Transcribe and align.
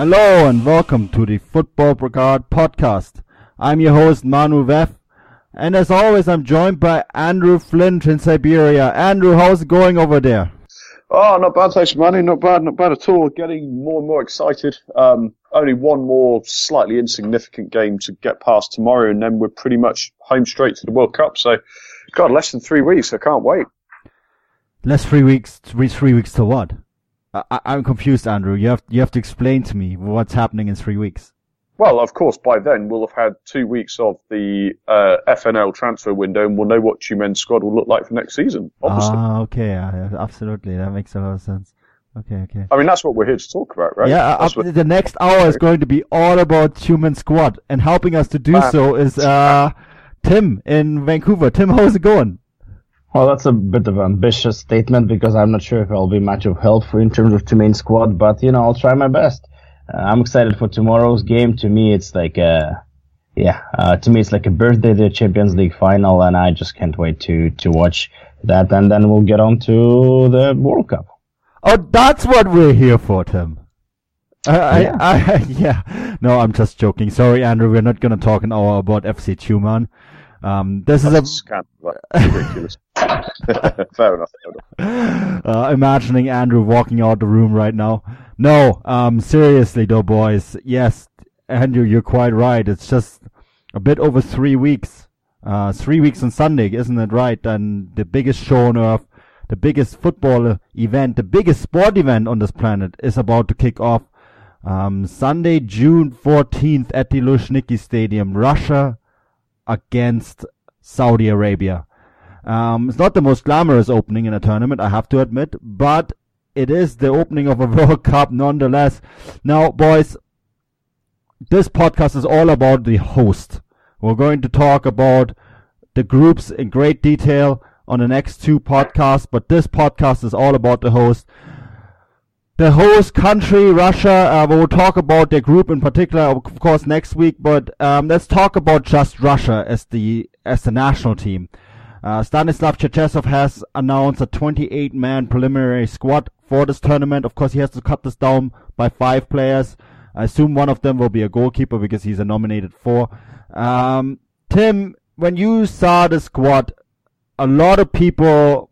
Hello 0.00 0.48
and 0.48 0.64
welcome 0.64 1.10
to 1.10 1.26
the 1.26 1.38
Futbolgrad 1.38 2.46
podcast. 2.50 3.22
I'm 3.58 3.80
your 3.80 3.92
host 3.92 4.24
Manu 4.24 4.64
Veth, 4.64 4.94
and 5.52 5.76
as 5.76 5.90
always, 5.90 6.26
I'm 6.26 6.42
joined 6.42 6.80
by 6.80 7.04
Andrew 7.12 7.58
Flint 7.58 8.06
in 8.06 8.18
Siberia. 8.18 8.94
Andrew, 8.94 9.34
how's 9.34 9.60
it 9.60 9.68
going 9.68 9.98
over 9.98 10.18
there? 10.18 10.50
Oh, 11.10 11.36
not 11.36 11.54
bad, 11.54 11.72
thanks, 11.72 11.94
Manny. 11.94 12.22
Not 12.22 12.40
bad, 12.40 12.62
not 12.62 12.78
bad 12.78 12.92
at 12.92 13.10
all. 13.10 13.28
Getting 13.28 13.84
more 13.84 13.98
and 13.98 14.08
more 14.08 14.22
excited. 14.22 14.74
Um, 14.96 15.34
only 15.52 15.74
one 15.74 16.00
more 16.00 16.40
slightly 16.46 16.98
insignificant 16.98 17.70
game 17.70 17.98
to 17.98 18.12
get 18.22 18.40
past 18.40 18.72
tomorrow, 18.72 19.10
and 19.10 19.22
then 19.22 19.38
we're 19.38 19.48
pretty 19.48 19.76
much 19.76 20.14
home 20.20 20.46
straight 20.46 20.76
to 20.76 20.86
the 20.86 20.92
World 20.92 21.12
Cup. 21.12 21.36
So, 21.36 21.58
God, 22.12 22.30
less 22.30 22.52
than 22.52 22.62
three 22.62 22.80
weeks. 22.80 23.12
I 23.12 23.18
can't 23.18 23.42
wait. 23.42 23.66
Less 24.82 25.04
three 25.04 25.22
weeks. 25.22 25.58
Three, 25.58 25.88
three 25.88 26.14
weeks 26.14 26.32
to 26.32 26.44
what? 26.46 26.72
I, 27.32 27.60
I'm 27.64 27.84
confused, 27.84 28.26
Andrew. 28.26 28.54
You 28.54 28.68
have 28.68 28.82
you 28.88 29.00
have 29.00 29.10
to 29.12 29.18
explain 29.18 29.62
to 29.64 29.76
me 29.76 29.96
what's 29.96 30.32
happening 30.32 30.68
in 30.68 30.74
three 30.74 30.96
weeks. 30.96 31.32
Well, 31.78 31.98
of 31.98 32.12
course, 32.12 32.36
by 32.36 32.58
then 32.58 32.88
we'll 32.88 33.06
have 33.06 33.16
had 33.16 33.32
two 33.46 33.66
weeks 33.66 33.98
of 33.98 34.18
the 34.28 34.72
uh, 34.86 35.16
FNL 35.26 35.74
transfer 35.74 36.12
window, 36.12 36.44
and 36.44 36.58
we'll 36.58 36.68
know 36.68 36.80
what 36.80 37.00
Tyumen's 37.00 37.40
squad 37.40 37.62
will 37.64 37.74
look 37.74 37.88
like 37.88 38.06
for 38.06 38.12
next 38.12 38.36
season. 38.36 38.70
Obviously. 38.82 39.14
Ah, 39.16 39.40
okay, 39.40 39.70
absolutely. 39.70 40.76
That 40.76 40.92
makes 40.92 41.14
a 41.14 41.20
lot 41.20 41.32
of 41.32 41.40
sense. 41.40 41.72
Okay, 42.18 42.34
okay. 42.34 42.66
I 42.70 42.76
mean, 42.76 42.86
that's 42.86 43.04
what 43.04 43.14
we're 43.14 43.24
here 43.24 43.36
to 43.36 43.48
talk 43.48 43.72
about, 43.72 43.96
right? 43.96 44.08
Yeah, 44.08 44.34
uh, 44.34 44.50
what... 44.50 44.74
the 44.74 44.84
next 44.84 45.16
hour 45.20 45.46
is 45.46 45.56
going 45.56 45.80
to 45.80 45.86
be 45.86 46.02
all 46.10 46.40
about 46.40 46.74
Tyumen 46.74 47.16
squad, 47.16 47.60
and 47.68 47.80
helping 47.80 48.14
us 48.14 48.28
to 48.28 48.38
do 48.38 48.52
Man. 48.52 48.72
so 48.72 48.96
is 48.96 49.18
uh, 49.18 49.70
Tim 50.24 50.60
in 50.66 51.06
Vancouver. 51.06 51.50
Tim, 51.50 51.68
how's 51.70 51.94
it 51.94 52.02
going? 52.02 52.39
Well, 53.12 53.26
that's 53.26 53.46
a 53.46 53.52
bit 53.52 53.88
of 53.88 53.98
an 53.98 54.04
ambitious 54.04 54.58
statement 54.58 55.08
because 55.08 55.34
I'm 55.34 55.50
not 55.50 55.62
sure 55.62 55.82
if 55.82 55.90
I'll 55.90 56.06
be 56.06 56.20
much 56.20 56.46
of 56.46 56.58
help 56.58 56.84
for 56.84 57.00
in 57.00 57.10
terms 57.10 57.32
of 57.32 57.44
Tyumen 57.44 57.74
squad, 57.74 58.16
but 58.16 58.42
you 58.42 58.52
know, 58.52 58.62
I'll 58.62 58.74
try 58.74 58.94
my 58.94 59.08
best. 59.08 59.48
Uh, 59.92 59.98
I'm 59.98 60.20
excited 60.20 60.56
for 60.56 60.68
tomorrow's 60.68 61.24
game. 61.24 61.56
To 61.56 61.68
me, 61.68 61.92
it's 61.92 62.14
like 62.14 62.38
a, 62.38 62.84
yeah, 63.34 63.62
uh, 63.76 63.96
to 63.96 64.10
me, 64.10 64.20
it's 64.20 64.30
like 64.30 64.46
a 64.46 64.50
birthday 64.50 64.92
the 64.92 65.10
Champions 65.10 65.56
League 65.56 65.74
final, 65.74 66.22
and 66.22 66.36
I 66.36 66.52
just 66.52 66.76
can't 66.76 66.96
wait 66.96 67.18
to, 67.20 67.50
to 67.50 67.70
watch 67.70 68.10
that, 68.44 68.70
and 68.72 68.90
then 68.90 69.10
we'll 69.10 69.22
get 69.22 69.40
on 69.40 69.58
to 69.60 70.28
the 70.28 70.54
World 70.56 70.88
Cup. 70.88 71.06
Oh, 71.64 71.76
that's 71.76 72.24
what 72.24 72.48
we're 72.48 72.72
here 72.72 72.96
for, 72.96 73.24
Tim. 73.24 73.58
I, 74.46 74.82
yeah. 74.82 74.96
I, 75.00 75.12
I, 75.32 75.36
yeah. 75.48 76.16
No, 76.20 76.38
I'm 76.38 76.52
just 76.52 76.78
joking. 76.78 77.10
Sorry, 77.10 77.42
Andrew. 77.42 77.70
We're 77.70 77.82
not 77.82 78.00
going 78.00 78.18
to 78.18 78.24
talk 78.24 78.44
an 78.44 78.52
hour 78.52 78.78
about 78.78 79.02
FC 79.02 79.36
Tyumen. 79.36 79.88
Um, 80.42 80.82
this 80.86 81.02
That's 81.02 81.28
is 81.28 81.42
a 81.50 81.62
ridiculous. 82.14 82.76
fair 83.96 84.14
enough. 84.14 84.32
Uh, 85.42 85.70
imagining 85.72 86.28
Andrew 86.28 86.60
walking 86.60 87.00
out 87.00 87.18
the 87.18 87.26
room 87.26 87.52
right 87.52 87.74
now. 87.74 88.02
No, 88.36 88.82
um, 88.84 89.20
seriously 89.20 89.86
though, 89.86 90.02
boys. 90.02 90.56
Yes, 90.64 91.08
Andrew, 91.48 91.82
you're 91.82 92.02
quite 92.02 92.34
right. 92.34 92.66
It's 92.68 92.88
just 92.88 93.22
a 93.74 93.80
bit 93.80 93.98
over 93.98 94.20
three 94.20 94.54
weeks. 94.54 95.08
Uh, 95.42 95.72
three 95.72 95.98
weeks 96.00 96.22
on 96.22 96.30
Sunday, 96.30 96.70
isn't 96.72 96.98
it 96.98 97.12
right? 97.12 97.44
And 97.46 97.94
the 97.96 98.04
biggest 98.04 98.42
show 98.42 98.66
on 98.66 98.76
earth, 98.76 99.06
the 99.48 99.56
biggest 99.56 100.00
football 100.00 100.58
event, 100.74 101.16
the 101.16 101.22
biggest 101.22 101.62
sport 101.62 101.96
event 101.96 102.28
on 102.28 102.38
this 102.38 102.50
planet 102.50 102.94
is 103.02 103.16
about 103.16 103.48
to 103.48 103.54
kick 103.54 103.80
off. 103.80 104.02
Um, 104.62 105.06
Sunday, 105.06 105.58
June 105.60 106.10
14th 106.10 106.90
at 106.92 107.08
the 107.08 107.22
Luzhniki 107.22 107.78
Stadium, 107.78 108.36
Russia 108.36 108.98
against 109.70 110.44
Saudi 110.80 111.28
Arabia. 111.28 111.86
Um, 112.44 112.88
it's 112.88 112.98
not 112.98 113.14
the 113.14 113.22
most 113.22 113.44
glamorous 113.44 113.88
opening 113.88 114.26
in 114.26 114.34
a 114.34 114.40
tournament, 114.40 114.80
I 114.80 114.88
have 114.88 115.08
to 115.10 115.20
admit, 115.20 115.54
but 115.62 116.12
it 116.56 116.70
is 116.70 116.96
the 116.96 117.08
opening 117.08 117.46
of 117.46 117.60
a 117.60 117.66
World 117.76 118.02
Cup 118.02 118.32
nonetheless. 118.32 119.00
Now, 119.44 119.70
boys, 119.70 120.16
this 121.48 121.68
podcast 121.68 122.16
is 122.16 122.24
all 122.24 122.50
about 122.50 122.82
the 122.84 122.96
host. 122.96 123.60
We're 124.00 124.14
going 124.14 124.40
to 124.42 124.48
talk 124.48 124.84
about 124.84 125.36
the 125.94 126.02
groups 126.02 126.50
in 126.50 126.68
great 126.70 127.00
detail 127.00 127.62
on 127.86 128.00
the 128.00 128.08
next 128.08 128.42
two 128.42 128.58
podcasts, 128.58 129.26
but 129.30 129.48
this 129.48 129.66
podcast 129.68 130.24
is 130.24 130.34
all 130.34 130.54
about 130.54 130.80
the 130.80 130.90
host 130.90 131.26
the 132.60 132.72
host 132.72 133.14
country, 133.14 133.72
Russia. 133.72 134.10
Uh, 134.10 134.46
we'll 134.46 134.68
talk 134.68 134.98
about 134.98 135.30
their 135.30 135.40
group 135.40 135.70
in 135.70 135.80
particular, 135.80 136.24
of 136.24 136.60
course, 136.60 136.86
next 136.86 137.16
week. 137.16 137.36
But 137.38 137.70
um, 137.80 138.06
let's 138.06 138.26
talk 138.26 138.54
about 138.54 138.82
just 138.82 139.18
Russia 139.18 139.64
as 139.66 139.86
the 139.86 140.28
as 140.44 140.60
the 140.60 140.70
national 140.70 141.16
team. 141.16 141.48
Uh, 142.04 142.22
Stanislav 142.22 142.76
Cherchesov 142.76 143.24
has 143.24 143.64
announced 143.74 144.20
a 144.20 144.26
28-man 144.26 145.28
preliminary 145.28 145.86
squad 145.86 146.28
for 146.46 146.66
this 146.66 146.80
tournament. 146.80 147.24
Of 147.24 147.34
course, 147.34 147.54
he 147.54 147.60
has 147.60 147.70
to 147.70 147.80
cut 147.80 148.02
this 148.02 148.16
down 148.16 148.52
by 148.76 148.90
five 148.90 149.30
players. 149.30 149.78
I 150.14 150.24
assume 150.24 150.52
one 150.52 150.68
of 150.68 150.82
them 150.82 150.98
will 150.98 151.08
be 151.08 151.22
a 151.22 151.30
goalkeeper 151.30 151.78
because 151.78 152.02
he's 152.02 152.18
a 152.18 152.26
nominated 152.26 152.74
four. 152.74 153.08
Um, 153.54 154.18
Tim, 154.50 154.96
when 155.16 155.38
you 155.38 155.64
saw 155.64 156.08
the 156.08 156.20
squad, 156.20 156.74
a 157.38 157.46
lot 157.46 157.78
of 157.78 157.90
people 157.90 158.69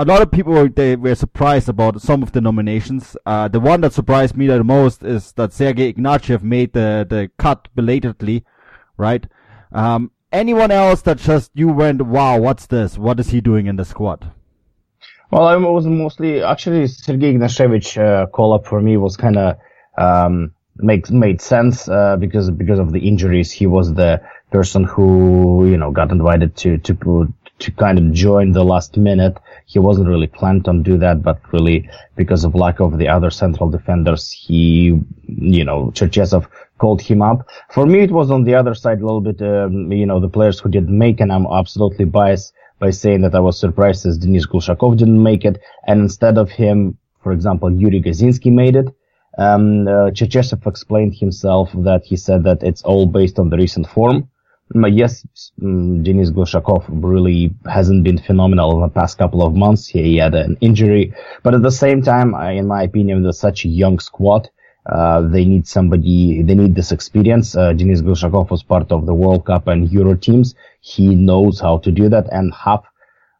a 0.00 0.04
lot 0.06 0.22
of 0.22 0.30
people 0.30 0.66
they 0.70 0.96
were 0.96 1.14
surprised 1.14 1.68
about 1.68 2.00
some 2.00 2.22
of 2.22 2.32
the 2.32 2.40
nominations. 2.40 3.18
Uh, 3.26 3.48
the 3.48 3.60
one 3.60 3.82
that 3.82 3.92
surprised 3.92 4.34
me 4.34 4.46
the 4.46 4.64
most 4.64 5.02
is 5.02 5.32
that 5.32 5.52
Sergei 5.52 5.92
Ignashevich 5.92 6.42
made 6.42 6.72
the, 6.72 7.06
the 7.06 7.30
cut 7.36 7.68
belatedly, 7.74 8.42
right? 8.96 9.26
Um, 9.72 10.10
anyone 10.32 10.70
else 10.70 11.02
that 11.02 11.18
just 11.18 11.50
you 11.52 11.68
went, 11.68 12.00
wow, 12.00 12.38
what's 12.38 12.66
this? 12.66 12.96
What 12.96 13.20
is 13.20 13.28
he 13.28 13.42
doing 13.42 13.66
in 13.66 13.76
the 13.76 13.84
squad? 13.84 14.32
Well, 15.30 15.46
I 15.46 15.56
was 15.56 15.84
mostly 15.84 16.42
actually 16.42 16.86
Sergei 16.86 17.34
Ignashevich 17.34 17.98
uh, 18.02 18.26
call 18.28 18.54
up 18.54 18.66
for 18.66 18.80
me 18.80 18.96
was 18.96 19.18
kind 19.18 19.36
of 19.36 19.58
um, 19.98 20.54
makes 20.76 21.10
made 21.10 21.42
sense 21.42 21.90
uh, 21.90 22.16
because 22.16 22.50
because 22.50 22.78
of 22.78 22.92
the 22.92 23.06
injuries. 23.06 23.52
He 23.52 23.66
was 23.66 23.92
the 23.92 24.22
person 24.50 24.84
who 24.84 25.68
you 25.68 25.76
know 25.76 25.90
got 25.90 26.10
invited 26.10 26.56
to 26.56 26.78
to 26.78 26.94
to 27.60 27.70
kind 27.70 27.98
of 27.98 28.12
join 28.12 28.52
the 28.52 28.64
last 28.64 28.96
minute. 28.96 29.36
He 29.66 29.78
wasn't 29.78 30.08
really 30.08 30.26
planned 30.26 30.66
on 30.66 30.82
do 30.82 30.98
that, 30.98 31.22
but 31.22 31.40
really 31.52 31.88
because 32.16 32.44
of 32.44 32.54
lack 32.54 32.80
of 32.80 32.98
the 32.98 33.08
other 33.08 33.30
central 33.30 33.70
defenders, 33.70 34.30
he, 34.30 34.98
you 35.26 35.64
know, 35.64 35.90
Cherchesov 35.94 36.48
called 36.78 37.02
him 37.02 37.22
up. 37.22 37.46
For 37.70 37.86
me, 37.86 38.00
it 38.00 38.10
was 38.10 38.30
on 38.30 38.44
the 38.44 38.54
other 38.54 38.74
side 38.74 39.00
a 39.00 39.06
little 39.06 39.20
bit, 39.20 39.40
um, 39.42 39.92
you 39.92 40.06
know, 40.06 40.20
the 40.20 40.28
players 40.28 40.58
who 40.58 40.70
didn't 40.70 40.96
make, 40.96 41.20
and 41.20 41.32
I'm 41.32 41.46
absolutely 41.46 42.06
biased 42.06 42.52
by 42.78 42.90
saying 42.90 43.20
that 43.22 43.34
I 43.34 43.40
was 43.40 43.60
surprised 43.60 44.06
as 44.06 44.16
Denis 44.16 44.46
Glushakov 44.46 44.96
didn't 44.96 45.22
make 45.22 45.44
it, 45.44 45.60
and 45.86 46.00
instead 46.00 46.38
of 46.38 46.50
him, 46.50 46.96
for 47.22 47.32
example, 47.32 47.70
Yuri 47.70 48.00
Gazinsky 48.02 48.50
made 48.50 48.76
it. 48.76 48.88
Um, 49.38 49.86
uh, 49.86 50.10
explained 50.66 51.14
himself 51.14 51.70
that 51.72 52.02
he 52.04 52.16
said 52.16 52.42
that 52.44 52.62
it's 52.62 52.82
all 52.82 53.06
based 53.06 53.38
on 53.38 53.48
the 53.48 53.56
recent 53.56 53.86
form 53.86 54.28
yes, 54.74 55.24
mm, 55.60 56.02
Denis 56.04 56.30
Glushakov 56.30 56.84
really 56.88 57.52
hasn't 57.68 58.04
been 58.04 58.18
phenomenal 58.18 58.72
in 58.74 58.80
the 58.80 58.88
past 58.88 59.18
couple 59.18 59.42
of 59.44 59.54
months. 59.54 59.86
He 59.86 60.16
had 60.16 60.34
an 60.34 60.56
injury, 60.60 61.12
but 61.42 61.54
at 61.54 61.62
the 61.62 61.70
same 61.70 62.02
time, 62.02 62.34
in 62.34 62.66
my 62.66 62.82
opinion, 62.84 63.24
with 63.24 63.34
such 63.36 63.64
a 63.64 63.68
young 63.68 63.98
squad, 63.98 64.48
uh, 64.86 65.22
they 65.22 65.44
need 65.44 65.66
somebody, 65.66 66.42
they 66.42 66.54
need 66.54 66.74
this 66.74 66.92
experience. 66.92 67.56
Uh, 67.56 67.72
Denis 67.72 68.00
Glushakov 68.02 68.50
was 68.50 68.62
part 68.62 68.90
of 68.92 69.06
the 69.06 69.14
World 69.14 69.44
Cup 69.44 69.66
and 69.66 69.90
Euro 69.92 70.14
teams. 70.14 70.54
He 70.80 71.14
knows 71.14 71.60
how 71.60 71.78
to 71.78 71.90
do 71.90 72.08
that 72.08 72.28
and 72.32 72.54
half, 72.54 72.84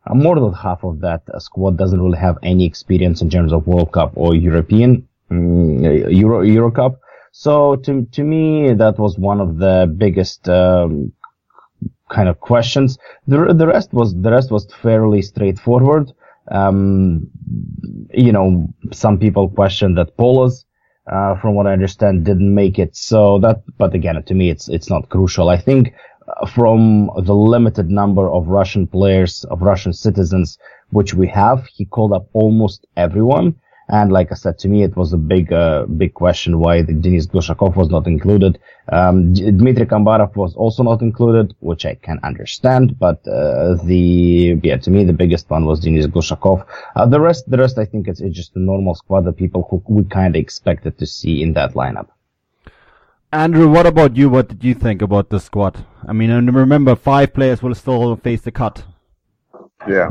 uh, 0.06 0.15
more 0.15 0.38
than 0.38 0.53
half 0.53 0.85
of 0.85 1.00
that 1.00 1.23
squad 1.38 1.76
doesn't 1.76 2.00
really 2.00 2.19
have 2.19 2.38
any 2.43 2.67
experience 2.67 3.23
in 3.23 3.31
terms 3.31 3.53
of 3.53 3.67
World 3.67 3.93
Cup 3.93 4.12
or 4.17 4.35
European, 4.35 5.06
um, 5.31 5.83
Euro, 5.85 6.43
Euro 6.43 6.71
Cup. 6.71 7.00
So 7.33 7.76
to 7.76 8.05
to 8.06 8.25
me, 8.25 8.75
that 8.75 8.99
was 8.99 9.17
one 9.17 9.41
of 9.41 9.59
the 9.59 9.93
biggest 9.97 10.49
um, 10.49 11.12
kind 12.11 12.29
of 12.29 12.41
questions. 12.41 12.99
The 13.27 13.55
the 13.55 13.67
rest 13.67 13.93
was 13.93 14.15
the 14.15 14.31
rest 14.31 14.51
was 14.51 14.67
fairly 14.83 15.23
straightforward. 15.23 16.12
Um, 16.51 17.31
you 18.12 18.33
know, 18.33 18.69
some 18.93 19.19
people 19.19 19.49
questioned 19.49 19.97
that 19.99 20.17
Polos, 20.17 20.65
uh, 21.11 21.37
from 21.41 21.55
what 21.55 21.67
I 21.67 21.73
understand, 21.73 22.25
didn't 22.25 22.55
make 22.55 22.79
it. 22.79 22.97
So 22.97 23.39
that, 23.39 23.62
but 23.79 23.95
again, 23.95 24.23
to 24.23 24.35
me, 24.35 24.51
it's 24.51 24.69
it's 24.69 24.91
not 24.91 25.09
crucial. 25.09 25.49
I 25.49 25.57
think 25.57 25.95
uh, 26.27 26.47
from 26.47 27.11
the 27.23 27.35
limited 27.35 27.89
number 27.91 28.31
of 28.31 28.49
Russian 28.49 28.87
players, 28.87 29.45
of 29.45 29.62
Russian 29.62 29.93
citizens, 29.93 30.59
which 30.91 31.15
we 31.15 31.29
have, 31.29 31.67
he 31.67 31.85
called 31.85 32.12
up 32.12 32.27
almost 32.33 32.87
everyone. 32.97 33.55
And 33.93 34.13
like 34.13 34.31
I 34.31 34.37
said, 34.37 34.57
to 34.61 34.69
me, 34.69 34.85
it 34.85 34.97
was 34.97 35.13
a 35.13 35.17
big, 35.17 35.53
uh, 35.53 35.85
big 35.87 36.15
question 36.15 36.61
why 36.61 36.83
the 36.83 36.93
Denis 36.93 37.27
Glushakov 37.27 37.75
was 37.75 37.91
not 37.91 38.07
included. 38.07 38.61
Um, 38.89 39.35
Dmitry 39.35 39.87
Kombarov 39.87 40.37
was 40.37 40.55
also 40.55 40.85
not 40.85 41.03
included, 41.03 41.57
which 41.59 41.85
I 41.85 41.97
can 41.97 42.21
understand, 42.23 42.99
but, 43.01 43.27
uh, 43.27 43.75
the, 43.85 44.61
yeah, 44.63 44.77
to 44.77 44.91
me, 44.91 45.05
the 45.05 45.13
biggest 45.13 45.51
one 45.51 45.65
was 45.65 45.81
Denis 45.81 46.07
Glushakov. 46.07 46.65
Uh, 46.95 47.07
the 47.07 47.21
rest, 47.21 47.51
the 47.51 47.59
rest, 47.59 47.79
I 47.79 47.85
think 47.85 48.07
it's, 48.07 48.21
it's 48.21 48.37
just 48.37 48.55
a 48.55 48.61
normal 48.61 48.95
squad 48.95 49.27
of 49.27 49.37
people 49.37 49.67
who 49.69 49.83
we 49.89 50.05
kind 50.05 50.37
of 50.37 50.41
expected 50.41 50.97
to 50.99 51.07
see 51.07 51.43
in 51.43 51.53
that 51.55 51.75
lineup. 51.75 52.09
Andrew, 53.33 53.69
what 53.69 53.87
about 53.87 54.17
you? 54.17 54.29
What 54.29 54.49
did 54.49 54.65
you 54.65 54.75
think 54.75 55.03
about 55.03 55.31
the 55.31 55.39
squad? 55.39 55.85
I 56.07 56.13
mean, 56.13 56.31
and 56.31 56.53
remember, 56.55 56.97
five 56.97 57.33
players 57.33 57.63
will 57.63 57.75
still 57.75 58.17
face 58.17 58.43
the 58.43 58.51
cut. 58.51 58.85
Yeah, 59.89 60.11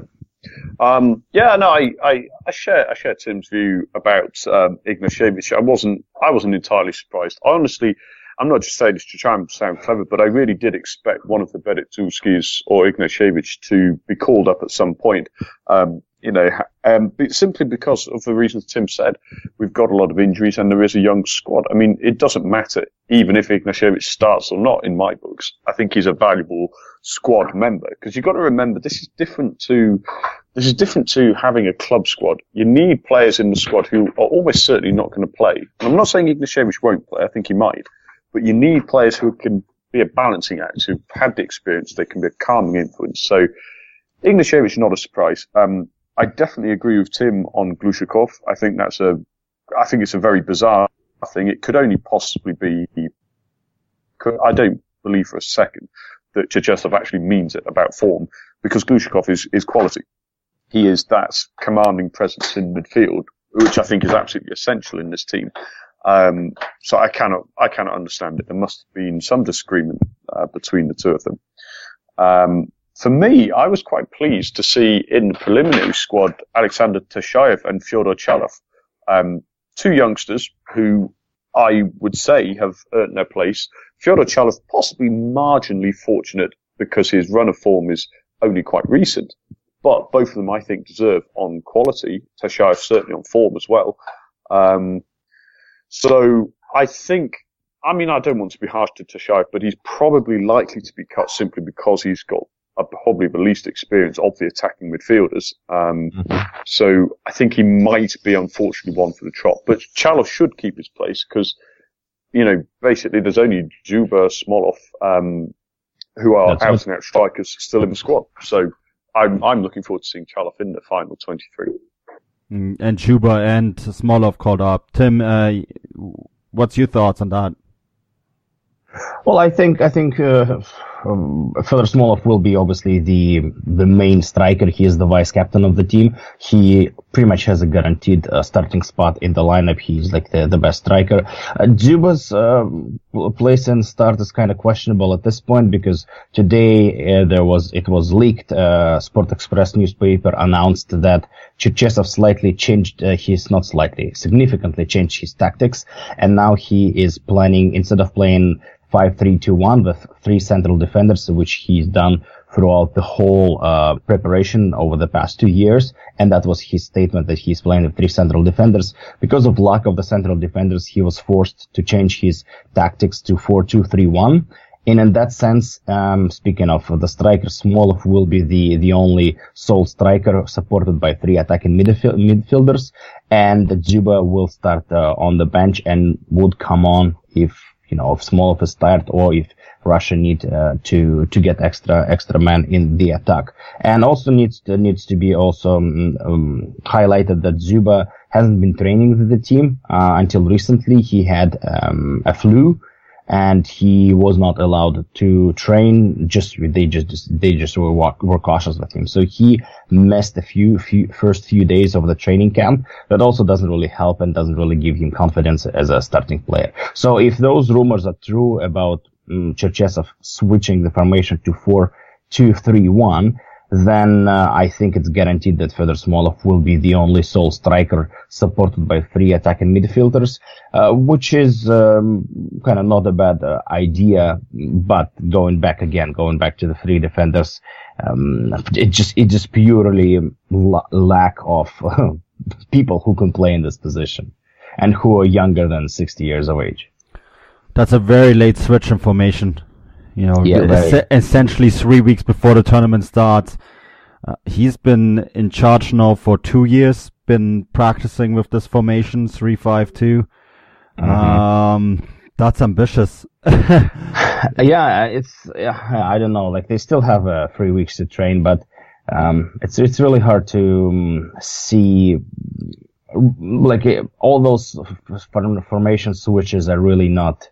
Um, 0.80 1.24
yeah, 1.34 1.56
no, 1.58 1.70
I, 1.70 1.92
I, 2.04 2.24
I, 2.48 2.52
share 2.52 2.90
I 2.90 2.94
share 2.94 3.16
Tim's 3.16 3.50
view 3.50 3.88
about 3.94 4.38
um, 4.48 4.80
Ignashevich. 4.88 5.52
I 5.52 5.60
wasn't 5.60 6.06
I 6.22 6.32
wasn't 6.32 6.56
entirely 6.56 6.94
surprised. 6.94 7.40
I 7.46 7.50
honestly, 7.50 7.96
I'm 8.40 8.48
not 8.48 8.62
just 8.62 8.78
saying 8.78 8.94
this 8.94 9.06
to 9.12 9.18
try 9.18 9.36
and 9.36 9.52
sound 9.52 9.82
clever, 9.82 10.06
but 10.06 10.22
I 10.22 10.26
really 10.26 10.54
did 10.54 10.76
expect 10.76 11.26
one 11.26 11.42
of 11.42 11.52
the 11.52 11.60
Berezutskis 11.60 12.62
or 12.68 12.90
Ignashevich 12.90 13.60
to 13.68 14.00
be 14.08 14.16
called 14.16 14.48
up 14.48 14.60
at 14.64 14.72
some 14.72 14.96
point. 14.96 15.28
Um, 15.68 16.02
you 16.22 16.32
know, 16.32 16.50
um, 16.84 17.10
but 17.10 17.34
simply 17.34 17.66
because 17.66 18.08
of 18.08 18.24
the 18.24 18.34
reasons 18.34 18.66
Tim 18.66 18.88
said, 18.88 19.18
we've 19.58 19.74
got 19.74 19.92
a 19.92 19.96
lot 19.96 20.12
of 20.12 20.20
injuries 20.20 20.58
and 20.58 20.72
there 20.72 20.84
is 20.84 20.96
a 20.96 21.00
young 21.00 21.26
squad. 21.26 21.66
I 21.70 21.74
mean, 21.74 21.98
it 22.02 22.18
doesn't 22.18 22.46
matter 22.46 22.86
even 23.10 23.36
if 23.36 23.50
Ignashevich 23.50 24.04
starts 24.04 24.52
or 24.52 24.58
not 24.58 24.86
in 24.86 24.96
my 24.96 25.16
books. 25.16 25.54
I 25.68 25.74
think 25.74 25.94
he's 25.94 26.06
a 26.06 26.14
valuable 26.14 26.70
squad 27.02 27.54
member 27.54 27.88
because 27.90 28.16
you've 28.16 28.26
got 28.26 28.34
to 28.34 28.40
remember 28.40 28.80
this 28.80 29.02
is 29.02 29.10
different 29.18 29.60
to 29.60 30.02
this 30.54 30.66
is 30.66 30.74
different 30.74 31.10
to 31.10 31.34
having 31.34 31.68
a 31.68 31.74
club 31.74 32.08
squad. 32.08 32.42
You 32.54 32.66
need 32.66 33.04
players 33.04 33.40
in 33.40 33.50
the 33.50 33.56
squad 33.56 33.88
who 33.88 34.08
are 34.18 34.28
almost 34.28 34.66
certainly 34.66 34.92
not 34.92 35.12
going 35.12 35.28
to 35.28 35.34
play. 35.34 35.56
And 35.80 35.90
I'm 35.90 35.96
not 35.96 36.08
saying 36.08 36.28
Ignashevich 36.28 36.82
won't 36.82 37.08
play. 37.08 37.24
I 37.24 37.28
think 37.28 37.48
he 37.48 37.54
might, 37.54 37.86
but 38.34 38.46
you 38.46 38.54
need 38.54 38.88
players 38.88 39.18
who 39.18 39.34
can 39.34 39.64
be 39.92 40.02
a 40.02 40.06
balancing 40.06 40.60
act, 40.60 40.84
who've 40.86 41.02
had 41.12 41.36
the 41.36 41.42
experience. 41.42 41.94
They 41.94 42.06
can 42.06 42.22
be 42.22 42.28
a 42.28 42.46
calming 42.46 42.76
influence. 42.76 43.22
So 43.22 43.48
Ignashevich 44.24 44.74
is 44.74 44.78
not 44.78 44.94
a 44.94 44.98
surprise. 44.98 45.48
Um, 45.56 45.90
I 46.20 46.26
definitely 46.26 46.74
agree 46.74 47.00
with 47.00 47.12
Tim 47.12 47.46
on 47.54 47.78
Glushakov. 47.78 48.30
I 48.46 48.54
think 48.54 48.78
that's 48.78 49.00
a, 49.00 49.16
I 49.80 49.86
think 49.86 50.04
it's 50.04 50.14
a 50.14 50.20
very 50.20 50.42
bizarre 50.42 50.90
thing. 51.34 51.48
It 51.48 51.62
could 51.62 51.78
only 51.78 51.96
possibly 51.96 52.52
be, 52.54 52.86
I 54.44 54.52
don't 54.52 54.82
believe 55.02 55.28
for 55.28 55.38
a 55.38 55.42
second 55.42 55.88
that 56.36 56.50
Cherchesov 56.50 56.94
actually 56.94 57.20
means 57.20 57.56
it 57.56 57.64
about 57.66 57.96
form 57.96 58.28
because 58.62 58.84
Glushakov 58.84 59.30
is, 59.30 59.48
is 59.54 59.64
quality. 59.64 60.02
He 60.70 60.88
is 60.88 61.06
that 61.06 61.32
commanding 61.62 62.10
presence 62.10 62.58
in 62.58 62.74
midfield, 62.74 63.24
which 63.52 63.78
I 63.78 63.84
think 63.84 64.04
is 64.04 64.12
absolutely 64.12 64.52
essential 64.52 65.00
in 65.00 65.12
this 65.12 65.24
team. 65.24 65.52
Um, 66.04 66.52
so 66.82 66.98
I 66.98 67.08
cannot, 67.08 67.44
I 67.58 67.70
cannot 67.70 67.96
understand 67.96 68.42
it. 68.42 68.48
There 68.48 68.58
must 68.58 68.86
have 68.86 68.94
been 68.94 69.22
some 69.22 69.46
disagreement 69.46 70.00
uh, 70.36 70.48
between 70.48 70.90
the 70.90 70.94
two 70.96 71.12
of 71.12 71.24
them. 71.24 71.40
Um, 72.18 72.72
for 73.00 73.10
me, 73.10 73.50
I 73.52 73.68
was 73.68 73.82
quite 73.82 74.12
pleased 74.12 74.58
to 74.58 74.64
see 74.64 75.06
in 75.10 75.30
the 75.30 75.40
preliminary 75.40 75.94
squad 75.94 76.36
Alexander 76.54 77.00
Tashayev 77.00 77.64
and 77.64 77.82
Fyodor 77.82 78.14
Chalov, 78.14 78.52
um, 79.08 79.42
two 79.78 79.94
youngsters 79.94 80.50
who 80.74 81.14
I 81.56 81.84
would 82.00 82.18
say 82.18 82.54
have 82.56 82.76
earned 82.94 83.16
their 83.16 83.24
place. 83.24 83.70
Fyodor 84.00 84.26
Chalov 84.26 84.56
possibly 84.70 85.10
marginally 85.10 85.96
fortunate 85.96 86.54
because 86.78 87.10
his 87.10 87.30
run 87.30 87.48
of 87.48 87.58
form 87.58 87.90
is 87.90 88.06
only 88.42 88.64
quite 88.64 88.88
recent, 88.90 89.34
but 89.82 90.12
both 90.12 90.30
of 90.30 90.36
them 90.36 90.50
I 90.50 90.60
think 90.60 90.86
deserve 90.86 91.24
on 91.36 91.62
quality. 91.62 92.24
Tashayev 92.44 92.76
certainly 92.76 93.14
on 93.14 93.24
form 93.24 93.56
as 93.56 93.68
well. 93.70 93.98
Um, 94.52 95.04
so 95.88 96.52
I 96.76 96.86
think 96.86 97.34
I 97.82 97.94
mean, 97.94 98.10
I 98.10 98.20
don't 98.20 98.40
want 98.40 98.52
to 98.52 98.60
be 98.60 98.68
harsh 98.68 98.90
to 98.98 99.06
Tashayev, 99.06 99.46
but 99.54 99.62
he's 99.62 99.76
probably 99.86 100.44
likely 100.44 100.82
to 100.82 100.94
be 100.98 101.06
cut 101.06 101.30
simply 101.30 101.64
because 101.64 102.04
he's 102.04 102.24
got 102.24 102.44
are 102.80 102.86
probably 103.04 103.28
the 103.28 103.38
least 103.38 103.68
experienced 103.68 104.20
of 104.20 104.38
the 104.38 104.48
attacking 104.48 104.92
midfielders. 104.92 105.54
Um, 105.68 106.12
mm-hmm. 106.12 106.38
So 106.66 107.18
I 107.28 107.32
think 107.32 107.54
he 107.54 107.64
might 107.64 108.16
be 108.24 108.34
unfortunately 108.34 108.98
one 108.98 109.14
for 109.14 109.26
the 109.26 109.32
trot. 109.32 109.58
But 109.68 109.80
Chalov 109.96 110.28
should 110.28 110.58
keep 110.58 110.78
his 110.78 110.88
place 110.88 111.26
because, 111.28 111.56
you 112.32 112.46
know, 112.46 112.64
basically 112.82 113.20
there's 113.20 113.38
only 113.38 113.70
Dzyuba, 113.86 114.32
Smolov, 114.32 114.78
um, 115.02 115.54
who 116.16 116.36
are 116.36 116.52
That's 116.52 116.64
out 116.64 116.86
and 116.88 116.96
out 116.96 117.04
strikers 117.04 117.56
still 117.60 117.84
in 117.84 117.90
the 117.90 117.96
squad. 117.96 118.24
So 118.42 118.72
I'm, 119.14 119.44
I'm 119.44 119.62
looking 119.62 119.84
forward 119.84 120.04
to 120.04 120.08
seeing 120.08 120.26
Chalov 120.26 120.54
in 120.62 120.72
the 120.72 120.82
final 120.88 121.18
23. 121.18 121.74
Mm, 122.52 122.78
and 122.80 122.98
Dzyuba 122.98 123.46
and 123.46 123.76
Smolov 123.76 124.38
called 124.38 124.62
up. 124.62 124.90
Tim, 124.92 125.20
uh, 125.20 125.52
what's 126.52 126.78
your 126.78 126.88
thoughts 126.88 127.20
on 127.20 127.30
that? 127.30 127.54
Well, 129.26 129.38
I 129.38 129.52
think 129.52 129.82
I 129.82 129.90
think 129.90 130.20
uh, 130.20 130.62
um, 131.06 131.54
Fedor 131.64 131.84
Smolov 131.84 132.26
will 132.26 132.40
be 132.40 132.56
obviously 132.56 133.00
the 133.00 133.52
the 133.66 133.86
main 133.86 134.22
striker. 134.22 134.66
He 134.68 134.86
is 134.86 134.98
the 134.98 135.06
vice 135.06 135.32
captain 135.32 135.64
of 135.64 135.76
the 135.76 135.84
team. 135.84 136.16
He 136.40 136.90
pretty 137.12 137.28
much 137.28 137.46
has 137.46 137.62
a 137.62 137.66
guaranteed 137.66 138.28
uh, 138.28 138.44
starting 138.44 138.82
spot 138.82 139.18
in 139.22 139.34
the 139.34 139.42
lineup. 139.42 139.80
He's 139.80 140.12
like 140.12 140.32
the, 140.32 140.48
the 140.48 140.58
best 140.58 140.80
striker. 140.80 141.26
Uh, 141.60 141.66
Dzyuba's 141.66 142.32
uh, 142.32 143.30
place 143.32 143.68
and 143.68 143.86
start 143.86 144.20
is 144.20 144.32
kind 144.32 144.52
of 144.52 144.58
questionable 144.58 145.14
at 145.14 145.24
this 145.24 145.40
point 145.40 145.72
because 145.72 146.06
today 146.34 147.22
uh, 147.22 147.26
there 147.26 147.46
was 147.46 147.72
it 147.74 147.88
was 147.88 148.14
leaked. 148.14 148.52
Uh, 148.52 149.00
Sport 149.00 149.32
Express 149.32 149.76
newspaper 149.76 150.34
announced 150.38 151.02
that 151.02 151.30
Cherchesov 151.58 152.08
slightly 152.08 152.54
changed 152.54 153.04
uh, 153.04 153.16
his 153.16 153.50
not 153.50 153.66
slightly 153.66 154.14
significantly 154.14 154.86
changed 154.86 155.20
his 155.22 155.34
tactics, 155.34 155.86
and 156.18 156.36
now 156.36 156.56
he 156.56 156.90
is 156.90 157.18
planning 157.18 157.74
instead 157.74 158.02
of 158.02 158.14
playing 158.14 158.62
5-3-2-1 158.92 159.86
with 159.86 160.08
three 160.22 160.40
central 160.40 160.78
defenders, 160.78 161.30
which 161.30 161.54
he's 161.54 161.88
done 161.88 162.26
throughout 162.54 162.96
the 162.96 163.02
whole 163.02 163.60
uh, 163.64 163.96
preparation 164.00 164.74
over 164.74 164.98
the 164.98 165.08
past 165.08 165.40
two 165.40 165.48
years. 165.48 165.94
And 166.18 166.32
that 166.32 166.46
was 166.46 166.60
his 166.60 166.86
statement 166.86 167.28
that 167.28 167.38
he's 167.38 167.62
playing 167.62 167.84
with 167.84 167.96
three 167.96 168.08
central 168.08 168.44
defenders. 168.44 168.94
Because 169.20 169.46
of 169.46 169.60
lack 169.60 169.86
of 169.86 169.96
the 169.96 170.04
central 170.04 170.36
defenders, 170.36 170.88
he 170.88 171.02
was 171.02 171.20
forced 171.20 171.72
to 171.74 171.84
change 171.84 172.20
his 172.20 172.44
tactics 172.74 173.22
to 173.22 173.34
4-2-3-1. 173.34 174.46
And 174.88 175.00
in 175.00 175.14
that 175.14 175.32
sense, 175.32 175.82
um, 175.88 176.32
speaking 176.32 176.70
of 176.70 176.88
the 177.00 177.08
striker, 177.08 177.48
Smolov 177.48 178.06
will 178.06 178.26
be 178.26 178.42
the, 178.42 178.78
the 178.78 178.94
only 178.94 179.38
sole 179.54 179.86
striker 179.86 180.44
supported 180.48 181.00
by 181.00 181.14
three 181.14 181.38
attacking 181.38 181.78
midfield, 181.78 182.16
midfielders. 182.16 182.92
And 183.30 183.70
Dzyuba 183.70 184.26
will 184.26 184.48
start 184.48 184.86
uh, 184.92 185.14
on 185.18 185.38
the 185.38 185.46
bench 185.46 185.82
and 185.86 186.18
would 186.30 186.58
come 186.58 186.86
on 186.86 187.16
if 187.36 187.62
you 187.90 187.98
know, 187.98 188.10
of 188.12 188.22
Smolov 188.22 188.62
a 188.62 188.68
start 188.68 189.04
or 189.08 189.34
if 189.34 189.48
Russia 189.84 190.16
need 190.16 190.46
uh, 190.46 190.76
to 190.84 191.26
to 191.28 191.40
get 191.40 191.62
extra 191.62 192.06
extra 192.10 192.40
men 192.40 192.66
in 192.66 192.98
the 192.98 193.12
attack. 193.12 193.54
And 193.82 194.04
also 194.04 194.32
needs 194.32 194.60
to, 194.62 194.78
needs 194.78 195.06
to 195.08 195.16
be 195.16 195.34
also 195.36 195.78
um, 195.78 196.18
um, 196.24 196.74
highlighted 196.86 197.42
that 197.44 197.58
Dzyuba 197.58 198.12
hasn't 198.30 198.62
been 198.62 198.76
training 198.76 199.18
with 199.18 199.30
the 199.30 199.38
team 199.38 199.80
uh, 199.90 200.16
until 200.18 200.42
recently. 200.42 201.02
He 201.02 201.24
had 201.24 201.58
um, 201.68 202.22
a 202.26 202.34
flu 202.34 202.80
and 203.30 203.68
he 203.68 204.14
was 204.14 204.38
not 204.38 204.60
allowed 204.60 205.06
to 205.14 205.54
train. 205.54 206.28
Just 206.28 206.58
they 206.60 206.86
just 206.88 207.28
they 207.40 207.54
just 207.54 207.78
were 207.78 207.94
were 207.94 208.40
cautious 208.40 208.78
with 208.80 208.92
him, 208.92 209.08
so 209.08 209.22
he 209.22 209.62
missed 209.92 210.36
a 210.38 210.42
few, 210.42 210.80
few 210.80 211.08
first 211.10 211.46
few 211.46 211.64
days 211.64 211.96
of 211.96 212.08
the 212.08 212.16
training 212.16 212.52
camp. 212.52 212.86
That 213.10 213.22
also 213.22 213.44
doesn't 213.44 213.70
really 213.70 213.88
help 213.88 214.22
and 214.22 214.34
doesn't 214.34 214.56
really 214.56 214.76
give 214.76 214.96
him 214.96 215.12
confidence 215.12 215.66
as 215.68 215.90
a 215.90 216.02
starting 216.02 216.42
player. 216.42 216.74
So 216.94 217.18
if 217.20 217.38
those 217.38 217.72
rumors 217.72 218.06
are 218.06 218.16
true 218.22 218.60
about 218.62 219.08
um, 219.30 219.54
Cherchesov 219.56 220.08
switching 220.22 220.84
the 220.84 220.90
formation 220.90 221.40
to 221.46 221.54
four 221.54 221.94
two 222.32 222.54
three 222.54 222.90
one, 222.90 223.40
then 223.72 224.28
uh, 224.28 224.52
I 224.52 224.68
think 224.68 224.96
it's 224.96 225.10
guaranteed 225.10 225.60
that 225.60 225.74
Fedor 225.74 225.94
Smolov 225.94 226.44
will 226.44 226.60
be 226.60 226.76
the 226.76 226.96
only 226.96 227.22
sole 227.22 227.52
striker 227.52 228.10
supported 228.28 228.88
by 228.88 229.02
three 229.02 229.34
attacking 229.34 229.76
midfielders, 229.76 230.40
uh, 230.74 230.92
which 230.92 231.34
is 231.34 231.70
um, 231.70 232.28
kind 232.66 232.80
of 232.80 232.86
not 232.86 233.06
a 233.06 233.12
bad 233.12 233.44
uh, 233.44 233.62
idea. 233.70 234.40
But 234.52 235.12
going 235.30 235.60
back 235.60 235.84
again, 235.84 236.14
going 236.14 236.40
back 236.40 236.58
to 236.60 236.68
the 236.68 236.74
three 236.74 236.98
defenders, 236.98 237.62
um, 238.08 238.54
it 238.74 238.90
just 238.90 239.16
it 239.16 239.26
just 239.26 239.52
purely 239.52 240.20
lack 240.50 241.38
of 241.46 241.72
people 242.72 243.00
who 243.00 243.14
can 243.14 243.32
play 243.32 243.54
in 243.54 243.62
this 243.62 243.78
position 243.78 244.32
and 244.80 244.96
who 244.96 245.20
are 245.20 245.26
younger 245.26 245.68
than 245.68 245.90
60 245.90 246.24
years 246.24 246.50
of 246.50 246.60
age. 246.60 246.90
That's 247.76 247.94
a 247.94 248.00
very 248.00 248.34
late 248.34 248.58
switch 248.58 248.90
in 248.90 248.98
formation. 248.98 249.62
You 250.20 250.26
know, 250.26 250.44
yeah, 250.44 250.64
es- 250.64 251.06
essentially 251.12 251.70
three 251.70 252.02
weeks 252.02 252.24
before 252.24 252.54
the 252.54 252.62
tournament 252.62 253.06
starts. 253.06 253.58
Uh, 254.28 254.36
he's 254.46 254.76
been 254.76 255.30
in 255.34 255.50
charge 255.50 255.94
now 255.94 256.14
for 256.16 256.38
two 256.38 256.66
years, 256.66 257.10
been 257.26 257.66
practicing 257.72 258.34
with 258.34 258.50
this 258.50 258.68
formation, 258.68 259.30
352. 259.30 260.28
Mm-hmm. 261.00 261.10
Um, 261.10 262.04
that's 262.36 262.62
ambitious. 262.62 263.26
yeah, 263.48 265.06
it's, 265.06 265.50
I 265.56 266.18
don't 266.18 266.34
know. 266.34 266.48
Like 266.48 266.68
they 266.68 266.78
still 266.78 267.00
have 267.00 267.26
uh, 267.26 267.48
three 267.56 267.72
weeks 267.72 267.96
to 267.98 268.06
train, 268.06 268.44
but, 268.44 268.62
um, 269.16 269.58
it's, 269.62 269.80
it's 269.80 270.02
really 270.02 270.20
hard 270.20 270.48
to 270.50 270.90
um, 270.90 271.32
see, 271.40 272.18
like 273.16 273.86
all 274.20 274.42
those 274.42 274.78
formation 275.70 276.14
switches 276.14 276.68
are 276.68 276.80
really 276.80 277.08
not, 277.08 277.48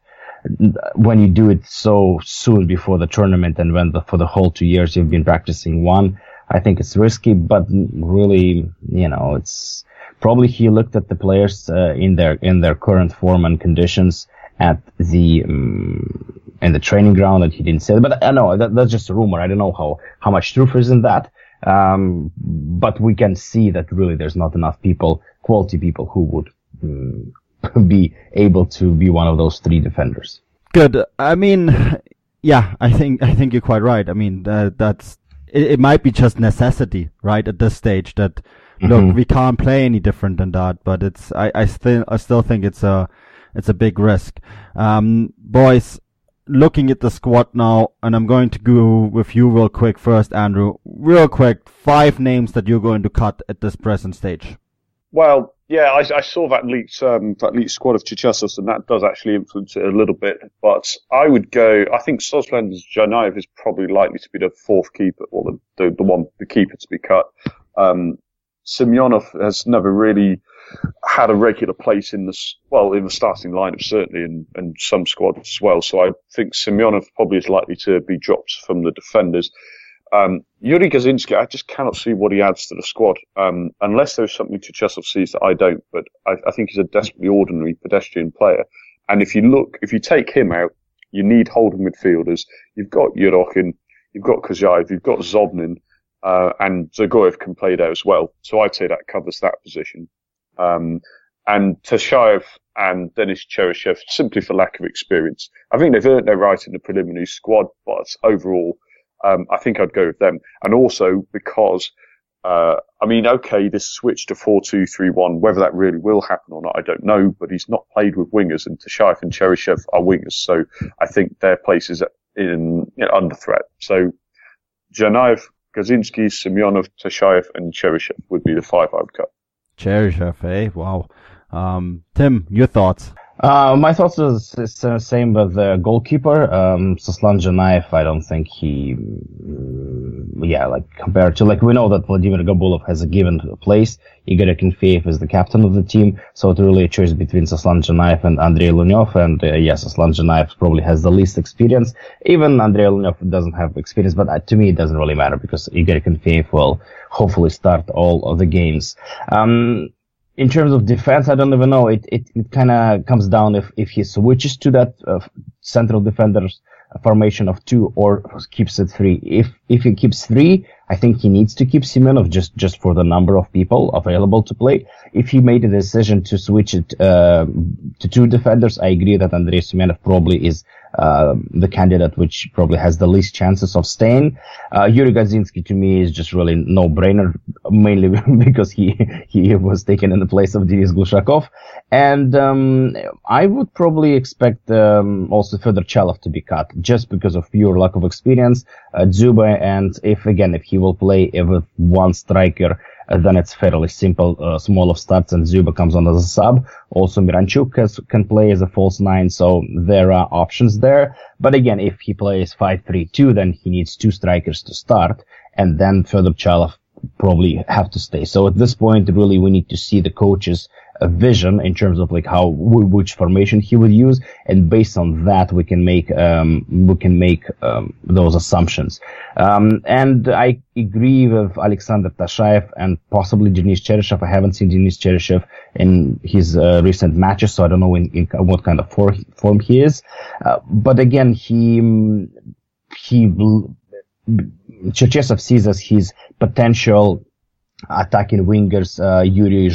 when 0.96 1.20
you 1.20 1.28
do 1.28 1.50
it 1.50 1.66
so 1.66 2.20
soon 2.24 2.68
before 2.68 2.98
the 2.98 3.08
tournament 3.08 3.60
and 3.60 3.74
when 3.74 3.92
the, 3.92 4.02
for 4.02 4.18
the 4.18 4.28
whole 4.28 4.52
two 4.52 4.66
years 4.66 4.96
you've 4.96 5.10
been 5.10 5.24
practicing 5.24 5.84
one, 5.84 6.20
I 6.50 6.60
think 6.60 6.80
it's 6.80 6.96
risky, 6.96 7.34
but 7.34 7.66
really, 7.70 8.70
you 8.90 9.10
know, 9.10 9.36
it's 9.36 9.84
probably 10.20 10.48
he 10.48 10.70
looked 10.70 10.96
at 10.96 11.10
the 11.10 11.16
players 11.16 11.70
uh, 11.70 11.94
in 11.94 12.16
their 12.16 12.34
in 12.34 12.62
their 12.62 12.76
current 12.76 13.14
form 13.14 13.46
and 13.46 13.60
conditions 13.60 14.28
at 14.60 14.82
the 14.98 15.44
um, 15.44 16.42
in 16.62 16.74
the 16.74 16.80
training 16.80 17.14
ground 17.14 17.44
and 17.44 17.54
he 17.54 17.64
didn't 17.64 17.84
say 17.84 17.94
that. 17.94 18.02
But 18.02 18.24
I 18.24 18.32
know 18.32 18.58
that, 18.58 18.74
that's 18.74 18.92
just 18.92 19.10
a 19.10 19.14
rumor. 19.14 19.42
I 19.42 19.48
don't 19.48 19.58
know 19.58 19.74
how 19.74 20.00
how 20.20 20.32
much 20.32 20.54
truth 20.54 20.76
is 20.76 20.90
in 20.90 21.02
that. 21.02 21.32
Um, 21.66 22.32
but 22.38 23.00
we 23.02 23.16
can 23.16 23.36
see 23.36 23.72
that 23.72 23.92
really 23.92 24.16
there's 24.16 24.36
not 24.36 24.54
enough 24.54 24.80
people, 24.82 25.24
quality 25.42 25.78
people 25.78 26.06
who 26.06 26.22
would 26.22 26.50
um, 26.84 27.34
be 27.88 28.16
able 28.34 28.66
to 28.66 28.94
be 28.94 29.10
one 29.10 29.28
of 29.28 29.38
those 29.38 29.60
three 29.60 29.80
defenders. 29.80 30.42
Good. 30.74 31.04
I 31.18 31.36
mean, 31.36 32.00
yeah, 32.42 32.76
I 32.80 32.92
think 32.92 33.24
I 33.24 33.34
think 33.34 33.54
you're 33.54 33.62
quite 33.62 33.82
right. 33.82 34.08
I 34.08 34.14
mean, 34.14 34.48
uh, 34.48 34.72
that's 34.76 35.18
it, 35.48 35.64
it, 35.72 35.80
might 35.80 36.04
be 36.04 36.12
just 36.12 36.40
necessity, 36.40 37.10
right? 37.22 37.48
At 37.48 37.60
this 37.60 37.76
stage, 37.76 38.16
that 38.16 38.36
mm-hmm. 38.36 38.88
look, 38.88 39.16
we 39.16 39.26
can't 39.26 39.58
play 39.58 39.86
any 39.86 40.00
different 40.00 40.38
than 40.38 40.52
that. 40.52 40.84
But 40.84 41.04
it's 41.04 41.32
I, 41.34 41.52
I 41.56 41.66
still 41.66 42.04
I 42.08 42.18
still 42.18 42.42
think 42.42 42.64
it's 42.64 42.84
a 42.84 43.10
it's 43.56 43.70
a 43.70 43.74
big 43.74 43.98
risk. 43.98 44.40
Um, 44.76 45.34
boys, 45.38 46.00
looking 46.48 46.92
at 46.92 47.00
the 47.00 47.10
squad 47.10 47.48
now, 47.54 47.90
and 48.04 48.16
I'm 48.16 48.28
going 48.28 48.50
to 48.52 48.60
go 48.60 49.02
with 49.02 49.36
you 49.36 49.50
real 49.50 49.70
quick 49.70 49.98
first, 49.98 50.34
Andrew. 50.34 50.76
Real 50.86 51.28
quick, 51.28 51.68
five 51.70 52.20
names 52.20 52.52
that 52.54 52.68
you're 52.68 52.80
going 52.80 53.04
to 53.04 53.10
cut 53.10 53.42
at 53.50 53.62
this 53.62 53.76
present 53.76 54.16
stage. 54.16 54.58
Well, 55.12 55.56
yeah, 55.70 55.92
I, 55.92 56.18
I 56.18 56.22
saw 56.22 56.48
that 56.50 56.66
leaked 56.66 57.02
um, 57.04 57.36
that 57.40 57.54
leaked 57.54 57.72
squad 57.72 57.96
of 57.96 58.04
Cherchesov, 58.04 58.58
and 58.58 58.68
that 58.68 58.88
does 58.88 59.04
actually 59.04 59.36
influence 59.36 59.76
it 59.76 59.84
a 59.84 59.90
little 59.90 60.16
bit. 60.16 60.38
But 60.62 60.88
I 61.12 61.28
would 61.28 61.52
go. 61.52 61.86
I 61.94 62.00
think 62.00 62.22
Sosland's 62.22 62.86
Dzhanaev 62.96 63.38
is 63.38 63.48
probably 63.56 63.88
likely 63.88 64.20
to 64.20 64.30
be 64.32 64.40
the 64.40 64.52
fourth 64.66 64.94
keeper, 64.94 65.26
or 65.32 65.44
the 65.44 65.60
the, 65.78 65.96
the 65.98 66.04
one 66.04 66.26
the 66.40 66.46
keeper 66.46 66.76
to 66.76 66.88
be 66.90 67.00
cut. 67.00 67.26
Um, 67.78 68.18
Semyonov 68.66 69.42
has 69.42 69.66
never 69.66 69.94
really 69.94 70.42
had 71.06 71.30
a 71.30 71.36
regular 71.36 71.74
place 71.74 72.14
in 72.14 72.26
the 72.26 72.38
well 72.70 72.94
in 72.94 73.06
the 73.06 73.10
starting 73.10 73.52
lineup 73.52 73.82
certainly, 73.82 74.24
and, 74.24 74.46
and 74.56 74.76
some 74.78 75.06
squads 75.06 75.40
as 75.40 75.60
well. 75.62 75.82
So 75.82 76.02
I 76.02 76.12
think 76.36 76.54
Semyonov 76.54 77.06
probably 77.16 77.38
is 77.38 77.50
likely 77.50 77.76
to 77.84 78.02
be 78.02 78.18
dropped 78.18 78.52
from 78.66 78.84
the 78.84 78.92
defenders. 78.92 79.52
Um, 80.14 80.42
Yuri 80.62 80.90
Gazinski, 80.90 81.38
I 81.38 81.46
just 81.46 81.68
cannot 81.68 81.96
see 81.96 82.14
what 82.14 82.32
he 82.32 82.42
adds 82.42 82.68
to 82.68 82.76
the 82.76 82.84
squad, 82.84 83.18
um, 83.36 83.72
unless 83.82 84.16
there's 84.16 84.34
something 84.34 84.60
to 84.62 84.74
Cherchesov 84.74 85.06
sees 85.06 85.34
that 85.34 85.44
I 85.44 85.54
don't. 85.54 85.84
But 85.92 86.06
I, 86.26 86.36
I, 86.48 86.52
think 86.52 86.70
he's 86.70 86.80
a 86.80 86.84
desperately 86.84 87.28
ordinary 87.28 87.74
pedestrian 87.76 88.32
player. 88.32 88.64
And 89.10 89.22
if 89.22 89.36
you 89.36 89.42
look, 89.42 89.78
if 89.82 89.92
you 89.92 90.00
take 90.00 90.32
him 90.32 90.52
out, 90.52 90.74
you 91.12 91.24
need 91.24 91.48
holding 91.48 91.80
midfielders. 91.80 92.46
You've 92.76 92.90
got 92.90 93.16
Yerokhin, 93.16 93.74
you've 94.14 94.24
got 94.24 94.44
Kuzyaev, 94.44 94.90
you've 94.90 95.04
got 95.04 95.20
Zobnin, 95.20 95.76
uh, 96.24 96.52
and 96.60 96.92
Dzagoev 96.92 97.40
can 97.40 97.56
play 97.56 97.76
there 97.76 97.92
as 97.92 98.04
well. 98.04 98.34
So 98.42 98.62
I'd 98.62 98.76
say 98.76 98.88
that 98.88 99.08
covers 99.08 99.40
that 99.42 99.62
position. 99.64 100.10
Um, 100.58 101.02
and 101.48 101.82
Tashayev 101.84 102.44
and 102.76 103.14
Denis 103.16 103.46
Cheryshev 103.46 103.98
simply 104.08 104.42
for 104.42 104.54
lack 104.54 104.80
of 104.80 104.86
experience. 104.86 105.50
I 105.72 105.78
think 105.78 105.94
they've 105.94 106.06
earned 106.06 106.28
their 106.28 106.38
right 106.38 106.62
in 106.66 106.74
the 106.74 106.80
preliminary 106.80 107.26
squad, 107.26 107.68
but 107.86 108.06
overall, 108.24 108.78
um, 109.24 109.46
I 109.52 109.58
think 109.58 109.80
I'd 109.80 109.94
go 109.94 110.08
with 110.08 110.20
them. 110.20 110.40
And 110.64 110.74
also 110.74 111.26
because, 111.34 111.92
uh, 112.44 112.76
I 113.02 113.06
mean, 113.06 113.28
okay, 113.28 113.70
this 113.70 113.90
switch 113.90 114.26
to 114.28 114.34
4-2-3-1, 114.34 115.40
whether 115.40 115.60
that 115.60 115.74
really 115.74 115.98
will 115.98 116.22
happen 116.22 116.54
or 116.54 116.62
not, 116.62 116.76
I 116.78 116.82
don't 116.82 117.04
know, 117.04 117.36
but 117.40 117.52
he's 117.52 117.68
not 117.70 117.86
played 117.94 118.16
with 118.16 118.32
wingers 118.32 118.66
and 118.66 118.80
Tashayev 118.80 119.22
and 119.22 119.32
Cheryshev 119.32 119.84
are 119.94 120.02
wingers. 120.02 120.34
So 120.34 120.66
I 121.00 121.08
think 121.08 121.40
their 121.40 121.58
place 121.58 121.90
is 121.90 122.04
in, 122.36 122.92
you 122.96 123.06
know, 123.06 123.12
under 123.14 123.36
threat. 123.36 123.64
So 123.80 124.12
Dzhanaev, 124.94 125.42
Gazinski, 125.76 126.28
Semyonov, 126.28 126.90
Tashayev 127.04 127.46
and 127.56 127.74
Cheryshev 127.74 128.18
would 128.30 128.44
be 128.44 128.54
the 128.54 128.62
five 128.62 128.90
I 128.94 128.98
would 128.98 129.14
cut. 129.14 129.32
Cheryshev, 129.78 130.44
eh? 130.44 130.70
Wow. 130.74 131.10
Um, 131.52 132.04
Tim, 132.16 132.48
your 132.50 132.68
thoughts? 132.68 133.12
Uh, 133.40 133.76
my 133.76 133.94
thoughts 133.94 134.18
is 134.18 134.52
the 134.82 134.98
same 134.98 135.34
with 135.34 135.54
the 135.54 135.78
goalkeeper. 135.78 136.52
Um, 136.52 136.96
Soslan 136.96 137.40
Dzhanaev, 137.40 137.94
I 137.94 138.04
don't 138.04 138.24
think 138.24 138.48
he, 138.48 138.96
mm, 138.96 140.50
yeah, 140.50 140.66
like 140.66 140.90
compared 140.96 141.36
to, 141.36 141.46
like 141.46 141.62
we 141.62 141.74
know 141.74 141.88
that 141.90 142.08
Vladimir 142.08 142.40
Gabulov 142.40 142.86
has 142.88 143.04
a 143.04 143.08
given 143.08 143.40
place. 143.62 144.00
Igor 144.26 144.48
Akinfeev 144.48 145.06
is 145.06 145.20
the 145.20 145.28
captain 145.28 145.64
of 145.64 145.76
the 145.76 145.84
team. 145.84 146.20
So 146.34 146.50
it's 146.50 146.60
really 146.60 146.86
a 146.86 146.88
choice 146.88 147.14
between 147.14 147.44
Soslan 147.44 147.84
Dzhanaev 147.84 148.24
and 148.24 148.40
Andrei 148.40 148.70
Lunyov. 148.70 149.16
And 149.16 149.44
uh, 149.44 149.54
yes, 149.54 149.86
Soslan 149.86 150.16
Dzhanaev 150.16 150.58
probably 150.58 150.82
has 150.82 151.04
the 151.04 151.12
least 151.12 151.38
experience. 151.38 151.94
Even 152.26 152.60
Andrei 152.60 152.86
Lunyov 152.86 153.18
doesn't 153.30 153.54
have 153.54 153.78
experience, 153.78 154.16
but 154.16 154.30
uh, 154.30 154.40
to 154.40 154.56
me 154.56 154.70
it 154.70 154.76
doesn't 154.76 154.98
really 154.98 155.16
matter 155.16 155.38
because 155.38 155.70
Igor 155.74 156.00
Akinfeev 156.00 156.52
will 156.52 156.82
hopefully 157.12 157.52
start 157.52 157.88
all 157.92 158.26
of 158.26 158.40
the 158.40 158.48
games. 158.48 158.96
Um, 159.32 159.90
in 160.38 160.50
terms 160.50 160.72
of 160.72 160.86
defense, 160.86 161.28
I 161.30 161.36
don't 161.36 161.54
even 161.54 161.70
know. 161.70 161.88
It 161.88 162.06
it, 162.12 162.30
it 162.36 162.52
kind 162.52 162.72
of 162.72 163.06
comes 163.06 163.28
down 163.28 163.56
if 163.56 163.72
if 163.76 163.90
he 163.90 164.04
switches 164.04 164.58
to 164.58 164.72
that 164.72 164.94
uh, 165.06 165.20
central 165.62 166.00
defenders 166.00 166.62
formation 167.04 167.50
of 167.50 167.64
two 167.66 167.92
or 167.96 168.22
keeps 168.52 168.80
it 168.80 168.88
three. 168.88 169.20
If 169.24 169.48
if 169.70 169.84
he 169.84 169.94
keeps 169.94 170.26
three, 170.26 170.66
I 170.90 170.96
think 170.96 171.18
he 171.18 171.30
needs 171.30 171.54
to 171.56 171.66
keep 171.66 171.84
Semenov 171.84 172.30
just 172.30 172.56
just 172.56 172.82
for 172.82 172.94
the 172.94 173.04
number 173.04 173.38
of 173.38 173.52
people 173.52 173.92
available 173.94 174.42
to 174.44 174.54
play. 174.54 174.86
If 175.14 175.30
he 175.30 175.40
made 175.42 175.66
a 175.66 175.68
decision 175.68 176.24
to 176.24 176.38
switch 176.38 176.74
it 176.74 177.00
uh, 177.00 177.46
to 178.00 178.08
two 178.08 178.28
defenders, 178.28 178.80
I 178.80 178.88
agree 178.88 179.18
that 179.18 179.34
Andrei 179.34 179.60
Semenov 179.60 180.02
probably 180.04 180.46
is 180.46 180.64
uh, 180.98 181.36
the 181.52 181.68
candidate 181.68 182.18
which 182.18 182.50
probably 182.54 182.78
has 182.78 182.98
the 182.98 183.08
least 183.08 183.36
chances 183.36 183.76
of 183.76 183.86
staying. 183.86 184.38
Uh, 184.76 184.86
Yuri 184.86 185.14
Gazinski 185.14 185.64
to 185.66 185.74
me 185.74 186.02
is 186.02 186.12
just 186.12 186.34
really 186.34 186.56
no 186.56 186.90
brainer, 186.90 187.38
mainly 187.70 188.10
because 188.44 188.72
he 188.72 188.98
he 189.28 189.56
was 189.56 189.84
taken 189.84 190.12
in 190.12 190.20
the 190.20 190.26
place 190.26 190.56
of 190.56 190.68
Denis 190.68 190.92
Glushakov, 190.92 191.50
and 191.92 192.36
um, 192.36 192.96
I 193.28 193.46
would 193.46 193.74
probably 193.74 194.14
expect 194.14 194.72
um, 194.72 195.32
also 195.32 195.58
Fedor 195.58 195.82
Chalov 195.82 196.22
to 196.22 196.30
be 196.30 196.42
cut 196.42 196.72
just 196.82 197.10
because 197.10 197.36
of 197.36 197.52
pure 197.52 197.78
lack 197.78 197.96
of 197.96 198.04
experience. 198.04 198.66
Uh, 198.94 199.02
Dzyuba 199.02 199.62
and 199.62 199.98
if 200.04 200.26
again 200.26 200.56
if 200.56 200.64
he 200.64 200.77
will 200.78 200.94
play 200.96 201.30
with 201.34 201.66
one 201.78 202.14
striker 202.14 202.80
then 203.10 203.38
it's 203.38 203.54
fairly 203.54 203.88
simple, 203.88 204.36
uh, 204.40 204.58
Smolov 204.58 204.98
starts 204.98 205.32
and 205.32 205.46
Dzyuba 205.46 205.76
comes 205.76 205.96
on 205.96 206.08
as 206.08 206.18
a 206.18 206.28
sub. 206.28 206.68
Also 206.90 207.22
Miranchuk 207.22 207.78
has, 207.78 208.00
can 208.10 208.26
play 208.26 208.52
as 208.52 208.62
a 208.62 208.68
false 208.68 209.00
nine, 209.00 209.30
so 209.30 209.64
there 209.76 210.12
are 210.12 210.28
options 210.32 210.80
there. 210.80 211.16
But 211.40 211.56
again, 211.56 211.80
if 211.80 212.00
he 212.02 212.14
plays 212.14 212.54
5-3-2, 212.54 213.34
then 213.34 213.54
he 213.54 213.70
needs 213.70 213.96
two 213.96 214.12
strikers 214.12 214.62
to 214.64 214.74
start, 214.74 215.24
and 215.54 215.80
then 215.80 216.04
Fedor 216.04 216.32
Chalov 216.32 216.74
probably 217.18 217.64
have 217.68 217.90
to 217.92 218.00
stay. 218.00 218.26
So 218.26 218.48
at 218.48 218.56
this 218.56 218.76
point, 218.76 219.10
really, 219.10 219.38
we 219.38 219.52
need 219.52 219.70
to 219.70 219.78
see 219.78 220.02
the 220.02 220.10
coaches 220.10 220.68
a 221.02 221.08
vision 221.08 221.60
in 221.60 221.74
terms 221.74 222.00
of 222.00 222.12
like 222.12 222.26
how 222.26 222.48
which 222.48 223.16
formation 223.16 223.60
he 223.60 223.76
would 223.76 223.94
use, 223.94 224.20
and 224.46 224.70
based 224.70 224.98
on 224.98 225.26
that 225.26 225.52
we 225.52 225.64
can 225.64 225.84
make 225.84 226.12
um, 226.12 226.66
we 226.70 226.96
can 226.96 227.20
make 227.20 227.46
um, 227.62 227.94
those 228.04 228.36
assumptions. 228.36 229.00
Um, 229.38 229.82
and 229.86 230.28
I 230.28 230.62
agree 230.76 231.28
with 231.28 231.58
Alexander 231.58 232.10
Tashayev 232.10 232.70
and 232.78 232.98
possibly 233.10 233.50
Denis 233.50 233.82
Cheryshev. 233.82 234.22
I 234.24 234.28
haven't 234.28 234.54
seen 234.54 234.70
Denis 234.70 234.98
Cheryshev 234.98 235.46
in 235.76 236.20
his 236.24 236.58
uh, 236.58 236.82
recent 236.84 237.16
matches, 237.16 237.54
so 237.54 237.66
I 237.66 237.68
don't 237.68 237.80
know 237.80 237.96
in, 237.96 238.10
in 238.12 238.26
what 238.46 238.64
kind 238.64 238.80
of 238.80 238.92
form, 238.92 239.26
form 239.36 239.60
he 239.60 239.82
is. 239.82 240.02
Uh, 240.44 240.60
but 240.66 241.00
again, 241.00 241.34
he 241.34 241.82
he 242.96 243.32
Cherchesov 244.90 245.40
sees 245.40 245.68
as 245.68 245.80
his 245.80 246.14
potential 246.40 247.26
attacking 247.90 248.46
wingers 248.46 249.00
uh, 249.00 249.22
Yuri 249.22 249.70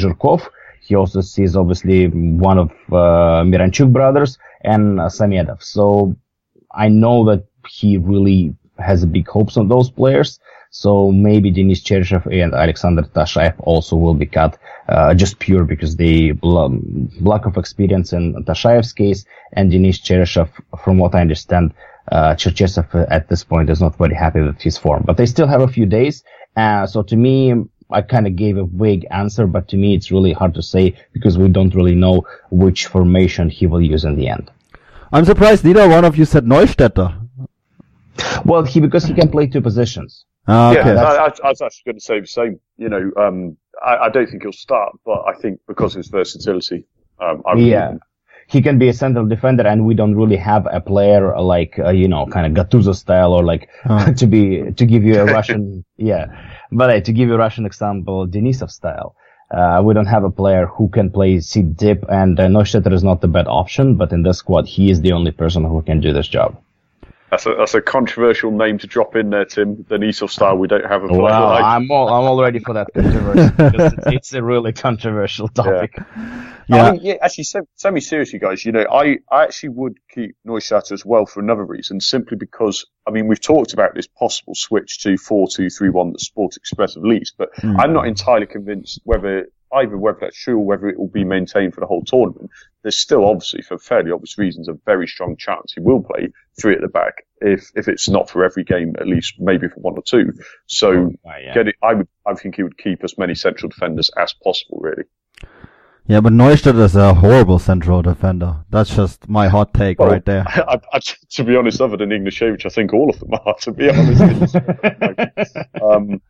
he 0.85 0.95
also 0.95 1.21
sees 1.21 1.55
obviously 1.55 2.07
one 2.07 2.57
of 2.57 2.71
uh, 2.91 3.43
Miranchuk 3.43 3.91
brothers 3.91 4.37
and 4.63 4.99
uh, 4.99 5.05
Samedov. 5.05 5.63
So 5.63 6.15
I 6.71 6.89
know 6.89 7.25
that 7.25 7.45
he 7.69 7.97
really 7.97 8.55
has 8.79 9.05
big 9.05 9.27
hopes 9.27 9.57
on 9.57 9.67
those 9.67 9.89
players. 9.89 10.39
So 10.71 11.11
maybe 11.11 11.51
Denis 11.51 11.83
Cheryshev 11.83 12.25
and 12.25 12.53
Alexander 12.53 13.03
Tashayev 13.03 13.53
also 13.59 13.95
will 13.95 14.15
be 14.15 14.25
cut, 14.25 14.57
uh, 14.89 15.13
just 15.13 15.37
pure 15.37 15.65
because 15.65 15.95
they 15.95 16.33
lack 16.41 17.45
of 17.45 17.57
experience 17.57 18.11
in 18.11 18.33
Tashayev's 18.45 18.91
case 18.91 19.23
and 19.53 19.69
Denis 19.69 20.01
Cheryshev, 20.01 20.49
from 20.83 20.97
what 20.97 21.13
I 21.13 21.21
understand, 21.21 21.73
uh, 22.11 22.35
at 23.09 23.29
this 23.29 23.43
point 23.43 23.69
is 23.69 23.81
not 23.81 23.97
very 23.97 24.15
happy 24.15 24.41
with 24.41 24.59
his 24.59 24.77
form, 24.77 25.03
but 25.05 25.15
they 25.15 25.27
still 25.27 25.47
have 25.47 25.61
a 25.61 25.67
few 25.67 25.85
days. 25.85 26.23
Uh, 26.55 26.85
so 26.87 27.03
to 27.03 27.15
me, 27.15 27.53
I 27.91 28.01
kind 28.01 28.27
of 28.27 28.35
gave 28.35 28.57
a 28.57 28.65
vague 28.65 29.05
answer, 29.11 29.47
but 29.47 29.67
to 29.69 29.77
me 29.77 29.95
it's 29.95 30.11
really 30.11 30.33
hard 30.33 30.53
to 30.55 30.61
say 30.61 30.95
because 31.11 31.37
we 31.37 31.47
don't 31.47 31.75
really 31.75 31.95
know 31.95 32.25
which 32.49 32.87
formation 32.87 33.49
he 33.49 33.67
will 33.67 33.81
use 33.81 34.05
in 34.05 34.15
the 34.15 34.27
end. 34.27 34.51
I'm 35.11 35.25
surprised 35.25 35.63
neither 35.63 35.87
one 35.87 36.05
of 36.05 36.17
you 36.17 36.25
said 36.25 36.45
Neustädter. 36.45 37.19
Well, 38.45 38.63
he 38.63 38.79
because 38.79 39.05
he 39.05 39.13
can 39.13 39.29
play 39.29 39.47
two 39.47 39.61
positions. 39.61 40.25
Ah, 40.47 40.71
okay. 40.71 40.93
Yeah, 40.93 41.03
I, 41.03 41.25
I, 41.25 41.49
was 41.49 41.61
actually 41.61 41.83
going 41.85 41.95
to 41.95 42.01
say 42.01 42.19
the 42.19 42.27
same. 42.27 42.59
You 42.77 42.89
know, 42.89 43.11
um, 43.17 43.57
I, 43.83 43.97
I, 43.97 44.09
don't 44.09 44.29
think 44.29 44.43
he'll 44.43 44.51
start, 44.51 44.93
but 45.05 45.23
I 45.25 45.33
think 45.35 45.59
because 45.67 45.93
of 45.95 45.99
his 45.99 46.09
versatility, 46.09 46.85
um, 47.19 47.41
yeah. 47.57 47.93
He 48.53 48.61
can 48.61 48.77
be 48.77 48.87
a 48.87 48.93
central 48.93 49.25
defender, 49.25 49.65
and 49.65 49.83
we 49.85 49.95
don't 49.95 50.15
really 50.15 50.37
have 50.37 50.67
a 50.71 50.79
player 50.79 51.35
like 51.41 51.79
uh, 51.79 51.89
you 51.89 52.07
know, 52.07 52.27
kind 52.27 52.45
of 52.45 52.53
Gattuso 52.53 52.95
style, 52.95 53.33
or 53.33 53.43
like 53.43 53.67
oh. 53.89 54.13
to 54.21 54.27
be 54.27 54.71
to 54.71 54.85
give 54.85 55.03
you 55.03 55.19
a 55.21 55.25
Russian, 55.25 55.83
yeah. 55.97 56.25
But 56.71 56.89
uh, 56.89 57.01
to 57.01 57.11
give 57.11 57.29
you 57.29 57.33
a 57.33 57.37
Russian 57.39 57.65
example, 57.65 58.27
Denisov 58.27 58.69
style. 58.69 59.15
Uh, 59.49 59.81
we 59.83 59.93
don't 59.93 60.07
have 60.07 60.23
a 60.23 60.31
player 60.31 60.65
who 60.65 60.89
can 60.89 61.11
play 61.11 61.39
seat 61.39 61.75
dip, 61.77 62.05
and 62.09 62.39
uh, 62.39 62.47
Neustädter 62.47 62.93
is 62.93 63.03
not 63.03 63.21
the 63.21 63.27
bad 63.27 63.47
option, 63.47 63.95
but 63.95 64.11
in 64.11 64.23
this 64.23 64.37
squad, 64.37 64.67
he 64.67 64.89
is 64.89 65.01
the 65.01 65.11
only 65.11 65.31
person 65.31 65.63
who 65.63 65.81
can 65.81 65.99
do 65.99 66.13
this 66.13 66.27
job. 66.27 66.55
That's 67.33 67.47
a, 67.47 67.55
that's 67.57 67.73
a 67.73 67.81
controversial 67.81 68.51
name 68.51 68.77
to 68.77 68.85
drop 68.85 69.15
in 69.15 69.31
there, 69.31 69.45
Tim. 69.45 69.77
Denisov 69.85 70.29
style, 70.29 70.55
we 70.55 70.67
don't 70.67 70.85
have 70.85 71.03
a 71.03 71.07
player 71.07 71.21
Well, 71.21 71.45
like. 71.49 71.63
I'm 71.63 71.89
all 71.89 72.07
I'm 72.07 72.25
all 72.25 72.39
ready 72.39 72.59
for 72.59 72.73
that 72.73 72.93
controversy 72.93 73.49
because 73.49 73.93
it's, 73.93 74.07
it's 74.07 74.33
a 74.33 74.43
really 74.43 74.71
controversial 74.87 75.47
topic. 75.47 75.95
Yeah. 75.97 76.52
I 76.71 76.91
mean, 76.91 77.01
yeah, 77.03 77.15
actually, 77.21 77.45
semi, 77.75 77.99
seriously, 78.01 78.39
guys. 78.39 78.65
You 78.65 78.71
know, 78.71 78.85
I, 78.91 79.17
I 79.31 79.43
actually 79.43 79.69
would 79.69 79.97
keep 80.09 80.35
Neustädter 80.47 80.91
as 80.91 81.05
well 81.05 81.25
for 81.25 81.39
another 81.39 81.65
reason, 81.65 81.99
simply 81.99 82.37
because 82.37 82.85
I 83.07 83.11
mean 83.11 83.27
we've 83.27 83.41
talked 83.41 83.73
about 83.73 83.95
this 83.95 84.07
possible 84.07 84.55
switch 84.55 85.01
to 85.03 85.17
four 85.17 85.47
two 85.47 85.69
three 85.69 85.89
one 85.89 86.11
that 86.11 86.21
Sport 86.21 86.55
Express 86.57 86.95
have 86.95 87.03
leased, 87.03 87.35
but 87.37 87.49
Hmm. 87.57 87.79
I'm 87.79 87.93
not 87.93 88.07
entirely 88.07 88.45
convinced 88.45 89.01
whether 89.03 89.47
either 89.73 89.97
whether 89.97 90.19
that's 90.21 90.37
true 90.37 90.57
or 90.57 90.65
whether 90.65 90.87
it 90.87 90.99
will 90.99 91.07
be 91.07 91.23
maintained 91.23 91.73
for 91.73 91.79
the 91.81 91.87
whole 91.87 92.03
tournament. 92.03 92.51
There's 92.83 92.97
still 92.97 93.25
obviously, 93.25 93.61
for 93.61 93.77
fairly 93.79 94.11
obvious 94.11 94.37
reasons, 94.37 94.67
a 94.67 94.73
very 94.85 95.07
strong 95.07 95.35
chance 95.37 95.73
he 95.73 95.79
will 95.81 96.03
play 96.03 96.29
three 96.59 96.75
at 96.75 96.81
the 96.81 96.87
back. 96.87 97.25
If 97.41 97.71
if 97.75 97.87
it's 97.87 98.07
not 98.09 98.29
for 98.29 98.43
every 98.43 98.63
game, 98.63 98.95
at 98.99 99.07
least 99.07 99.35
maybe 99.39 99.67
for 99.67 99.79
one 99.79 99.95
or 99.95 100.03
two. 100.03 100.33
So 100.67 100.91
Right, 101.25 101.45
yeah. 101.45 101.53
get 101.53 101.67
it. 101.69 101.75
I 101.81 101.93
would. 101.95 102.07
I 102.25 102.33
think 102.35 102.55
he 102.55 102.63
would 102.63 102.77
keep 102.77 103.03
as 103.03 103.17
many 103.17 103.35
central 103.35 103.69
defenders 103.69 104.09
as 104.17 104.33
possible. 104.33 104.79
Really. 104.81 105.03
Yeah, 106.05 106.19
but 106.19 106.33
Neustadt 106.33 106.77
is 106.79 106.95
a 106.97 107.13
horrible 107.13 107.59
central 107.59 108.01
defender. 108.01 108.57
That's 108.69 108.93
just 108.93 109.29
my 109.29 109.47
hot 109.47 109.73
take 109.73 109.99
Well, 109.99 110.09
right 110.09 110.25
there. 110.25 110.43
I, 110.47 110.79
I, 110.91 110.99
to 110.99 111.43
be 111.43 111.55
honest, 111.55 111.79
other 111.79 111.95
than 111.95 112.09
Ignashevich, 112.09 112.65
I 112.65 112.69
think 112.69 112.93
all 112.93 113.09
of 113.09 113.19
them 113.19 113.33
are. 113.33 113.55
To 113.61 113.71
be 113.71 113.89
honest, 113.89 114.55
um, 115.81 116.21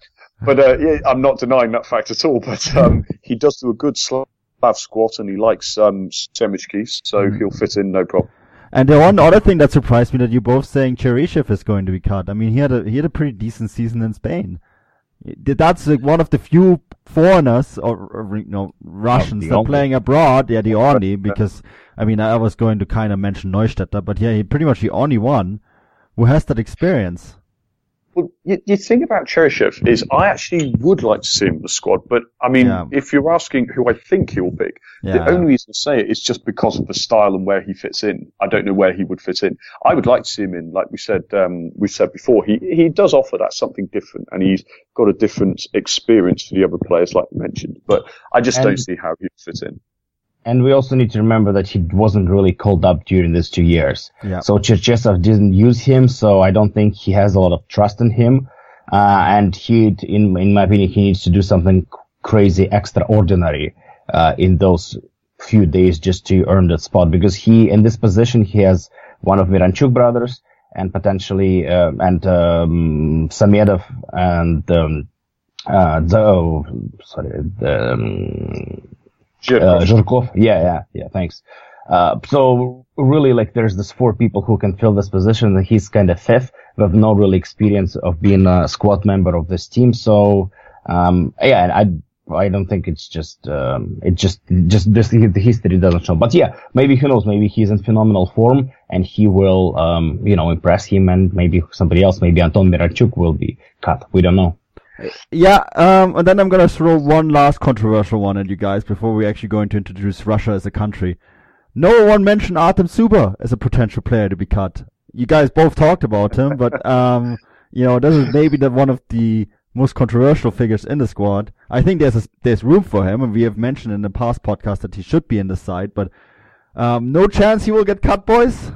but 0.45 0.59
uh, 0.59 0.77
yeah, 0.77 0.99
I'm 1.07 1.21
not 1.21 1.39
denying 1.39 1.71
that 1.71 1.85
fact 1.85 2.11
at 2.11 2.23
all. 2.23 2.39
But 2.45 2.75
um, 2.77 3.03
he 3.23 3.35
does 3.35 3.57
do 3.57 3.69
a 3.71 3.73
good 3.73 3.97
Slav 3.97 4.27
squat, 4.73 5.17
and 5.17 5.27
he 5.29 5.37
likes 5.37 5.77
um, 5.77 6.09
Semichki, 6.09 6.87
so 7.03 7.27
Hmm. 7.27 7.37
he'll 7.37 7.49
fit 7.51 7.75
in 7.75 7.91
no 7.91 8.05
problem. 8.05 8.31
And 8.71 8.89
the 8.89 8.99
one 8.99 9.19
other 9.19 9.39
thing 9.39 9.57
that 9.59 9.71
surprised 9.71 10.13
me 10.13 10.19
that 10.19 10.31
you're 10.31 10.41
both 10.41 10.65
saying 10.65 10.95
Cheryshev 10.97 11.49
is 11.51 11.63
going 11.63 11.85
to 11.85 11.91
be 11.91 11.99
cut. 11.99 12.29
I 12.29 12.33
mean, 12.33 12.49
he 12.53 12.59
had 12.59 12.71
a 12.71 12.83
he 12.87 12.95
had 12.97 13.05
a 13.05 13.09
pretty 13.09 13.31
decent 13.31 13.71
season 13.71 14.01
in 14.03 14.13
Spain. 14.13 14.59
That's 15.25 15.87
like 15.87 16.01
one 16.01 16.19
of 16.19 16.29
the 16.29 16.37
few 16.37 16.81
foreigners 17.05 17.77
or, 17.77 17.97
or 18.07 18.37
you 18.37 18.45
know 18.45 18.73
Russians 18.83 19.43
the 19.43 19.49
that 19.49 19.55
are 19.55 19.63
playing 19.63 19.93
abroad. 19.93 20.49
Yeah, 20.49 20.61
the 20.61 20.75
only 20.75 21.15
because 21.15 21.61
I 21.97 22.05
mean 22.05 22.19
I 22.19 22.35
was 22.35 22.55
going 22.55 22.79
to 22.79 22.85
kind 22.85 23.13
of 23.13 23.19
mention 23.19 23.51
Neustädter, 23.51 24.03
but 24.03 24.19
yeah, 24.19 24.33
he 24.33 24.43
pretty 24.43 24.65
much 24.65 24.81
the 24.81 24.89
only 24.89 25.17
one 25.17 25.61
who 26.15 26.25
has 26.25 26.45
that 26.45 26.59
experience. 26.59 27.35
Well, 28.15 28.29
you, 28.43 28.59
you 28.65 28.77
think 28.77 29.03
about 29.03 29.25
Cheryshev 29.27 29.87
is 29.87 30.03
I 30.11 30.27
actually 30.27 30.75
would 30.79 31.01
like 31.03 31.21
to 31.21 31.27
see 31.27 31.45
him 31.47 31.55
in 31.55 31.61
the 31.63 31.69
squad, 31.69 32.01
but 32.07 32.23
I 32.41 32.49
mean, 32.49 32.67
Yeah. 32.67 32.85
if 32.91 33.11
you're 33.11 33.33
asking 33.33 33.69
who 33.73 33.89
I 33.89 33.93
think 33.93 34.31
he'll 34.31 34.51
pick, 34.51 34.77
Yeah. 35.01 35.13
the 35.13 35.31
only 35.31 35.47
reason 35.47 35.73
to 35.73 35.79
say 35.79 35.99
it 35.99 36.09
is 36.09 36.19
just 36.21 36.45
because 36.45 36.79
of 36.79 36.87
the 36.87 36.93
style 36.93 37.33
and 37.35 37.45
where 37.45 37.61
he 37.61 37.73
fits 37.73 38.03
in. 38.03 38.31
I 38.39 38.47
don't 38.47 38.65
know 38.65 38.73
where 38.73 38.93
he 38.93 39.03
would 39.03 39.21
fit 39.21 39.41
in. 39.43 39.57
I 39.85 39.93
would 39.95 40.05
like 40.05 40.23
to 40.23 40.29
see 40.29 40.43
him 40.43 40.53
in, 40.53 40.71
like 40.71 40.91
we 40.91 40.97
said, 40.97 41.23
um, 41.33 41.71
we 41.75 41.87
said 41.87 42.13
before, 42.13 42.45
he, 42.45 42.59
he 42.61 42.89
does 42.89 43.13
offer 43.13 43.37
that 43.39 43.53
something 43.53 43.87
different 43.91 44.27
and 44.31 44.43
he's 44.43 44.63
got 44.95 45.09
a 45.09 45.13
different 45.13 45.65
experience 45.73 46.43
for 46.47 46.55
the 46.55 46.63
other 46.63 46.77
players, 46.85 47.13
like 47.13 47.25
you 47.31 47.39
mentioned, 47.39 47.77
but 47.87 48.03
I 48.33 48.41
just 48.41 48.57
And- 48.59 48.65
don't 48.67 48.77
see 48.79 48.95
how 48.95 49.15
he'd 49.19 49.29
fit 49.37 49.61
in. 49.63 49.79
And 50.45 50.63
we 50.63 50.71
also 50.73 50.95
need 50.95 51.11
to 51.11 51.19
remember 51.19 51.53
that 51.53 51.67
he 51.67 51.79
wasn't 51.79 52.29
really 52.29 52.51
called 52.51 52.83
up 52.83 53.05
during 53.05 53.33
these 53.33 53.49
two 53.49 53.63
years. 53.63 54.11
Yeah. 54.23 54.41
So 54.41 54.57
Cherchesov 54.57 55.21
didn't 55.21 55.53
use 55.53 55.79
him, 55.79 56.07
so 56.07 56.41
I 56.41 56.51
don't 56.51 56.73
think 56.73 56.95
he 56.95 57.11
has 57.13 57.35
a 57.35 57.39
lot 57.39 57.53
of 57.53 57.67
trust 57.67 58.01
in 58.01 58.11
him. 58.11 58.49
Uh, 58.91 59.23
and 59.27 59.55
he, 59.55 59.87
in, 60.03 60.37
in 60.37 60.53
my 60.53 60.63
opinion, 60.63 60.89
he 60.89 61.03
needs 61.03 61.23
to 61.23 61.29
do 61.29 61.41
something 61.41 61.87
crazy, 62.21 62.67
extraordinary, 62.71 63.75
uh, 64.13 64.35
in 64.37 64.57
those 64.57 64.97
few 65.39 65.65
days 65.65 65.99
just 65.99 66.25
to 66.27 66.43
earn 66.47 66.67
that 66.67 66.81
spot 66.81 67.11
because 67.11 67.35
he, 67.35 67.69
in 67.69 67.83
this 67.83 67.97
position, 67.97 68.43
he 68.43 68.59
has 68.59 68.89
one 69.21 69.39
of 69.39 69.47
Miranchuk 69.47 69.93
brothers 69.93 70.41
and 70.75 70.91
potentially, 70.91 71.67
uh, 71.67 71.91
and, 71.99 72.25
um, 72.25 73.29
Samedov 73.29 73.83
and, 74.11 74.69
um, 74.71 75.07
uh, 75.65 76.01
the, 76.01 76.17
oh, 76.19 76.65
sorry, 77.03 77.29
the, 77.59 77.93
um, 77.93 78.95
uh, 79.51 79.81
Zhirkov. 79.81 80.31
Yeah, 80.35 80.61
yeah, 80.61 80.83
yeah. 80.93 81.07
Thanks. 81.11 81.43
Uh, 81.89 82.17
so 82.27 82.85
really, 82.97 83.33
like, 83.33 83.53
there's 83.53 83.75
this 83.75 83.91
four 83.91 84.13
people 84.13 84.41
who 84.41 84.57
can 84.57 84.77
fill 84.77 84.93
this 84.93 85.09
position, 85.09 85.55
and 85.55 85.65
he's 85.65 85.89
kind 85.89 86.09
of 86.09 86.19
fifth 86.19 86.51
with 86.77 86.93
no 86.93 87.13
really 87.13 87.37
experience 87.37 87.95
of 87.97 88.21
being 88.21 88.47
a 88.47 88.67
squad 88.67 89.05
member 89.05 89.35
of 89.35 89.47
this 89.47 89.67
team. 89.67 89.93
So, 89.93 90.49
um, 90.87 91.33
yeah, 91.41 91.71
I, 91.75 91.91
I 92.33 92.47
don't 92.47 92.67
think 92.67 92.87
it's 92.87 93.09
just, 93.09 93.47
um, 93.49 93.99
it 94.01 94.15
just, 94.15 94.39
just 94.67 94.93
this, 94.93 95.09
the 95.09 95.41
history 95.41 95.77
doesn't 95.77 96.05
show. 96.05 96.15
But 96.15 96.33
yeah, 96.33 96.55
maybe 96.73 96.95
who 96.95 97.09
knows? 97.09 97.25
Maybe 97.25 97.49
he's 97.49 97.69
in 97.69 97.83
phenomenal 97.83 98.27
form, 98.27 98.71
and 98.89 99.05
he 99.05 99.27
will, 99.27 99.77
um, 99.77 100.25
you 100.25 100.37
know, 100.37 100.51
impress 100.51 100.85
him, 100.85 101.09
and 101.09 101.33
maybe 101.33 101.63
somebody 101.71 102.01
else, 102.01 102.21
maybe 102.21 102.39
Anton 102.39 102.69
Miranchuk 102.69 103.17
will 103.17 103.33
be 103.33 103.57
cut. 103.81 104.07
We 104.13 104.21
don't 104.21 104.37
know. 104.37 104.57
Yeah, 105.31 105.63
um, 105.75 106.15
and 106.15 106.27
then 106.27 106.39
I'm 106.39 106.49
gonna 106.49 106.69
throw 106.69 106.97
one 106.97 107.29
last 107.29 107.59
controversial 107.59 108.21
one 108.21 108.37
at 108.37 108.49
you 108.49 108.55
guys 108.55 108.83
before 108.83 109.13
we 109.13 109.25
actually 109.25 109.49
going 109.49 109.69
to 109.69 109.77
introduce 109.77 110.25
Russia 110.25 110.51
as 110.51 110.65
a 110.65 110.71
country. 110.71 111.17
No 111.75 112.05
one 112.05 112.23
mentioned 112.23 112.57
Artem 112.57 112.87
Dzyuba 112.87 113.35
as 113.39 113.51
a 113.51 113.57
potential 113.57 114.01
player 114.01 114.29
to 114.29 114.35
be 114.35 114.45
cut. 114.45 114.83
You 115.13 115.25
guys 115.25 115.49
both 115.49 115.75
talked 115.75 116.03
about 116.03 116.35
him, 116.35 116.57
but 116.57 116.85
um, 116.89 117.37
you 117.71 117.85
know, 117.85 117.99
this 117.99 118.15
is 118.15 118.33
maybe 118.33 118.57
the 118.57 118.69
one 118.69 118.89
of 118.89 119.01
the 119.09 119.47
most 119.73 119.95
controversial 119.95 120.51
figures 120.51 120.85
in 120.85 120.99
the 120.99 121.07
squad. 121.07 121.51
I 121.69 121.81
think 121.81 121.99
there's 121.99 122.15
a, 122.15 122.23
there's 122.43 122.63
room 122.63 122.83
for 122.83 123.07
him, 123.07 123.21
and 123.21 123.33
we 123.33 123.41
have 123.43 123.57
mentioned 123.57 123.93
in 123.93 124.01
the 124.01 124.09
past 124.09 124.43
podcast 124.43 124.79
that 124.79 124.95
he 124.95 125.01
should 125.01 125.27
be 125.27 125.39
in 125.39 125.47
the 125.47 125.55
side, 125.55 125.93
but 125.95 126.11
um, 126.75 127.11
no 127.11 127.27
chance 127.27 127.65
he 127.65 127.71
will 127.71 127.83
get 127.83 128.01
cut, 128.01 128.25
boys. 128.25 128.71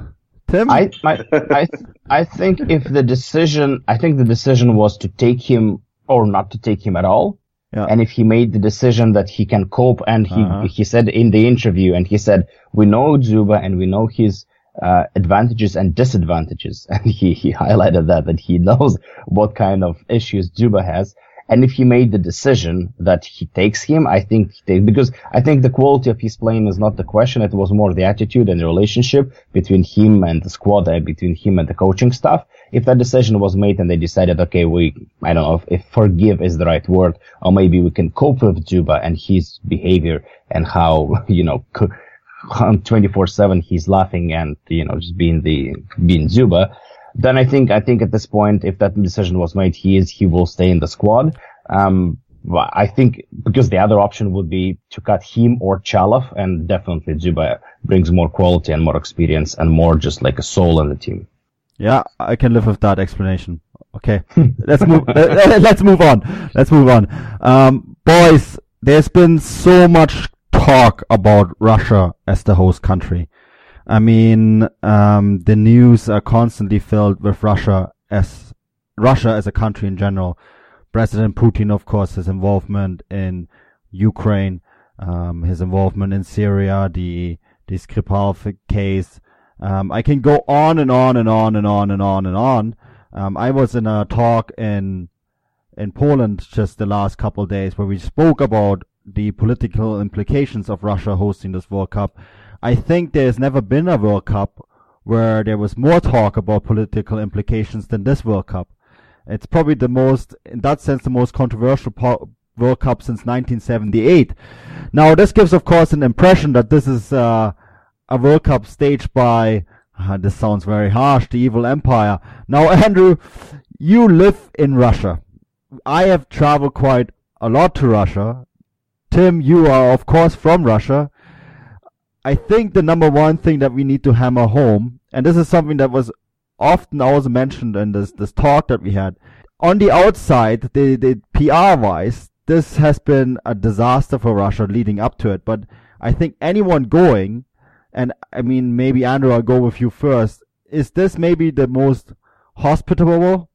Tim, 0.48 0.70
I, 0.70 0.90
I, 1.04 1.24
I, 1.32 1.68
I 2.08 2.24
think 2.24 2.60
if 2.70 2.84
the 2.84 3.02
decision, 3.02 3.84
I 3.86 3.98
think 3.98 4.16
the 4.16 4.24
decision 4.24 4.74
was 4.76 4.96
to 4.98 5.08
take 5.08 5.40
him 5.40 5.82
or 6.08 6.26
not 6.26 6.50
to 6.52 6.58
take 6.58 6.84
him 6.84 6.96
at 6.96 7.04
all. 7.04 7.38
Yeah. 7.72 7.84
And 7.90 8.00
if 8.00 8.10
he 8.10 8.24
made 8.24 8.52
the 8.52 8.58
decision 8.58 9.12
that 9.12 9.28
he 9.28 9.44
can 9.44 9.68
cope 9.68 10.00
and 10.06 10.26
he, 10.26 10.42
Uh-huh. 10.42 10.66
he 10.68 10.84
said 10.84 11.08
in 11.08 11.30
the 11.30 11.46
interview 11.46 11.94
and 11.94 12.06
he 12.06 12.18
said, 12.18 12.46
we 12.72 12.86
know 12.86 13.18
Dzyuba 13.18 13.62
and 13.62 13.76
we 13.78 13.86
know 13.86 14.06
his, 14.06 14.46
uh, 14.82 15.04
advantages 15.16 15.76
and 15.76 15.94
disadvantages. 15.94 16.86
And 16.94 17.04
he, 17.04 17.34
he 17.34 17.52
highlighted 17.52 18.06
that, 18.06 18.24
that 18.26 18.40
he 18.40 18.58
knows 18.58 18.96
what 19.26 19.54
kind 19.54 19.84
of 19.84 19.96
issues 20.08 20.50
Dzyuba 20.50 20.84
has. 20.84 21.14
And 21.48 21.64
if 21.64 21.72
he 21.72 21.84
made 21.84 22.12
the 22.12 22.18
decision 22.18 22.92
that 22.98 23.24
he 23.24 23.46
takes 23.46 23.82
him, 23.82 24.06
I 24.06 24.20
think 24.20 24.52
because 24.66 25.10
I 25.32 25.40
think 25.40 25.62
the 25.62 25.70
quality 25.70 26.10
of 26.10 26.20
his 26.20 26.36
playing 26.36 26.68
is 26.68 26.78
not 26.78 26.96
the 26.96 27.04
question. 27.04 27.40
It 27.42 27.52
was 27.52 27.72
more 27.72 27.94
the 27.94 28.04
attitude 28.04 28.48
and 28.48 28.60
the 28.60 28.66
relationship 28.66 29.32
between 29.52 29.82
him 29.82 30.24
and 30.24 30.42
the 30.42 30.50
squad, 30.50 30.88
uh, 30.88 31.00
between 31.00 31.34
him 31.34 31.58
and 31.58 31.66
the 31.66 31.74
coaching 31.74 32.12
staff. 32.12 32.44
If 32.72 32.84
that 32.84 32.98
decision 32.98 33.40
was 33.40 33.56
made 33.56 33.80
and 33.80 33.90
they 33.90 33.96
decided, 33.96 34.40
okay, 34.40 34.66
we, 34.66 34.94
I 35.22 35.32
don't 35.32 35.44
know 35.44 35.54
if, 35.54 35.80
if 35.80 35.86
forgive 35.90 36.42
is 36.42 36.58
the 36.58 36.66
right 36.66 36.86
word, 36.86 37.18
or 37.40 37.50
maybe 37.50 37.80
we 37.80 37.90
can 37.90 38.10
cope 38.10 38.42
with 38.42 38.66
Dzyuba 38.66 39.00
and 39.02 39.16
his 39.16 39.58
behavior 39.66 40.22
and 40.50 40.66
how, 40.66 41.24
you 41.28 41.44
know, 41.44 41.64
on 42.60 42.78
24-7 42.78 43.62
he's 43.62 43.88
laughing 43.88 44.32
and, 44.34 44.56
you 44.68 44.84
know, 44.84 44.98
just 45.00 45.16
being 45.16 45.40
the, 45.42 45.74
being 46.04 46.28
Dzyuba, 46.28 46.76
then 47.18 47.36
I 47.36 47.44
think, 47.44 47.70
I 47.70 47.80
think 47.80 48.00
at 48.00 48.10
this 48.12 48.26
point, 48.26 48.64
if 48.64 48.78
that 48.78 49.00
decision 49.02 49.38
was 49.38 49.54
made, 49.54 49.74
he 49.74 49.96
is, 49.96 50.08
he 50.08 50.24
will 50.26 50.46
stay 50.46 50.70
in 50.70 50.78
the 50.78 50.88
squad. 50.88 51.36
Um, 51.68 52.18
but 52.44 52.70
I 52.72 52.86
think 52.86 53.24
because 53.42 53.68
the 53.68 53.78
other 53.78 53.98
option 54.00 54.32
would 54.32 54.48
be 54.48 54.78
to 54.90 55.00
cut 55.00 55.22
him 55.22 55.58
or 55.60 55.80
Chalov 55.80 56.32
and 56.36 56.66
definitely 56.66 57.14
Dzyuba 57.14 57.58
brings 57.84 58.10
more 58.10 58.28
quality 58.28 58.72
and 58.72 58.82
more 58.82 58.96
experience 58.96 59.54
and 59.54 59.70
more 59.70 59.96
just 59.96 60.22
like 60.22 60.38
a 60.38 60.42
soul 60.42 60.80
in 60.80 60.88
the 60.88 60.94
team. 60.94 61.26
Yeah, 61.78 62.04
I 62.18 62.36
can 62.36 62.54
live 62.54 62.66
with 62.66 62.80
that 62.80 62.98
explanation. 62.98 63.60
Okay, 63.94 64.22
let's 64.58 64.86
move. 64.86 65.04
let- 65.14 65.60
let's 65.60 65.82
move 65.82 66.00
on. 66.00 66.50
Let's 66.54 66.70
move 66.70 66.88
on. 66.88 67.08
Um, 67.40 67.96
boys, 68.04 68.58
there's 68.80 69.08
been 69.08 69.38
so 69.38 69.88
much 69.88 70.28
talk 70.52 71.02
about 71.10 71.54
Russia 71.58 72.14
as 72.26 72.42
the 72.42 72.54
host 72.54 72.82
country. 72.82 73.28
I 73.88 73.98
mean, 74.00 74.68
um, 74.82 75.40
the 75.40 75.56
news 75.56 76.08
are 76.08 76.20
constantly 76.20 76.78
filled 76.78 77.20
with 77.22 77.42
Russia 77.42 77.92
as 78.10 78.52
Russia 78.98 79.30
as 79.30 79.46
a 79.46 79.52
country 79.52 79.88
in 79.88 79.96
general. 79.96 80.38
President 80.92 81.36
Putin, 81.36 81.72
of 81.72 81.86
course, 81.86 82.16
his 82.16 82.28
involvement 82.28 83.02
in 83.10 83.48
Ukraine, 83.90 84.60
um, 84.98 85.42
his 85.42 85.60
involvement 85.60 86.12
in 86.12 86.22
Syria, 86.22 86.90
the 86.92 87.38
the 87.66 87.76
Skripal 87.76 88.56
case. 88.68 89.20
Um, 89.60 89.90
I 89.90 90.02
can 90.02 90.20
go 90.20 90.44
on 90.46 90.78
and 90.78 90.90
on 90.90 91.16
and 91.16 91.28
on 91.28 91.56
and 91.56 91.66
on 91.66 91.90
and 91.90 92.02
on 92.02 92.26
and 92.26 92.36
on. 92.36 92.76
Um, 93.12 93.36
I 93.36 93.50
was 93.50 93.74
in 93.74 93.86
a 93.86 94.04
talk 94.04 94.52
in 94.58 95.08
in 95.76 95.92
Poland 95.92 96.46
just 96.50 96.76
the 96.76 96.86
last 96.86 97.16
couple 97.16 97.44
of 97.44 97.50
days 97.50 97.78
where 97.78 97.86
we 97.86 97.98
spoke 97.98 98.40
about 98.40 98.82
the 99.06 99.30
political 99.30 100.00
implications 100.00 100.68
of 100.68 100.84
Russia 100.84 101.16
hosting 101.16 101.52
this 101.52 101.70
World 101.70 101.90
Cup. 101.90 102.18
I 102.62 102.74
think 102.74 103.12
there's 103.12 103.38
never 103.38 103.60
been 103.60 103.88
a 103.88 103.96
World 103.96 104.24
Cup 104.24 104.66
where 105.04 105.42
there 105.44 105.58
was 105.58 105.76
more 105.76 106.00
talk 106.00 106.36
about 106.36 106.64
political 106.64 107.18
implications 107.18 107.88
than 107.88 108.04
this 108.04 108.24
World 108.24 108.46
Cup. 108.46 108.68
It's 109.26 109.46
probably 109.46 109.74
the 109.74 109.88
most, 109.88 110.34
in 110.44 110.60
that 110.60 110.80
sense, 110.80 111.02
the 111.02 111.10
most 111.10 111.32
controversial 111.34 111.92
po- 111.92 112.30
World 112.56 112.80
Cup 112.80 113.02
since 113.02 113.24
1978. 113.24 114.32
Now, 114.92 115.14
this 115.14 115.32
gives, 115.32 115.52
of 115.52 115.64
course, 115.64 115.92
an 115.92 116.02
impression 116.02 116.52
that 116.54 116.70
this 116.70 116.86
is 116.88 117.12
uh, 117.12 117.52
a 118.08 118.16
World 118.16 118.44
Cup 118.44 118.66
staged 118.66 119.12
by 119.12 119.64
Uh, 119.98 120.16
this 120.16 120.34
sounds 120.34 120.64
very 120.64 120.90
harsh, 120.90 121.26
the 121.28 121.38
evil 121.38 121.66
empire. 121.66 122.20
Now, 122.46 122.70
Andrew, 122.84 123.16
you 123.78 124.08
live 124.08 124.50
in 124.58 124.76
Russia. 124.76 125.20
I 125.84 126.04
have 126.04 126.28
traveled 126.28 126.74
quite 126.74 127.10
a 127.40 127.48
lot 127.48 127.74
to 127.76 127.88
Russia. 127.88 128.46
Tim, 129.10 129.40
you 129.40 129.66
are 129.66 129.90
of 129.92 130.06
course 130.06 130.34
from 130.34 130.64
Russia. 130.64 131.10
I 132.28 132.34
think 132.34 132.74
the 132.74 132.82
number 132.82 133.08
one 133.08 133.38
thing 133.38 133.58
that 133.60 133.72
we 133.72 133.84
need 133.84 134.04
to 134.04 134.12
hammer 134.12 134.48
home, 134.48 135.00
and 135.14 135.24
this 135.24 135.38
is 135.38 135.48
something 135.48 135.78
that 135.78 135.90
was 135.90 136.12
often 136.58 137.00
also 137.00 137.30
mentioned 137.30 137.74
in 137.74 137.92
this, 137.92 138.12
this 138.12 138.32
talk 138.32 138.68
that 138.68 138.82
we 138.82 138.90
had. 138.90 139.16
On 139.60 139.78
the 139.78 139.90
outside, 139.90 140.68
the, 140.74 140.96
the 140.96 141.22
PR 141.32 141.80
wise, 141.80 142.28
this 142.44 142.76
has 142.76 142.98
been 142.98 143.38
a 143.46 143.54
disaster 143.54 144.18
for 144.18 144.34
Russia 144.34 144.64
leading 144.64 145.00
up 145.00 145.16
to 145.20 145.30
it. 145.30 145.46
But 145.46 145.60
I 146.02 146.12
think 146.12 146.36
anyone 146.38 146.82
going, 146.82 147.46
and 147.94 148.12
I 148.30 148.42
mean, 148.42 148.76
maybe 148.76 149.06
Andrew, 149.06 149.32
I'll 149.32 149.40
go 149.40 149.62
with 149.62 149.80
you 149.80 149.88
first. 149.88 150.42
Is 150.70 150.90
this 150.90 151.16
maybe 151.16 151.50
the 151.50 151.66
most 151.66 152.12
hospitable 152.58 153.48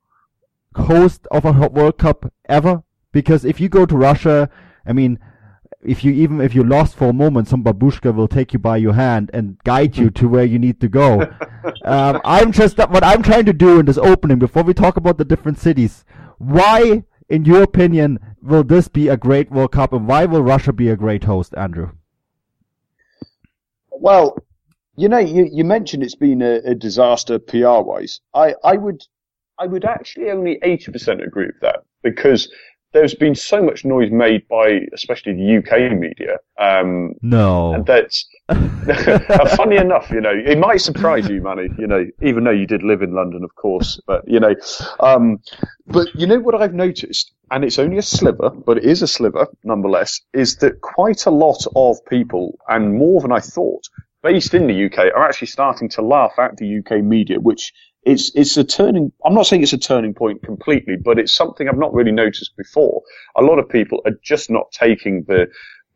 host 0.73 1.27
of 1.29 1.45
a 1.45 1.51
World 1.51 1.99
Cup 1.99 2.33
ever? 2.49 2.81
Because 3.11 3.45
if 3.45 3.61
you 3.61 3.69
go 3.69 3.85
to 3.85 3.95
Russia, 3.95 4.49
I 4.83 4.93
mean, 4.93 5.19
if 5.85 6.03
you 6.03 6.11
even 6.13 6.41
if 6.41 6.53
you're 6.53 6.65
lost 6.65 6.95
for 6.95 7.09
a 7.09 7.13
moment, 7.13 7.47
some 7.47 7.63
babushka 7.63 8.13
will 8.13 8.27
take 8.27 8.53
you 8.53 8.59
by 8.59 8.77
your 8.77 8.93
hand 8.93 9.29
and 9.33 9.57
guide 9.63 9.97
you 9.97 10.09
to 10.11 10.27
where 10.27 10.45
you 10.45 10.59
need 10.59 10.79
to 10.81 10.87
go. 10.87 11.21
um, 11.85 12.21
I'm 12.23 12.51
just 12.51 12.77
what 12.77 13.03
I'm 13.03 13.23
trying 13.23 13.45
to 13.45 13.53
do 13.53 13.79
in 13.79 13.85
this 13.85 13.97
opening 13.97 14.39
before 14.39 14.63
we 14.63 14.73
talk 14.73 14.97
about 14.97 15.17
the 15.17 15.25
different 15.25 15.59
cities. 15.59 16.05
Why, 16.37 17.03
in 17.29 17.45
your 17.45 17.63
opinion, 17.63 18.19
will 18.41 18.63
this 18.63 18.87
be 18.87 19.07
a 19.07 19.17
great 19.17 19.51
World 19.51 19.71
Cup, 19.71 19.93
and 19.93 20.07
why 20.07 20.25
will 20.25 20.43
Russia 20.43 20.73
be 20.73 20.89
a 20.89 20.95
great 20.95 21.23
host, 21.23 21.53
Andrew? 21.57 21.91
Well, 23.91 24.37
you 24.95 25.09
know, 25.09 25.19
you, 25.19 25.49
you 25.51 25.63
mentioned 25.63 26.03
it's 26.03 26.15
been 26.15 26.41
a, 26.41 26.55
a 26.65 26.75
disaster 26.75 27.39
PR 27.39 27.79
wise. 27.81 28.21
I, 28.33 28.55
I 28.63 28.73
would 28.73 29.03
I 29.59 29.67
would 29.67 29.85
actually 29.85 30.31
only 30.31 30.59
80% 30.63 31.25
agree 31.25 31.45
with 31.45 31.59
that 31.61 31.83
because 32.01 32.49
there's 32.93 33.15
been 33.15 33.35
so 33.35 33.61
much 33.61 33.83
noise 33.83 34.11
made 34.11 34.47
by 34.47 34.81
especially 34.93 35.33
the 35.33 35.57
UK 35.57 35.91
media. 35.99 36.37
Um, 36.57 37.13
no. 37.21 37.73
And 37.73 37.85
that's 37.85 38.27
funny 39.55 39.77
enough, 39.77 40.09
you 40.11 40.21
know, 40.21 40.33
it 40.33 40.57
might 40.57 40.77
surprise 40.77 41.27
you, 41.27 41.41
Manny, 41.41 41.69
you 41.77 41.87
know, 41.87 42.05
even 42.21 42.43
though 42.43 42.51
you 42.51 42.67
did 42.67 42.83
live 42.83 43.01
in 43.01 43.13
London, 43.13 43.43
of 43.43 43.55
course, 43.55 43.99
but 44.05 44.23
you 44.27 44.39
know, 44.39 44.55
um, 44.99 45.39
but 45.87 46.07
you 46.15 46.27
know 46.27 46.39
what 46.39 46.55
I've 46.55 46.73
noticed, 46.73 47.33
and 47.51 47.63
it's 47.63 47.79
only 47.79 47.97
a 47.97 48.03
sliver, 48.03 48.49
but 48.49 48.77
it 48.77 48.85
is 48.85 49.01
a 49.01 49.07
sliver 49.07 49.47
nonetheless, 49.63 50.21
is 50.33 50.57
that 50.57 50.81
quite 50.81 51.25
a 51.25 51.31
lot 51.31 51.65
of 51.75 51.97
people, 52.05 52.57
and 52.67 52.97
more 52.97 53.21
than 53.21 53.31
I 53.31 53.39
thought, 53.39 53.83
based 54.21 54.53
in 54.53 54.67
the 54.67 54.85
UK 54.85 55.13
are 55.13 55.27
actually 55.27 55.47
starting 55.47 55.89
to 55.89 56.01
laugh 56.01 56.33
at 56.37 56.57
the 56.57 56.79
UK 56.79 57.03
media, 57.03 57.39
which 57.39 57.73
it's 58.05 58.31
it's 58.35 58.57
a 58.57 58.63
turning. 58.63 59.11
I'm 59.25 59.33
not 59.33 59.47
saying 59.47 59.63
it's 59.63 59.73
a 59.73 59.77
turning 59.77 60.13
point 60.13 60.43
completely, 60.43 60.95
but 60.97 61.19
it's 61.19 61.33
something 61.33 61.67
I've 61.69 61.77
not 61.77 61.93
really 61.93 62.11
noticed 62.11 62.55
before. 62.57 63.01
A 63.37 63.41
lot 63.41 63.59
of 63.59 63.69
people 63.69 64.01
are 64.05 64.13
just 64.23 64.49
not 64.49 64.71
taking 64.71 65.23
the 65.27 65.47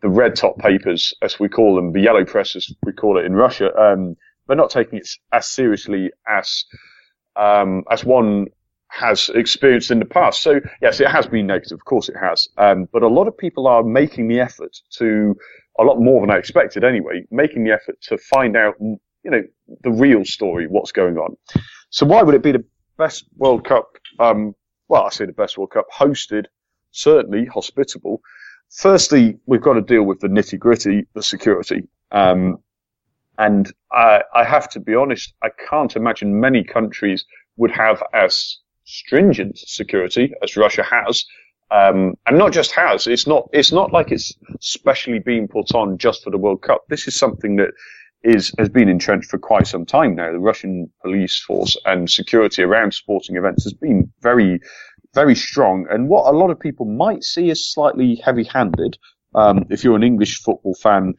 the 0.02 0.10
red 0.10 0.36
top 0.36 0.58
papers, 0.60 1.14
as 1.22 1.40
we 1.40 1.50
call 1.50 1.76
them, 1.76 1.92
the 1.92 2.02
yellow 2.02 2.24
press, 2.24 2.56
as 2.56 2.70
we 2.84 2.94
call 2.94 3.18
it 3.18 3.26
in 3.26 3.34
Russia. 3.34 3.76
Um, 3.76 4.16
they're 4.48 4.56
not 4.56 4.70
taking 4.70 5.00
it 5.00 5.10
as 5.34 5.48
seriously 5.48 6.12
as 6.28 6.66
um, 7.36 7.84
as 7.92 8.06
one 8.06 8.48
has 8.90 9.30
experienced 9.30 9.92
in 9.92 10.00
the 10.00 10.06
past. 10.06 10.42
So 10.42 10.62
yes, 10.82 11.00
it 11.00 11.08
has 11.08 11.28
been 11.28 11.48
negative. 11.48 11.76
Of 11.76 11.86
course, 11.86 12.10
it 12.10 12.16
has. 12.22 12.48
Um, 12.58 12.88
but 12.94 13.04
a 13.04 13.08
lot 13.08 13.28
of 13.28 13.38
people 13.38 13.68
are 13.68 13.84
making 13.84 14.28
the 14.30 14.40
effort 14.40 14.78
to 14.94 15.36
a 15.80 15.84
lot 15.84 16.00
more 16.00 16.22
than 16.22 16.32
I 16.32 16.38
expected 16.38 16.84
anyway, 16.84 17.24
making 17.30 17.64
the 17.66 17.72
effort 17.72 18.02
to 18.04 18.18
find 18.18 18.56
out, 18.56 18.76
you 18.80 18.98
know, 19.26 19.44
the 19.84 19.92
real 19.92 20.24
story, 20.26 20.68
what's 20.68 20.92
going 20.92 21.18
on. 21.18 21.36
So 21.90 22.06
why 22.06 22.22
would 22.24 22.36
it 22.36 22.44
be 22.44 22.52
the 22.52 22.66
best 22.98 23.26
World 23.38 23.66
Cup? 23.66 23.90
Um, 24.20 24.56
well, 24.88 25.04
I 25.04 25.10
say 25.10 25.26
the 25.26 25.34
best 25.34 25.58
World 25.58 25.72
Cup 25.72 25.86
hosted, 25.96 26.46
certainly 26.92 27.46
hospitable. 27.46 28.22
Firstly, 28.70 29.38
we've 29.46 29.62
got 29.62 29.74
to 29.74 29.82
deal 29.82 30.04
with 30.04 30.20
the 30.20 30.28
nitty 30.28 30.60
gritty, 30.60 31.06
the 31.14 31.24
security. 31.24 31.88
Um, 32.12 32.58
and 33.38 33.72
I, 33.92 34.24
I 34.34 34.44
have 34.44 34.70
to 34.70 34.80
be 34.80 34.96
honest, 34.96 35.34
I 35.44 35.50
can't 35.70 35.96
imagine 35.96 36.40
many 36.40 36.64
countries 36.64 37.24
would 37.56 37.72
have 37.72 38.02
as 38.14 38.58
stringent 38.84 39.58
security 39.58 40.34
as 40.44 40.58
Russia 40.58 40.84
has. 40.84 41.26
Um, 41.70 42.16
and 42.26 42.38
not 42.38 42.54
just 42.54 42.72
has, 42.72 43.08
it's 43.08 43.28
not, 43.28 43.50
it's 43.52 43.74
not 43.74 43.92
like 43.92 44.12
it's 44.12 44.34
specially 44.62 45.20
being 45.20 45.50
put 45.50 45.76
on 45.76 45.98
just 45.98 46.24
for 46.24 46.30
the 46.30 46.38
World 46.38 46.62
Cup. 46.62 46.84
This 46.88 47.08
is 47.08 47.16
something 47.18 47.58
that 47.58 47.72
is 48.24 48.54
has 48.58 48.70
been 48.70 48.90
entrenched 48.90 49.30
for 49.30 49.38
quite 49.38 49.68
some 49.68 49.86
time 49.86 50.16
now. 50.16 50.32
The 50.32 50.40
Russian 50.40 50.92
police 51.02 51.40
force 51.40 51.78
and 51.86 52.10
security 52.10 52.64
around 52.64 52.94
sporting 52.94 53.36
events 53.36 53.64
has 53.64 53.74
been 53.74 54.12
very, 54.22 54.60
very 55.14 55.36
strong. 55.36 55.86
And 55.90 56.10
what 56.10 56.32
a 56.32 56.38
lot 56.38 56.50
of 56.50 56.60
people 56.60 56.86
might 56.86 57.24
see 57.24 57.50
as 57.52 57.72
slightly 57.72 58.20
heavy-handed, 58.24 58.98
um, 59.36 59.66
if 59.70 59.84
you're 59.84 59.96
an 59.96 60.04
English 60.04 60.42
football 60.42 60.76
fan, 60.82 61.14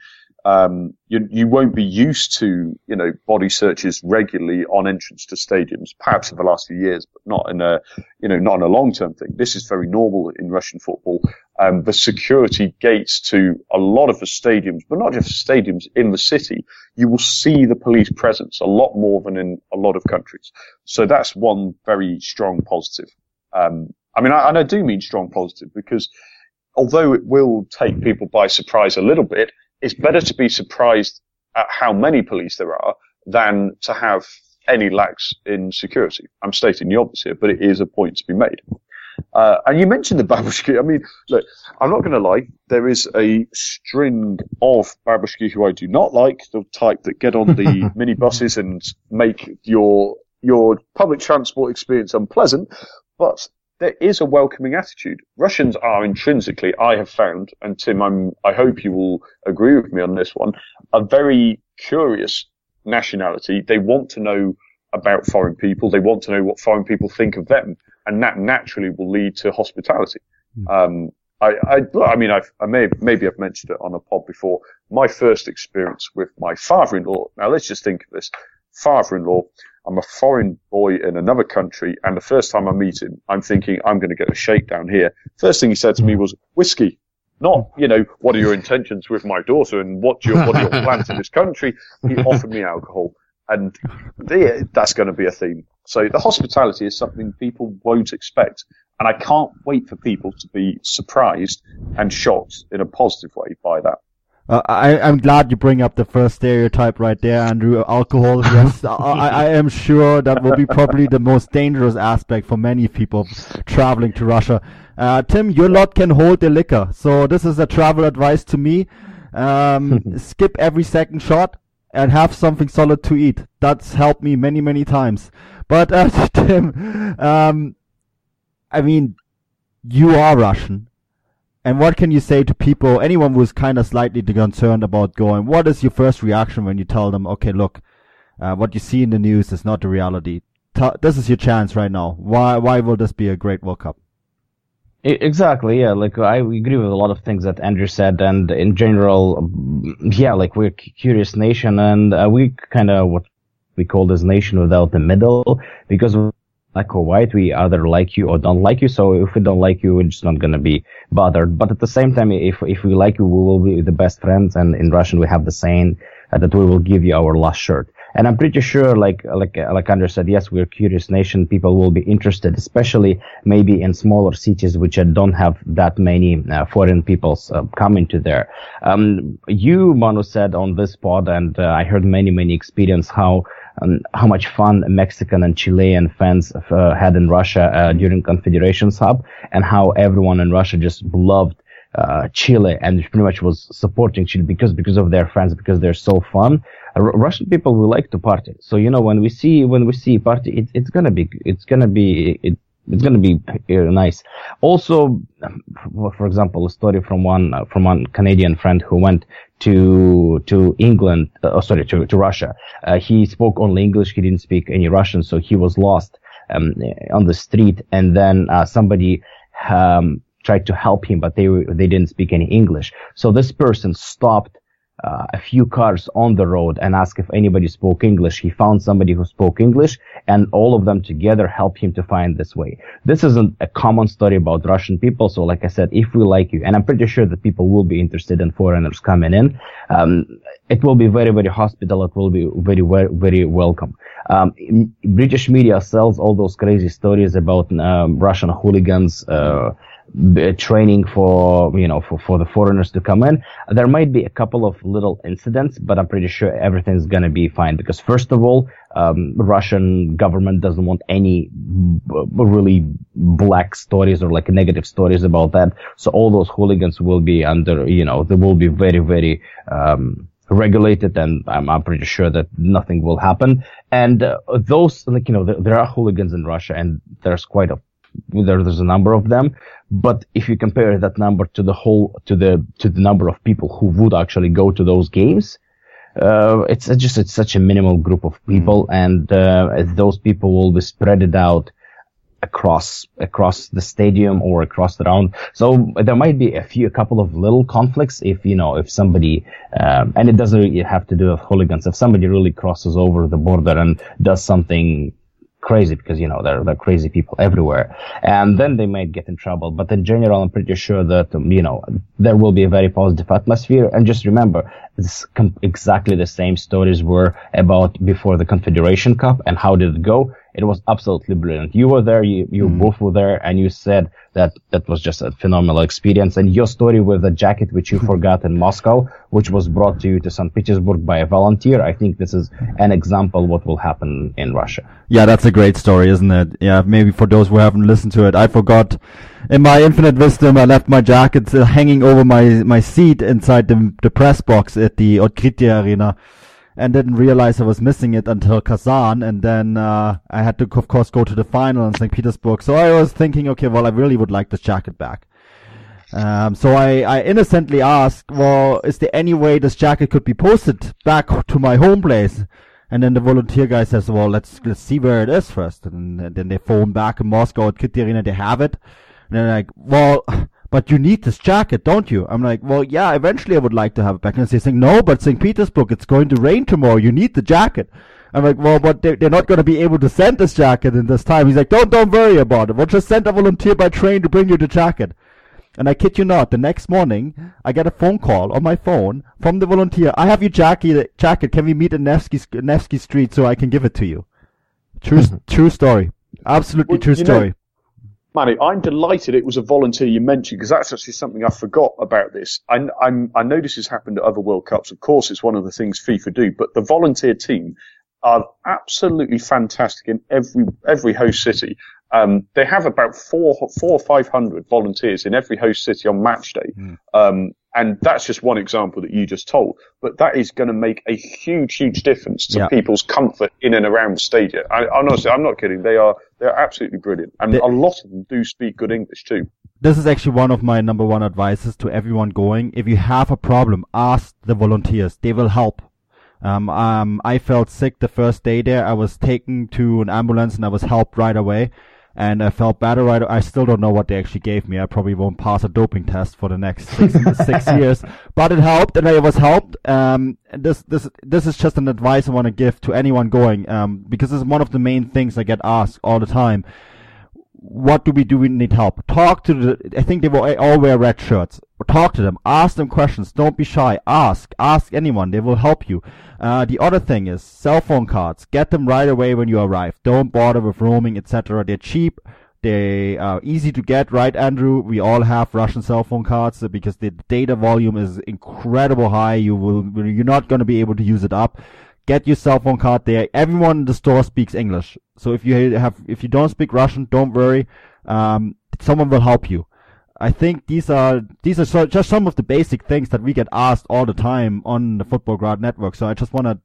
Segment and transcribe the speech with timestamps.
[0.48, 5.34] um, you, you won't be used to, you know, body searches regularly on entrance to
[5.34, 7.80] stadiums, perhaps in the last few years, but not in a,
[8.20, 9.28] you know, not in a long-term thing.
[9.36, 11.20] This is very normal in Russian football.
[11.60, 16.12] Um, the security gates to a lot of the stadiums, but not just stadiums in
[16.12, 16.64] the city,
[16.96, 20.50] you will see the police presence a lot more than in a lot of countries.
[20.84, 23.10] So that's one very strong positive.
[23.52, 26.08] Um, I mean, I, and I do mean strong positive because
[26.74, 31.20] although it will take people by surprise a little bit, it's better to be surprised
[31.56, 32.94] at how many police there are
[33.26, 34.26] than to have
[34.68, 36.26] any lacks in security.
[36.42, 38.60] I'm stating the obvious here, but it is a point to be made.
[39.32, 40.78] Uh, and you mentioned the babushki.
[40.78, 41.44] I mean, look,
[41.80, 42.48] I'm not going to lie.
[42.68, 47.34] There is a string of babushki who I do not like, the type that get
[47.34, 52.68] on the minibuses and make your your public transport experience unpleasant.
[53.18, 53.48] But
[53.80, 55.20] there is a welcoming attitude.
[55.36, 59.92] Russians are intrinsically, I have found, and Tim, I'm, I hope you will agree with
[59.92, 60.52] me on this one,
[60.92, 62.46] a very curious
[62.84, 63.62] nationality.
[63.66, 64.56] They want to know
[64.92, 65.90] about foreign people.
[65.90, 69.36] They want to know what foreign people think of them, and that naturally will lead
[69.36, 70.20] to hospitality.
[70.58, 70.84] Mm.
[70.84, 71.10] Um,
[71.40, 74.60] I, I, I mean, I've, I may, maybe I've mentioned it on a pod before.
[74.90, 77.26] My first experience with my father-in-law.
[77.36, 78.30] Now let's just think of this.
[78.72, 79.42] Father-in-law
[79.88, 83.40] I'm a foreign boy in another country, and the first time I meet him, I'm
[83.40, 85.14] thinking I'm going to get a shakedown here.
[85.38, 86.20] First thing he said to me hmm.
[86.20, 86.98] was whiskey.
[87.40, 90.62] Not, you know, what are your intentions with my daughter and what, your, what are
[90.62, 91.74] your plans in this country?
[92.06, 93.14] He offered me alcohol.
[93.48, 93.78] And
[94.72, 95.64] that's going to be a theme.
[95.86, 98.64] So the hospitality is something people won't expect.
[98.98, 101.62] And I can't wait for people to be surprised
[101.96, 103.98] and shocked in a positive way by that.
[104.48, 107.84] Uh, I, I'm glad you bring up the first stereotype right there, Andrew.
[107.86, 108.82] Alcohol, yes.
[108.82, 113.28] I, I am sure that will be probably the most dangerous aspect for many people
[113.66, 114.62] traveling to Russia.
[114.96, 116.88] Uh, Tim, your lot can hold the liquor.
[116.92, 118.86] So this is a travel advice to me.
[119.34, 121.58] Um, skip every second shot
[121.92, 123.44] and have something solid to eat.
[123.60, 125.30] That's helped me many, many times.
[125.68, 127.76] But, uh, Tim, um,
[128.70, 129.16] I mean,
[129.86, 130.87] you are Russian.
[131.68, 135.44] And what can you say to people, anyone who's kind of slightly concerned about going,
[135.44, 137.82] what is your first reaction when you tell them, okay, look,
[138.40, 140.40] uh, what you see in the news is not the reality.
[140.74, 142.16] T- this is your chance right now.
[142.18, 143.98] Why why will this be a great World Cup?
[145.04, 145.92] Exactly, yeah.
[145.92, 149.50] Like I agree with a lot of things that Andrew said, and in general,
[150.00, 153.24] yeah, like we're a curious nation, and uh, we kind of what
[153.76, 156.16] we call this nation without the middle, because
[156.78, 158.88] black or white, we either like you or don't like you.
[158.88, 161.58] So if we don't like you, we're just not gonna be bothered.
[161.58, 164.20] But at the same time, if if we like you, we will be the best
[164.20, 165.98] friends, and in Russian we have the saying
[166.32, 167.86] uh, that we will give you our last shirt.
[168.14, 171.46] And I'm pretty sure, like like Andrew said, yes, we're a curious nation.
[171.46, 176.64] People will be interested, especially maybe in smaller cities which don't have that many uh,
[176.74, 178.48] foreign peoples uh, coming to there.
[178.82, 183.44] Um, you, Manu, said on this pod, and uh, I heard many many experience how.
[183.80, 188.98] Um, how much fun Mexican and Chilean fans uh, had in Russia uh, during Confederations
[188.98, 191.56] Cup, and how everyone in Russia just loved
[191.94, 195.94] uh, Chile and pretty much was supporting Chile because because of their fans because they're
[195.94, 196.62] so fun.
[196.96, 198.54] Russian people will like to party.
[198.60, 201.64] So you know when we see when we see party, it, it's gonna be it's
[201.64, 202.58] gonna be it,
[202.90, 204.22] it's gonna be uh, nice.
[204.60, 205.20] Also,
[206.16, 209.24] for example, a story from one uh, from one Canadian friend who went
[209.60, 211.30] to to England.
[211.42, 212.54] Uh, sorry, to to Russia.
[212.84, 214.14] Uh, he spoke only English.
[214.14, 216.18] He didn't speak any Russian, so he was lost
[216.50, 216.74] um,
[217.12, 217.82] on the street.
[217.92, 219.22] And then uh, somebody
[219.68, 222.92] um, tried to help him, but they they didn't speak any English.
[223.14, 224.57] So this person stopped
[225.04, 228.40] uh, a few cars on the road and asked if anybody spoke English.
[228.40, 232.36] He found somebody who spoke English and all of them together helped him to find
[232.36, 232.78] this way.
[233.04, 235.28] This isn't a common story about Russian people.
[235.28, 237.84] So like I said, if we like you, and I'm pretty sure that people will
[237.84, 239.58] be interested in foreigners coming in,
[239.90, 242.04] um, it will be very, very hospitable.
[242.04, 243.96] It will be very, very, very welcome.
[244.30, 244.52] Um,
[245.04, 249.70] British media sells all those crazy stories about um, Russian hooligans, uh,
[250.58, 253.42] training for you know for, for the foreigners to come in.
[253.70, 257.28] There might be a couple of little incidents but i'm pretty sure everything's going to
[257.28, 263.74] be fine because first of all um, russian government doesn't want any b- really black
[263.74, 265.72] stories or like negative stories about that.
[265.96, 270.28] So all those hooligans will be under you know they will be very very um,
[270.50, 273.64] regulated and I'm, I'm pretty sure that nothing will happen.
[273.92, 277.70] And uh, those like you know there, there are hooligans in russia and there's quite
[277.70, 277.80] a
[278.28, 279.56] there, there's a number of them,
[279.90, 283.42] but if you compare that number to the whole, to the, to the number of
[283.44, 285.58] people who would actually go to those games,
[286.20, 288.94] uh, it's just, it's such a minimal group of people mm.
[288.94, 291.70] and, uh, those people will be spread out
[292.42, 295.34] across, across the stadium or across the round.
[295.54, 298.90] So there might be a few, a couple of little conflicts if, you know, if
[298.90, 299.44] somebody,
[299.78, 301.86] um, and it doesn't really have to do with hooligans.
[301.86, 305.12] If somebody really crosses over the border and does something
[305.60, 309.36] crazy because you know there are crazy people everywhere, and then they might get in
[309.36, 309.70] trouble.
[309.70, 311.84] But in general, I'm pretty sure that um, you know
[312.18, 313.90] there will be a very positive atmosphere.
[313.92, 319.40] And just remember, it's com- exactly the same stories were about before the Confederation Cup
[319.46, 320.34] and how did it go.
[320.54, 321.74] It was absolutely brilliant.
[321.74, 322.78] You were there, you, you mm.
[322.78, 326.36] both were there, and you said that that was just a phenomenal experience.
[326.36, 330.08] And your story with the jacket, which you forgot in Moscow, which was brought to
[330.08, 330.52] you to St.
[330.54, 334.88] Petersburg by a volunteer, I think this is an example what will happen in Russia.
[335.08, 336.56] Yeah, that's a great story, isn't it?
[336.60, 338.96] Yeah, maybe for those who haven't listened to it, I forgot.
[339.50, 343.94] In my infinite wisdom, I left my jacket hanging over my my seat inside the
[344.02, 346.16] the press box at the Otkritie Arena
[346.78, 350.68] and didn't realize I was missing it until Kazan, and then uh, I had to,
[350.76, 352.12] of course, go to the final in St.
[352.12, 352.62] Petersburg.
[352.62, 355.26] So I was thinking, okay, well, I really would like this jacket back.
[356.12, 360.34] Um, so I, I innocently asked, well, is there any way this jacket could be
[360.34, 362.44] posted back to my home place?
[362.90, 365.84] And then the volunteer guy says, well, let's let's see where it is first.
[365.84, 368.76] And, then they phone back in Moscow at Kitty Arena, they have it.
[369.28, 370.24] And they're like, well,
[370.70, 372.26] but you need this jacket, don't you?
[372.28, 374.36] I'm like, well, yeah, eventually I would like to have it back.
[374.36, 375.40] And they're saying, no, but St.
[375.40, 376.96] Petersburg, it's going to rain tomorrow.
[376.96, 377.88] You need the jacket.
[378.34, 380.94] I'm like, well, but they're, they're not going to be able to send this jacket
[380.94, 381.46] in this time.
[381.46, 382.76] He's like, don't, don't worry about it.
[382.76, 385.12] We'll just send a volunteer by train to bring you the jacket.
[385.78, 388.76] And I kid you not, the next morning, I get a phone call on my
[388.76, 390.12] phone from the volunteer.
[390.16, 391.16] I have your jacket.
[391.16, 391.52] Jacket.
[391.52, 394.26] Can we meet in Nevsky, Nevsky Street so I can give it to you?
[395.00, 395.36] True, mm-hmm.
[395.46, 396.10] true story.
[396.44, 397.48] Absolutely well, true story.
[397.48, 397.54] Know,
[398.34, 401.94] Manny, I'm delighted it was a volunteer you mentioned because that's actually something I forgot
[401.98, 402.60] about this.
[402.68, 404.90] I, I'm, I know this has happened at other World Cups.
[404.92, 407.76] Of course, it's one of the things FIFA do, but the volunteer team
[408.22, 411.76] are absolutely fantastic in every every host city.
[412.10, 416.22] Um, they have about four four or five hundred volunteers in every host city on
[416.22, 416.72] match day.
[416.76, 416.98] Mm.
[417.14, 419.76] Um, and that's just one example that you just told.
[420.00, 422.68] But that is going to make a huge, huge difference to yeah.
[422.68, 424.64] people's comfort in and around the stadium.
[424.70, 425.82] I, honestly, I'm not kidding.
[425.82, 429.24] They are they're absolutely brilliant, and the, a lot of them do speak good English
[429.24, 429.48] too.
[429.80, 432.72] This is actually one of my number one advices to everyone going.
[432.74, 435.16] If you have a problem, ask the volunteers.
[435.20, 435.82] They will help.
[436.42, 438.86] Um, um, I felt sick the first day there.
[438.86, 441.70] I was taken to an ambulance and I was helped right away.
[442.14, 443.22] And I felt better right.
[443.22, 444.80] I still don't know what they actually gave me.
[444.80, 447.14] I probably won't pass a doping test for the next six,
[447.46, 448.02] six years,
[448.34, 449.76] but it helped and I was helped.
[449.88, 453.68] Um, this, this, this is just an advice I want to give to anyone going,
[453.68, 456.64] um, because it's one of the main things I get asked all the time
[457.60, 458.38] what do we do?
[458.38, 459.06] We need help.
[459.06, 461.60] Talk to the, I think they will all wear red shirts.
[461.86, 462.38] Talk to them.
[462.44, 463.32] Ask them questions.
[463.32, 463.98] Don't be shy.
[464.06, 464.54] Ask.
[464.58, 465.30] Ask anyone.
[465.30, 466.02] They will help you.
[466.38, 468.44] Uh, the other thing is cell phone cards.
[468.44, 470.00] Get them right away when you arrive.
[470.04, 471.64] Don't bother with roaming, etc.
[471.64, 472.20] They're cheap.
[472.62, 474.80] They are easy to get, right, Andrew?
[474.80, 479.36] We all have Russian cell phone cards because the data volume is incredible high.
[479.36, 481.60] You will, you're not going to be able to use it up
[482.08, 483.28] get your cell phone card there.
[483.34, 484.96] Everyone in the store speaks English.
[485.18, 487.68] So if you have, if you don't speak Russian, don't worry.
[488.06, 489.66] Um, someone will help you.
[490.18, 493.34] I think these are, these are so, just some of the basic things that we
[493.34, 495.94] get asked all the time on the Futbolgrad network.
[495.94, 496.58] So I just want to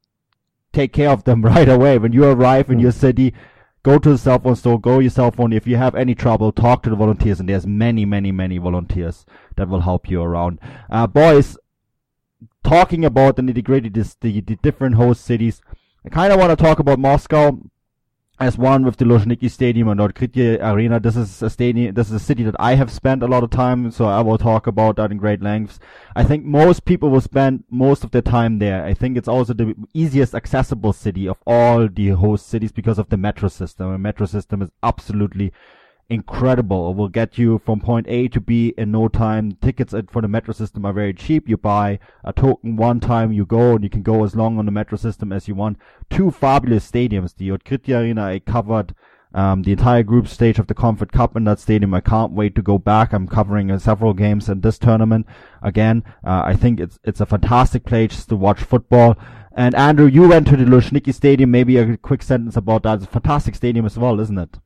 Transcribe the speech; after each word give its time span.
take 0.72 0.94
care 0.94 1.10
of 1.10 1.26
them 1.26 1.42
right 1.54 1.70
away. 1.70 1.98
When 1.98 2.14
you 2.14 2.24
arrive 2.24 2.70
in 2.70 2.78
mm. 2.78 2.84
your 2.84 2.94
city, 2.94 3.34
go 3.84 4.00
to 4.00 4.10
the 4.12 4.18
cell 4.18 4.40
phone 4.40 4.56
store, 4.56 4.80
go 4.80 5.00
your 5.00 5.12
cell 5.12 5.30
phone. 5.30 5.52
If 5.52 5.68
you 5.68 5.76
have 5.76 5.94
any 5.94 6.16
trouble, 6.16 6.54
talk 6.54 6.84
to 6.84 6.90
the 6.90 6.96
volunteers, 6.96 7.42
and 7.42 7.50
there's 7.50 7.68
many, 7.68 8.06
many, 8.06 8.32
many 8.32 8.60
volunteers 8.60 9.26
that 9.58 9.68
will 9.68 9.82
help 9.82 10.10
you 10.10 10.22
around. 10.22 10.60
Uh, 10.90 11.06
boys, 11.06 11.58
talking 12.64 13.06
about 13.06 13.36
the 13.36 13.42
nitty 13.42 13.64
gritty, 13.64 13.90
the, 13.90 14.16
the 14.22 14.42
different 14.62 14.96
host 14.96 15.24
cities, 15.24 15.62
I 16.06 16.10
kind 16.10 16.34
of 16.34 16.40
want 16.40 16.58
to 16.58 16.62
talk 16.62 16.80
about 16.80 17.00
Moscow 17.00 17.60
as 18.40 18.58
one 18.58 18.84
with 18.84 18.98
the 18.98 19.06
Luzhniki 19.06 19.50
Stadium 19.50 19.88
and 19.88 20.00
Otkritie 20.00 20.60
Arena. 20.62 21.00
This 21.00 21.16
is 21.16 21.42
a 21.42 21.50
stadium, 21.50 21.94
this 21.94 22.08
is 22.08 22.14
a 22.14 22.20
city 22.20 22.44
that 22.44 22.56
I 22.60 22.76
have 22.76 22.92
spent 22.92 23.24
a 23.24 23.28
lot 23.28 23.44
of 23.44 23.52
time, 23.52 23.92
so 23.92 24.06
I 24.06 24.22
will 24.22 24.38
talk 24.38 24.66
about 24.66 24.96
that 24.98 25.12
in 25.12 25.18
great 25.18 25.42
lengths. 25.42 25.80
I 26.16 26.24
think 26.24 26.44
most 26.44 26.84
people 26.84 27.10
will 27.10 27.22
spend 27.22 27.64
most 27.70 28.04
of 28.04 28.12
their 28.12 28.22
time 28.22 28.60
there. 28.60 28.84
I 28.84 28.94
think 28.94 29.18
it's 29.18 29.28
also 29.28 29.54
the 29.54 29.76
easiest 29.94 30.34
accessible 30.34 30.94
city 30.94 31.28
of 31.28 31.38
all 31.46 31.88
the 31.88 32.10
host 32.10 32.48
cities 32.48 32.72
because 32.72 32.98
of 32.98 33.10
the 33.10 33.18
metro 33.18 33.50
system. 33.50 33.92
The 33.92 33.98
metro 33.98 34.26
system 34.26 34.62
is 34.62 34.72
absolutely 34.82 35.54
incredible. 36.10 36.92
It 36.92 36.98
will 36.98 37.10
get 37.10 37.38
you 37.38 37.62
from 37.66 37.80
point 37.80 38.08
A 38.08 38.28
to 38.30 38.42
B 38.42 38.74
in 38.78 38.92
no 38.92 39.08
time. 39.08 39.58
Tickets 39.62 39.94
for 40.10 40.22
the 40.22 40.28
metro 40.28 40.54
system 40.54 40.86
are 40.86 40.94
very 40.94 41.14
cheap. 41.14 41.48
You 41.50 41.58
buy 41.58 42.00
a 42.24 42.34
token 42.34 42.76
one 42.76 43.00
time, 43.00 43.32
you 43.32 43.46
go, 43.46 43.76
and 43.76 43.84
you 43.84 43.90
can 43.90 44.04
go 44.04 44.24
as 44.24 44.36
long 44.36 44.60
on 44.60 44.66
the 44.66 44.72
metro 44.72 44.98
system 44.98 45.32
as 45.32 45.48
you 45.48 45.56
want. 45.56 45.78
Two 46.10 46.32
fabulous 46.32 46.90
stadiums. 46.90 47.36
The 47.36 47.50
Otkritie 47.50 48.00
Arena, 48.00 48.24
I 48.26 48.40
covered 48.40 48.94
um, 49.34 49.64
the 49.64 49.72
entire 49.72 50.04
group 50.04 50.28
stage 50.28 50.60
of 50.60 50.68
the 50.68 50.76
Confed 50.76 51.12
Cup 51.12 51.36
in 51.36 51.44
that 51.46 51.60
stadium. 51.60 51.94
I 51.94 52.02
can't 52.02 52.34
wait 52.34 52.56
to 52.56 52.62
go 52.62 52.78
back. 52.78 53.14
I'm 53.14 53.28
covering 53.28 53.72
uh, 53.72 53.80
several 53.80 54.14
games 54.14 54.48
in 54.50 54.62
this 54.62 54.78
tournament. 54.78 55.26
Again, 55.62 56.04
uh, 56.24 56.44
I 56.46 56.56
think 56.56 56.80
it's 56.80 57.00
it's 57.04 57.22
a 57.22 57.26
fantastic 57.26 57.84
place 57.84 58.26
to 58.26 58.36
watch 58.36 58.62
football. 58.62 59.18
And 59.56 59.76
Andrew, 59.76 60.08
you 60.08 60.28
went 60.28 60.48
to 60.48 60.58
the 60.58 60.66
Luzhniki 60.66 61.14
Stadium. 61.14 61.52
Maybe 61.52 61.78
a 61.78 61.98
quick 61.98 62.24
sentence 62.24 62.58
about 62.58 62.84
that. 62.84 62.96
It's 62.96 63.06
a 63.06 63.08
fantastic 63.08 63.56
stadium 63.56 63.86
as 63.86 63.98
well, 63.98 64.20
isn't 64.20 64.38
it? 64.38 64.60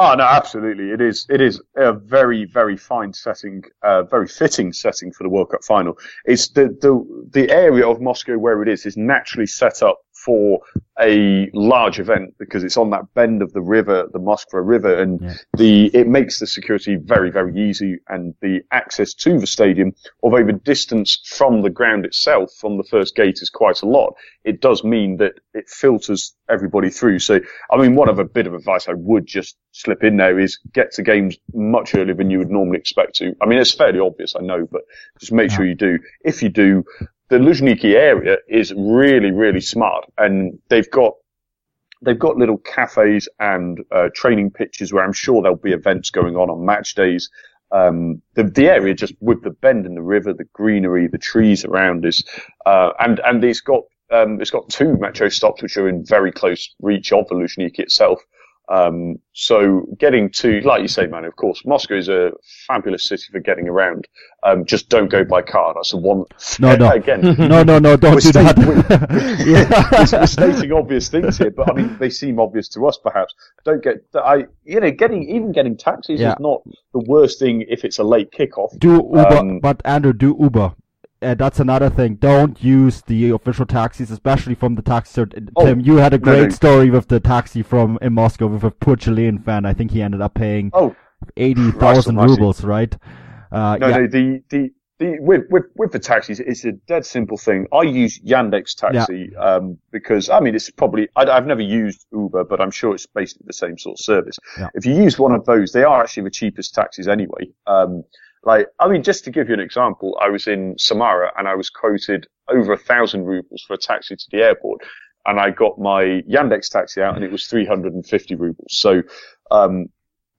Oh 0.00 0.14
no, 0.14 0.22
absolutely. 0.22 0.92
It 0.92 1.00
is. 1.00 1.26
It 1.28 1.40
is 1.40 1.60
a 1.76 1.92
very, 1.92 2.44
very 2.44 2.76
fine 2.76 3.12
setting, 3.12 3.64
uh, 3.82 4.04
very 4.04 4.28
fitting 4.28 4.72
setting 4.72 5.10
for 5.10 5.24
the 5.24 5.28
World 5.28 5.50
Cup 5.50 5.64
final. 5.64 5.98
It's 6.24 6.48
the 6.50 6.68
the 6.80 7.04
the 7.32 7.50
area 7.50 7.84
of 7.84 8.00
Moscow 8.00 8.38
where 8.38 8.62
it 8.62 8.68
is 8.68 8.86
is 8.86 8.96
naturally 8.96 9.46
set 9.48 9.82
up 9.82 9.98
for 10.24 10.60
a 11.00 11.48
large 11.54 12.00
event 12.00 12.34
because 12.38 12.64
it's 12.64 12.76
on 12.76 12.90
that 12.90 13.02
bend 13.14 13.40
of 13.40 13.52
the 13.52 13.60
river, 13.60 14.08
the 14.12 14.18
Moskva 14.18 14.66
River, 14.66 15.00
and 15.00 15.20
yeah. 15.20 15.34
the 15.56 15.86
it 15.94 16.08
makes 16.08 16.40
the 16.40 16.46
security 16.46 16.96
very, 16.96 17.30
very 17.30 17.56
easy, 17.56 17.98
and 18.08 18.34
the 18.42 18.60
access 18.72 19.14
to 19.14 19.38
the 19.38 19.46
stadium, 19.46 19.92
although 20.22 20.44
the 20.44 20.52
distance 20.52 21.20
from 21.24 21.62
the 21.62 21.70
ground 21.70 22.04
itself, 22.04 22.50
from 22.58 22.76
the 22.76 22.84
first 22.84 23.14
gate, 23.14 23.38
is 23.40 23.50
quite 23.50 23.82
a 23.82 23.86
lot. 23.86 24.14
It 24.44 24.60
does 24.60 24.82
mean 24.82 25.18
that 25.18 25.34
it 25.54 25.68
filters 25.68 26.34
everybody 26.50 26.90
through. 26.90 27.20
So, 27.20 27.40
I 27.70 27.76
mean, 27.76 27.94
one 27.94 28.08
of 28.08 28.18
a 28.18 28.24
bit 28.24 28.46
of 28.46 28.54
advice 28.54 28.88
I 28.88 28.94
would 28.94 29.26
just 29.26 29.56
slip 29.72 30.02
in 30.02 30.16
there 30.16 30.38
is 30.38 30.58
get 30.72 30.92
to 30.92 31.02
games 31.02 31.36
much 31.54 31.94
earlier 31.94 32.14
than 32.14 32.30
you 32.30 32.38
would 32.38 32.50
normally 32.50 32.78
expect 32.78 33.14
to. 33.16 33.34
I 33.40 33.46
mean, 33.46 33.58
it's 33.58 33.72
fairly 33.72 34.00
obvious, 34.00 34.34
I 34.34 34.40
know, 34.40 34.66
but 34.70 34.82
just 35.20 35.32
make 35.32 35.50
yeah. 35.50 35.56
sure 35.56 35.66
you 35.66 35.74
do. 35.74 35.98
If 36.24 36.42
you 36.42 36.48
do, 36.48 36.84
the 37.28 37.36
Luzhniki 37.36 37.94
area 37.94 38.38
is 38.48 38.72
really, 38.74 39.30
really 39.30 39.60
smart 39.60 40.04
and 40.16 40.58
they've 40.68 40.90
got 40.90 41.14
they've 42.02 42.18
got 42.18 42.36
little 42.36 42.58
cafes 42.58 43.28
and 43.40 43.80
uh, 43.90 44.08
training 44.14 44.50
pitches 44.50 44.92
where 44.92 45.04
I'm 45.04 45.12
sure 45.12 45.42
there'll 45.42 45.56
be 45.56 45.72
events 45.72 46.10
going 46.10 46.36
on 46.36 46.48
on 46.48 46.64
match 46.64 46.94
days. 46.94 47.28
Um, 47.70 48.22
the, 48.34 48.44
the 48.44 48.68
area 48.68 48.94
just 48.94 49.14
with 49.20 49.42
the 49.42 49.50
bend 49.50 49.84
in 49.84 49.94
the 49.94 50.02
river, 50.02 50.32
the 50.32 50.46
greenery, 50.52 51.08
the 51.08 51.18
trees 51.18 51.64
around 51.64 52.06
is, 52.06 52.24
uh, 52.64 52.92
and, 53.00 53.20
and 53.24 53.44
it's 53.44 53.60
got, 53.60 53.82
um, 54.10 54.40
it's 54.40 54.50
got 54.50 54.68
two 54.70 54.96
metro 54.96 55.28
stops 55.28 55.60
which 55.60 55.76
are 55.76 55.88
in 55.88 56.06
very 56.06 56.32
close 56.32 56.72
reach 56.80 57.12
of 57.12 57.28
the 57.28 57.34
Luzhniki 57.34 57.80
itself. 57.80 58.22
Um, 58.68 59.18
so 59.32 59.86
getting 59.98 60.30
to, 60.32 60.60
like 60.60 60.82
you 60.82 60.88
say, 60.88 61.06
man, 61.06 61.24
of 61.24 61.34
course, 61.36 61.64
Moscow 61.64 61.96
is 61.96 62.08
a 62.08 62.32
fabulous 62.66 63.08
city 63.08 63.24
for 63.32 63.40
getting 63.40 63.66
around. 63.66 64.06
Um, 64.42 64.66
just 64.66 64.90
don't 64.90 65.08
go 65.08 65.24
by 65.24 65.42
car. 65.42 65.72
That's 65.74 65.92
the 65.92 65.96
one. 65.96 66.24
No, 66.60 66.76
no. 66.76 66.90
Again, 66.98 67.22
no, 67.38 67.62
no, 67.62 67.78
no, 67.78 67.96
don't 67.96 68.20
do 68.20 68.32
that. 68.32 68.58
We're, 68.58 69.46
yeah. 69.46 70.10
we're 70.12 70.26
stating 70.26 70.72
obvious 70.72 71.08
things 71.08 71.38
here, 71.38 71.50
but 71.50 71.70
I 71.70 71.74
mean, 71.74 71.96
they 71.98 72.10
seem 72.10 72.38
obvious 72.38 72.68
to 72.70 72.86
us, 72.86 72.98
perhaps. 72.98 73.34
Don't 73.64 73.82
get, 73.82 74.04
I, 74.14 74.46
you 74.64 74.80
know, 74.80 74.90
getting, 74.90 75.22
even 75.28 75.52
getting 75.52 75.76
taxis 75.76 76.20
yeah. 76.20 76.32
is 76.32 76.40
not 76.40 76.62
the 76.92 77.00
worst 77.00 77.38
thing 77.38 77.64
if 77.68 77.84
it's 77.84 77.98
a 77.98 78.04
late 78.04 78.30
kickoff. 78.32 78.78
Do 78.78 78.96
Uber, 78.96 79.36
um, 79.36 79.60
but 79.60 79.80
Andrew, 79.84 80.12
do 80.12 80.36
Uber 80.38 80.74
uh, 81.22 81.34
that's 81.34 81.60
another 81.60 81.90
thing. 81.90 82.16
Don't 82.16 82.62
use 82.62 83.02
the 83.02 83.30
official 83.30 83.66
taxis, 83.66 84.10
especially 84.10 84.54
from 84.54 84.74
the 84.74 84.82
taxi. 84.82 85.24
Oh, 85.56 85.64
Tim, 85.64 85.80
you 85.80 85.96
had 85.96 86.14
a 86.14 86.18
great 86.18 86.38
no, 86.38 86.44
no. 86.44 86.50
story 86.50 86.90
with 86.90 87.08
the 87.08 87.20
taxi 87.20 87.62
from 87.62 87.98
in 88.02 88.14
Moscow 88.14 88.46
with 88.46 88.64
a 88.64 88.70
poor 88.70 88.96
Chilean 88.96 89.38
fan. 89.38 89.64
I 89.64 89.72
think 89.72 89.90
he 89.90 90.02
ended 90.02 90.20
up 90.20 90.34
paying 90.34 90.70
oh, 90.72 90.94
eighty 91.36 91.70
thousand 91.72 92.16
rubles, 92.16 92.64
right? 92.64 92.96
Uh, 93.50 93.76
no, 93.80 93.88
yeah. 93.88 93.96
no, 93.98 94.06
the 94.06 94.42
the. 94.50 94.70
The, 95.00 95.16
with, 95.20 95.42
with, 95.48 95.62
with 95.76 95.92
the 95.92 96.00
taxis, 96.00 96.40
it's 96.40 96.64
a 96.64 96.72
dead 96.72 97.06
simple 97.06 97.36
thing. 97.36 97.68
I 97.72 97.82
use 97.82 98.18
Yandex 98.18 98.74
Taxi, 98.74 99.30
yeah. 99.32 99.38
um, 99.38 99.78
because, 99.92 100.28
I 100.28 100.40
mean, 100.40 100.56
it's 100.56 100.72
probably, 100.72 101.06
I, 101.14 101.32
have 101.32 101.46
never 101.46 101.60
used 101.60 102.04
Uber, 102.10 102.42
but 102.42 102.60
I'm 102.60 102.72
sure 102.72 102.96
it's 102.96 103.06
basically 103.06 103.44
the 103.46 103.52
same 103.52 103.78
sort 103.78 103.94
of 103.96 104.04
service. 104.04 104.36
Yeah. 104.58 104.70
If 104.74 104.84
you 104.84 104.94
use 104.96 105.16
one 105.16 105.30
of 105.30 105.44
those, 105.44 105.70
they 105.70 105.84
are 105.84 106.02
actually 106.02 106.24
the 106.24 106.30
cheapest 106.30 106.74
taxis 106.74 107.06
anyway. 107.06 107.48
Um, 107.68 108.02
like, 108.48 108.66
I 108.80 108.88
mean, 108.88 109.02
just 109.02 109.24
to 109.24 109.30
give 109.30 109.48
you 109.48 109.54
an 109.54 109.60
example, 109.60 110.18
I 110.22 110.30
was 110.30 110.46
in 110.46 110.74
Samara 110.78 111.30
and 111.36 111.46
I 111.46 111.54
was 111.54 111.68
quoted 111.68 112.26
over 112.48 112.72
a 112.72 112.78
thousand 112.78 113.26
rubles 113.26 113.62
for 113.62 113.74
a 113.74 113.76
taxi 113.76 114.16
to 114.16 114.24
the 114.32 114.38
airport. 114.38 114.80
And 115.26 115.38
I 115.38 115.50
got 115.50 115.78
my 115.78 116.22
Yandex 116.26 116.70
taxi 116.70 117.02
out 117.02 117.14
and 117.14 117.22
it 117.22 117.30
was 117.30 117.46
350 117.46 118.34
rubles. 118.36 118.68
So, 118.70 119.02
um, 119.50 119.90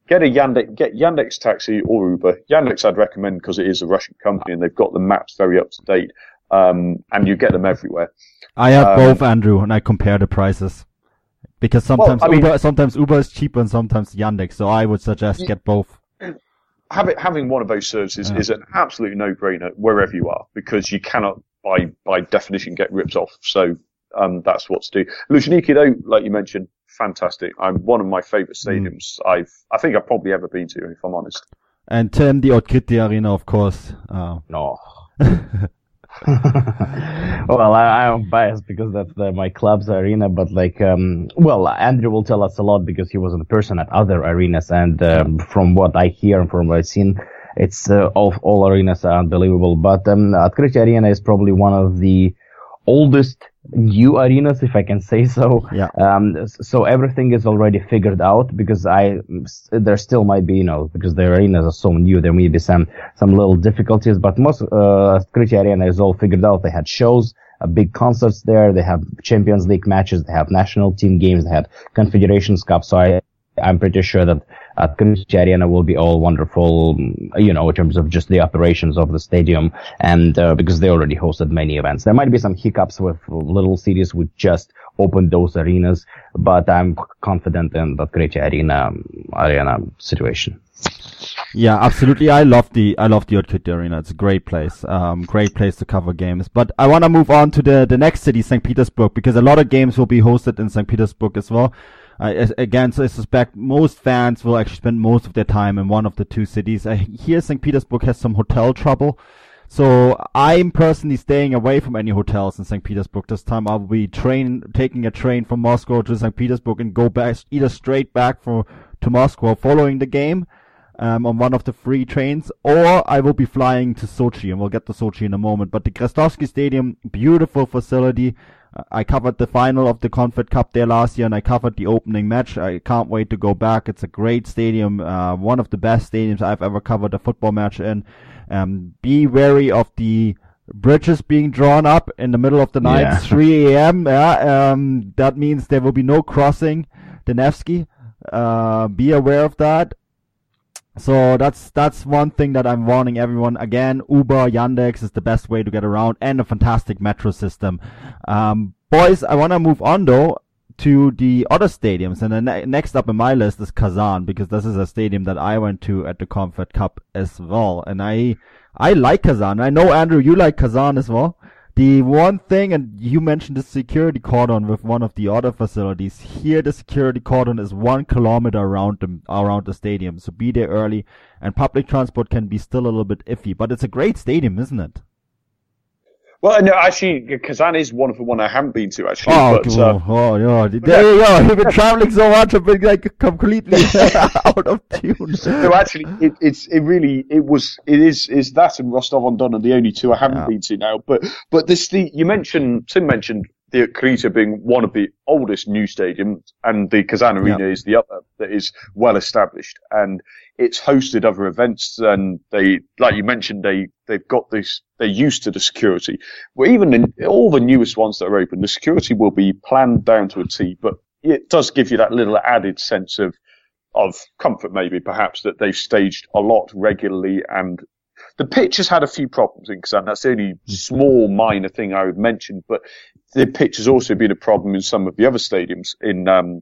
get 0.08 0.24
a 0.24 0.26
Yandex, 0.26 0.74
get 0.74 0.96
Yandex 0.96 1.38
taxi 1.38 1.82
or 1.82 2.10
Uber. 2.10 2.40
Yandex 2.50 2.84
I'd 2.84 2.98
recommend 2.98 3.44
because 3.44 3.60
it 3.60 3.68
is 3.68 3.84
a 3.84 3.86
Russian 3.86 4.16
company 4.24 4.54
and 4.54 4.64
they've 4.64 4.74
got 4.74 4.92
the 4.92 5.00
maps 5.00 5.36
very 5.38 5.60
up 5.60 5.70
to 5.70 5.82
date. 5.84 6.12
Um, 6.50 7.04
and 7.12 7.28
you 7.28 7.36
get 7.36 7.52
them 7.52 7.68
everywhere. 7.68 8.12
I 8.58 8.72
have 8.72 8.88
um, 8.88 8.96
both, 8.98 9.22
Andrew, 9.22 9.60
and 9.60 9.72
I 9.72 9.80
compare 9.80 10.18
the 10.18 10.26
prices. 10.26 10.88
Because 11.60 11.84
sometimes 11.84 12.22
well, 12.22 12.32
mean, 12.32 12.44
Uber, 12.44 12.58
sometimes 12.58 12.96
Uber 12.96 13.20
is 13.20 13.30
cheaper 13.30 13.60
and 13.60 13.70
sometimes 13.70 14.16
Yandex. 14.16 14.54
So 14.54 14.68
I 14.68 14.88
would 14.88 15.02
suggest 15.02 15.46
get 15.46 15.64
both 15.64 16.00
having 16.92 17.18
having 17.18 17.50
one 17.50 17.62
of 17.62 17.68
those 17.68 17.88
services 17.88 18.30
yeah. 18.30 18.38
is 18.38 18.50
an 18.50 18.64
absolute 18.74 19.16
no 19.16 19.34
brainer 19.34 19.72
wherever 19.76 20.14
you 20.14 20.30
are 20.30 20.46
because 20.54 20.92
you 20.92 21.00
cannot 21.00 21.42
by 21.64 21.90
by 22.06 22.22
definition 22.22 22.76
get 22.76 22.92
ripped 22.92 23.16
off. 23.16 23.38
So 23.42 23.76
um, 24.16 24.42
that's 24.44 24.70
what 24.70 24.82
to 24.84 25.04
do. 25.04 25.12
Luzhniki 25.30 25.74
though, 25.74 25.96
like 26.06 26.24
you 26.24 26.32
mentioned, 26.32 26.68
fantastic. 26.88 27.54
I'm 27.60 27.76
one 27.86 28.02
of 28.02 28.08
my 28.08 28.22
favourite 28.22 28.58
hmm. 28.62 28.70
stadiums 28.70 29.20
mm. 29.20 29.30
I've 29.30 29.52
I 29.72 29.78
think 29.78 29.96
I've 29.96 30.08
probably 30.08 30.34
ever 30.34 30.48
been 30.48 30.68
to, 30.70 30.92
if 30.92 30.98
I'm 31.04 31.14
honest. 31.14 31.44
And 31.88 32.14
Tim, 32.14 32.42
the 32.42 32.50
Otkritie 32.50 33.08
Arena, 33.08 33.34
of 33.34 33.46
course. 33.46 33.94
Uh, 34.10 34.40
no. 34.48 34.78
well, 36.28 37.74
I, 37.74 38.06
am 38.06 38.30
biased 38.30 38.66
because 38.66 38.92
that's 38.94 39.14
the, 39.14 39.32
my 39.32 39.50
club's 39.50 39.90
arena, 39.90 40.28
but 40.28 40.52
like, 40.52 40.82
um, 40.82 41.30
well, 41.36 41.68
Andrew 41.68 42.10
will 42.10 42.24
tell 42.24 42.44
us 42.44 42.58
a 42.58 42.64
lot 42.64 42.86
because 42.86 43.10
he 43.10 43.18
was 43.18 43.34
in 43.34 43.44
person 43.46 43.80
at 43.80 43.90
other 43.90 44.22
arenas, 44.24 44.72
and 44.72 45.02
um, 45.02 45.40
from 45.40 45.76
what 45.76 45.96
I 45.96 46.08
hear 46.08 46.42
and 46.42 46.50
from 46.50 46.68
what 46.68 46.80
I've 46.80 46.88
seen, 46.88 47.20
it's 47.56 47.90
uh, 47.90 48.08
all, 48.16 48.36
all 48.42 48.68
arenas 48.68 49.06
are 49.06 49.20
unbelievable. 49.20 49.76
But 49.76 50.08
um, 50.08 50.32
Otkritie 50.32 50.78
Arena 50.78 51.10
is 51.10 51.22
probably 51.22 51.52
one 51.52 51.74
of 51.74 52.00
the 52.00 52.36
oldest 52.86 53.46
new 53.74 54.18
arenas, 54.18 54.64
if 54.64 54.76
I 54.76 54.84
can 54.84 55.02
say 55.02 55.26
so. 55.26 55.68
Yeah. 55.74 55.90
Um, 55.98 56.48
so 56.48 56.86
everything 56.86 57.34
is 57.34 57.46
already 57.46 57.80
figured 57.80 58.22
out 58.22 58.56
because 58.56 58.86
I, 58.86 59.20
there 59.72 59.98
still 59.98 60.24
might 60.24 60.46
be, 60.46 60.58
you 60.58 60.64
know, 60.64 60.90
because 60.94 61.16
the 61.16 61.24
arenas 61.24 61.66
are 61.66 61.72
so 61.72 61.94
new, 61.94 62.22
there 62.22 62.34
may 62.34 62.48
be 62.48 62.60
some, 62.60 62.88
some 63.16 63.32
little 63.32 63.56
difficulties, 63.56 64.18
but 64.18 64.38
most, 64.38 64.62
uh, 64.72 65.20
Arena 65.36 65.88
is 65.88 66.00
all 66.00 66.14
figured 66.14 66.46
out. 66.46 66.64
They 66.64 66.72
had 66.72 66.88
shows, 66.88 67.34
uh, 67.62 67.68
big 67.68 67.94
concerts 67.94 68.44
there. 68.44 68.72
They 68.72 68.82
have 68.82 69.04
Champions 69.22 69.68
League 69.68 69.88
matches. 69.88 70.24
They 70.24 70.34
have 70.34 70.50
national 70.50 70.94
team 70.94 71.20
games. 71.20 71.44
They 71.46 71.52
had 71.52 71.68
Confederations 71.94 72.64
Cup. 72.64 72.84
So 72.84 72.98
I, 72.98 73.22
I'm 73.60 73.80
pretty 73.80 74.02
sure 74.02 74.26
that 74.26 74.42
uh, 74.78 74.88
Arena 75.34 75.68
will 75.68 75.84
be 75.84 75.98
all 75.98 76.20
wonderful, 76.20 76.96
you 77.36 77.54
know, 77.54 77.70
in 77.70 77.76
terms 77.76 77.98
of 77.98 78.10
just 78.10 78.28
the 78.30 78.40
operations 78.40 78.98
of 78.98 79.12
the 79.12 79.20
stadium, 79.20 79.72
and 80.00 80.38
uh, 80.40 80.56
because 80.56 80.80
they 80.80 80.90
already 80.90 81.16
hosted 81.16 81.50
many 81.50 81.78
events. 81.78 82.04
There 82.04 82.14
might 82.14 82.32
be 82.32 82.38
some 82.38 82.56
hiccups 82.56 83.00
with 83.00 83.18
little 83.28 83.78
cities 83.78 84.12
who 84.12 84.30
just 84.38 84.74
opened 84.98 85.32
those 85.32 85.56
arenas, 85.56 86.06
but 86.36 86.70
I'm 86.70 86.98
confident 87.22 87.76
in 87.76 87.96
that 87.98 88.12
Krejci 88.12 88.42
Arena 88.42 88.92
arena 89.34 89.78
situation. 89.98 90.60
Yeah, 91.54 91.78
absolutely. 91.84 92.30
I 92.30 92.44
love 92.44 92.72
the 92.74 92.96
I 92.98 93.08
love 93.08 93.26
the 93.26 93.36
Otkritie 93.38 93.74
Arena. 93.74 94.00
It's 94.00 94.12
a 94.12 94.14
great 94.14 94.46
place. 94.46 94.86
Um, 94.86 95.24
great 95.24 95.56
place 95.56 95.76
to 95.78 95.86
cover 95.86 96.14
games. 96.14 96.48
But 96.48 96.72
I 96.78 96.86
want 96.86 97.04
to 97.04 97.10
move 97.10 97.32
on 97.32 97.50
to 97.52 97.62
the 97.62 97.86
the 97.90 97.98
next 97.98 98.22
city, 98.22 98.42
St. 98.42 98.64
Petersburg, 98.64 99.14
because 99.16 99.36
a 99.36 99.42
lot 99.42 99.58
of 99.58 99.70
games 99.70 99.98
will 99.98 100.06
be 100.06 100.22
hosted 100.22 100.60
in 100.60 100.70
St. 100.70 100.88
Petersburg 100.88 101.38
as 101.38 101.50
well. 101.50 101.74
Again, 102.20 102.92
so 102.92 103.04
I 103.04 103.08
suspect 103.08 103.56
most 103.56 103.98
fans 103.98 104.44
will 104.44 104.58
actually 104.58 104.76
spend 104.76 105.00
most 105.00 105.26
of 105.26 105.34
their 105.34 105.46
time 105.46 105.78
in 105.78 105.88
one 105.88 106.06
of 106.06 106.18
the 106.18 106.26
two 106.26 106.46
cities. 106.46 106.86
I 106.86 106.96
hear 106.96 107.40
St. 107.40 107.62
Petersburg 107.62 108.04
has 108.04 108.18
some 108.18 108.34
hotel 108.34 108.74
trouble. 108.74 109.18
So 109.72 110.18
I'm 110.34 110.72
personally 110.72 111.16
staying 111.16 111.54
away 111.54 111.80
from 111.80 111.96
any 111.96 112.10
hotels 112.10 112.58
in 112.58 112.66
St. 112.66 112.84
Petersburg 112.84 113.28
this 113.28 113.44
time. 113.44 113.68
I'll 113.68 113.78
be 113.78 114.08
train 114.08 114.64
taking 114.74 115.06
a 115.06 115.12
train 115.12 115.46
from 115.46 115.60
Moscow 115.60 116.02
to 116.02 116.18
St. 116.18 116.36
Petersburg 116.36 116.82
and 116.82 116.94
go 116.94 117.08
back 117.08 117.38
either 117.52 117.70
straight 117.70 118.12
back 118.12 118.42
for 118.42 118.66
to 119.02 119.10
Moscow 119.12 119.54
following 119.56 120.00
the 120.00 120.08
game 120.08 120.48
um, 120.98 121.26
on 121.26 121.38
one 121.38 121.54
of 121.54 121.64
the 121.64 121.72
free 121.72 122.04
trains, 122.04 122.52
or 122.64 123.10
I 123.10 123.20
will 123.22 123.34
be 123.34 123.46
flying 123.46 123.94
to 123.96 124.08
Sochi, 124.08 124.50
and 124.50 124.60
we'll 124.60 124.70
get 124.70 124.86
to 124.88 124.94
Sochi 124.94 125.22
in 125.22 125.34
a 125.34 125.38
moment. 125.38 125.72
But 125.72 125.86
the 125.86 125.92
Krestovsky 125.92 126.48
Stadium, 126.48 126.98
beautiful 127.10 127.66
facility. 127.66 128.36
I 128.92 129.04
covered 129.04 129.38
the 129.38 129.48
final 129.48 129.88
of 129.88 130.00
the 130.02 130.10
Confed 130.10 130.52
Cup 130.52 130.74
there 130.74 130.86
last 130.86 131.18
year, 131.18 131.26
and 131.26 131.34
I 131.34 131.42
covered 131.42 131.76
the 131.76 131.88
opening 131.88 132.28
match. 132.28 132.58
I 132.58 132.80
can't 132.80 133.10
wait 133.10 133.30
to 133.32 133.38
go 133.38 133.54
back. 133.56 133.90
It's 133.90 134.04
a 134.04 134.08
great 134.08 134.46
stadium, 134.46 135.00
uh, 135.00 135.36
one 135.36 135.60
of 135.60 135.72
the 135.72 135.78
best 135.78 136.12
stadiums 136.12 136.42
I've 136.42 136.62
ever 136.62 136.80
covered 136.80 137.14
a 137.14 137.20
football 137.20 137.52
match 137.52 137.80
in. 137.80 138.06
Um, 138.50 138.94
be 139.02 139.26
wary 139.26 139.72
of 139.72 139.92
the 139.96 140.36
bridges 140.72 141.22
being 141.22 141.50
drawn 141.50 141.86
up 141.86 142.12
in 142.20 142.32
the 142.32 142.38
middle 142.38 142.62
of 142.62 142.72
the 142.72 142.80
night, 142.80 143.02
yeah. 143.02 143.18
3 143.18 143.74
a.m. 143.74 144.06
Yeah, 144.06 144.72
um, 144.72 145.14
that 145.18 145.36
means 145.38 145.68
there 145.68 145.82
will 145.82 145.92
be 145.92 146.04
no 146.04 146.22
crossing 146.22 146.86
the 147.26 147.34
Nevsky. 147.34 147.88
Uh, 148.32 148.88
be 148.88 149.12
aware 149.12 149.46
of 149.46 149.58
that. 149.58 149.94
So 151.00 151.38
that's 151.38 151.70
that's 151.72 152.06
one 152.06 152.32
thing 152.32 152.54
that 152.54 152.68
I'm 152.68 152.86
warning 152.86 153.18
everyone. 153.18 153.56
Again, 153.58 154.02
Uber, 154.10 154.50
Yandex 154.50 155.02
is 155.02 155.12
the 155.12 155.22
best 155.22 155.50
way 155.50 155.64
to 155.64 155.72
get 155.72 155.86
around, 155.86 156.18
and 156.20 156.40
a 156.40 156.44
fantastic 156.44 157.00
metro 157.00 157.32
system. 157.32 157.80
Um, 158.28 158.74
boys, 158.90 159.24
I 159.24 159.36
want 159.36 159.54
to 159.54 159.60
move 159.60 159.82
on 159.82 160.06
though 160.06 160.42
to 160.80 161.12
the 161.12 161.48
other 161.50 161.68
stadiums, 161.68 162.22
and 162.22 162.34
the 162.34 162.42
ne- 162.42 162.66
next 162.66 162.96
up 162.96 163.10
in 163.10 163.16
my 163.16 163.34
list 163.34 163.60
is 163.62 163.72
Kazan 163.72 164.26
because 164.26 164.50
this 164.50 164.66
is 164.66 164.76
a 164.76 164.86
stadium 164.86 165.24
that 165.24 165.38
I 165.38 165.58
went 165.58 165.82
to 165.82 166.06
at 166.06 166.20
the 166.20 166.26
Confed 166.26 166.74
Cup 166.74 167.02
as 167.16 167.40
well, 167.40 167.84
and 167.88 168.02
I 168.02 168.36
I 168.76 168.94
like 168.94 169.24
Kazan. 169.24 169.60
I 169.62 169.70
know 169.70 169.94
Andrew, 169.94 170.20
you 170.20 170.36
like 170.36 170.58
Kazan 170.58 170.98
as 170.98 171.10
well. 171.10 171.38
The 171.80 172.02
one 172.02 172.40
thing, 172.40 172.74
and 172.74 173.00
you 173.00 173.22
mentioned 173.22 173.56
the 173.56 173.64
security 173.64 174.20
cordon 174.20 174.68
with 174.68 174.84
one 174.84 175.02
of 175.02 175.16
the 175.16 175.30
other 175.30 175.54
facilities. 175.54 176.20
Here, 176.20 176.62
the 176.62 176.74
security 176.74 177.22
cordon 177.22 177.58
is 177.58 177.74
one 177.74 178.04
kilometer 178.04 178.60
around 178.60 178.98
the 179.00 179.22
around 179.30 179.66
the 179.66 179.74
stadium, 179.74 180.20
so 180.20 180.34
be 180.34 180.52
there 180.52 180.68
early. 180.68 181.06
And 181.40 181.56
public 181.56 181.88
transport 181.88 182.30
can 182.30 182.48
be 182.48 182.58
still 182.58 182.82
a 182.82 182.92
little 182.92 183.06
bit 183.06 183.24
iffy, 183.24 183.56
but 183.56 183.72
it's 183.72 183.82
a 183.82 183.88
great 183.88 184.18
stadium, 184.18 184.60
isn't 184.60 184.78
it? 184.78 185.02
Well, 186.42 186.62
no, 186.64 186.72
actually, 186.74 187.38
Kazan 187.44 187.76
is 187.76 187.92
one 187.92 188.10
of 188.10 188.16
the 188.16 188.24
one 188.24 188.40
I 188.40 188.48
haven't 188.48 188.72
been 188.74 188.90
to 188.92 189.10
actually. 189.10 189.34
Oh, 189.36 189.60
but, 189.62 189.78
uh, 189.78 190.00
oh, 190.08 190.36
yeah. 190.38 190.68
There 190.70 191.14
you 191.14 191.20
go. 191.22 191.40
You've 191.40 191.58
been 191.58 191.72
traveling 191.72 192.12
so 192.12 192.30
much, 192.30 192.54
I've 192.54 192.64
been 192.64 192.82
like 192.82 193.18
completely 193.20 193.78
out 194.46 194.66
of 194.66 194.82
tune. 194.88 195.36
No, 195.46 195.74
actually, 195.74 196.06
it, 196.22 196.34
it's 196.40 196.68
it 196.68 196.80
really 196.80 197.26
it 197.30 197.44
was 197.44 197.78
it 197.86 198.00
is 198.00 198.30
is 198.30 198.54
that 198.54 198.80
and 198.80 198.90
Rostov 198.92 199.26
on 199.26 199.36
Don 199.36 199.54
are 199.54 199.60
the 199.60 199.74
only 199.74 199.92
two 199.92 200.14
I 200.14 200.18
haven't 200.18 200.38
yeah. 200.38 200.48
been 200.48 200.62
to 200.62 200.78
now. 200.78 201.04
But 201.06 201.26
but 201.52 201.68
this 201.68 201.90
the 201.90 202.10
you 202.14 202.26
mentioned 202.26 202.88
Tim 202.88 203.06
mentioned 203.06 203.46
the 203.72 203.88
Kryta 203.88 204.34
being 204.34 204.60
one 204.64 204.84
of 204.84 204.94
the 204.94 205.10
oldest 205.28 205.68
new 205.68 205.84
stadiums, 205.84 206.52
and 206.64 206.90
the 206.92 207.04
Kazan 207.04 207.38
Arena 207.38 207.66
yeah. 207.66 207.72
is 207.72 207.84
the 207.84 207.96
other 207.96 208.22
that 208.38 208.52
is 208.52 208.72
well 208.96 209.16
established, 209.16 209.78
and 209.92 210.22
it's 210.58 210.80
hosted 210.80 211.26
other 211.26 211.46
events, 211.46 212.00
and 212.00 212.40
they, 212.52 212.80
like 213.00 213.16
you 213.16 213.24
mentioned, 213.24 213.64
they 213.64 213.88
they've 214.08 214.28
got 214.28 214.50
this, 214.50 214.82
they're 214.98 215.08
used 215.08 215.44
to 215.44 215.52
the 215.52 215.60
security. 215.60 216.20
Well, 216.56 216.70
even 216.70 216.94
in 216.94 217.14
all 217.26 217.52
the 217.52 217.60
newest 217.60 217.98
ones 217.98 218.20
that 218.20 218.26
are 218.26 218.40
open, 218.40 218.62
the 218.62 218.68
security 218.68 219.14
will 219.14 219.32
be 219.32 219.54
planned 219.54 220.06
down 220.06 220.30
to 220.30 220.42
a 220.42 220.48
T, 220.48 220.78
but 220.82 220.96
it 221.24 221.50
does 221.50 221.72
give 221.72 221.92
you 221.92 221.98
that 221.98 222.12
little 222.12 222.38
added 222.38 222.80
sense 222.80 223.20
of 223.20 223.36
of 223.96 224.16
comfort, 224.38 224.72
maybe 224.72 225.00
perhaps 225.00 225.42
that 225.42 225.60
they've 225.60 225.76
staged 225.76 226.28
a 226.36 226.40
lot 226.40 226.72
regularly 226.74 227.42
and 227.50 227.82
the 228.40 228.46
pitch 228.46 228.78
has 228.78 228.88
had 228.88 229.04
a 229.04 229.08
few 229.08 229.28
problems 229.28 229.70
in 229.70 229.82
Kazan. 229.82 230.06
That's 230.06 230.22
the 230.22 230.32
only 230.32 230.54
small 230.66 231.28
minor 231.28 231.68
thing 231.68 231.94
I 231.94 232.06
would 232.06 232.18
mention, 232.18 232.64
but 232.70 232.82
the 233.34 233.46
pitch 233.46 233.76
has 233.78 233.88
also 233.88 234.16
been 234.16 234.32
a 234.32 234.36
problem 234.36 234.74
in 234.76 234.82
some 234.82 235.08
of 235.08 235.18
the 235.18 235.26
other 235.26 235.38
stadiums. 235.38 235.90
In 236.02 236.28
um, 236.30 236.62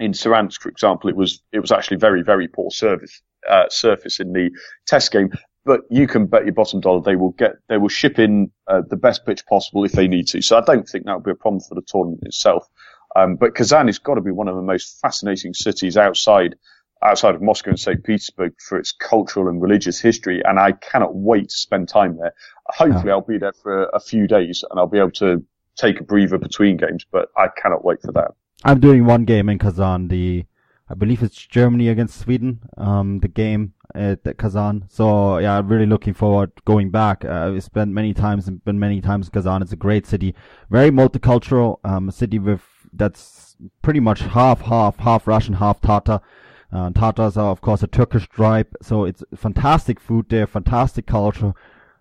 in 0.00 0.12
Saransk, 0.12 0.62
for 0.62 0.70
example, 0.70 1.10
it 1.10 1.16
was 1.16 1.42
it 1.52 1.60
was 1.60 1.70
actually 1.70 1.98
very 1.98 2.22
very 2.22 2.48
poor 2.48 2.70
service 2.70 3.20
uh, 3.46 3.66
surface 3.68 4.18
in 4.18 4.32
the 4.32 4.50
test 4.86 5.12
game. 5.12 5.30
But 5.66 5.82
you 5.90 6.06
can 6.06 6.24
bet 6.24 6.46
your 6.46 6.54
bottom 6.54 6.80
dollar 6.80 7.02
they 7.02 7.16
will 7.16 7.32
get 7.32 7.52
they 7.68 7.76
will 7.76 7.90
ship 7.90 8.18
in 8.18 8.50
uh, 8.66 8.80
the 8.88 8.96
best 8.96 9.26
pitch 9.26 9.44
possible 9.46 9.84
if 9.84 9.92
they 9.92 10.08
need 10.08 10.26
to. 10.28 10.40
So 10.40 10.56
I 10.56 10.62
don't 10.62 10.88
think 10.88 11.04
that 11.04 11.12
will 11.12 11.20
be 11.20 11.32
a 11.32 11.34
problem 11.34 11.60
for 11.60 11.74
the 11.74 11.82
tournament 11.86 12.22
itself. 12.24 12.66
Um, 13.14 13.36
but 13.36 13.54
Kazan 13.54 13.88
has 13.88 13.98
got 13.98 14.14
to 14.14 14.22
be 14.22 14.30
one 14.30 14.48
of 14.48 14.56
the 14.56 14.62
most 14.62 14.98
fascinating 15.02 15.52
cities 15.52 15.98
outside 15.98 16.54
outside 17.02 17.34
of 17.34 17.42
Moscow 17.42 17.70
and 17.70 17.80
St. 17.80 18.02
Petersburg 18.04 18.52
for 18.60 18.78
its 18.78 18.92
cultural 18.92 19.48
and 19.48 19.60
religious 19.60 20.00
history, 20.00 20.42
and 20.44 20.58
I 20.58 20.72
cannot 20.72 21.14
wait 21.14 21.48
to 21.48 21.56
spend 21.56 21.88
time 21.88 22.16
there. 22.18 22.34
Hopefully, 22.66 23.10
I'll 23.10 23.20
be 23.20 23.38
there 23.38 23.52
for 23.52 23.84
a 23.94 24.00
few 24.00 24.26
days 24.26 24.64
and 24.70 24.78
I'll 24.78 24.86
be 24.86 24.98
able 24.98 25.10
to 25.12 25.44
take 25.76 26.00
a 26.00 26.04
breather 26.04 26.38
between 26.38 26.76
games, 26.76 27.04
but 27.10 27.30
I 27.36 27.48
cannot 27.60 27.84
wait 27.84 28.02
for 28.02 28.12
that. 28.12 28.32
I'm 28.64 28.80
doing 28.80 29.06
one 29.06 29.24
game 29.24 29.48
in 29.48 29.58
Kazan, 29.58 30.08
the 30.08 30.44
I 30.88 30.94
believe 30.94 31.22
it's 31.22 31.46
Germany 31.46 31.88
against 31.88 32.18
Sweden, 32.18 32.60
um, 32.76 33.20
the 33.20 33.28
game 33.28 33.74
at 33.94 34.24
Kazan. 34.36 34.86
So 34.88 35.38
yeah, 35.38 35.58
I'm 35.58 35.68
really 35.68 35.86
looking 35.86 36.14
forward 36.14 36.50
going 36.64 36.90
back. 36.90 37.24
Uh, 37.24 37.50
we 37.52 37.60
spent 37.60 37.92
many 37.92 38.12
times, 38.12 38.48
and 38.48 38.62
been 38.64 38.78
many 38.78 39.00
times 39.00 39.28
in 39.28 39.32
Kazan. 39.32 39.62
It's 39.62 39.72
a 39.72 39.76
great 39.76 40.06
city, 40.06 40.34
very 40.68 40.90
multicultural, 40.90 41.78
um, 41.84 42.08
a 42.08 42.12
city 42.12 42.38
with 42.38 42.62
that's 42.92 43.56
pretty 43.82 44.00
much 44.00 44.20
half, 44.20 44.62
half, 44.62 44.96
half 44.98 45.26
Russian, 45.26 45.54
half 45.54 45.80
Tatar. 45.80 46.20
Uh, 46.72 46.90
Tatars 46.90 47.36
are 47.36 47.50
of 47.50 47.60
course 47.60 47.82
a 47.82 47.86
Turkish 47.86 48.28
tribe, 48.28 48.68
so 48.80 49.04
it's 49.04 49.24
fantastic 49.34 49.98
food 49.98 50.26
there, 50.28 50.46
fantastic 50.46 51.06
culture. 51.06 51.52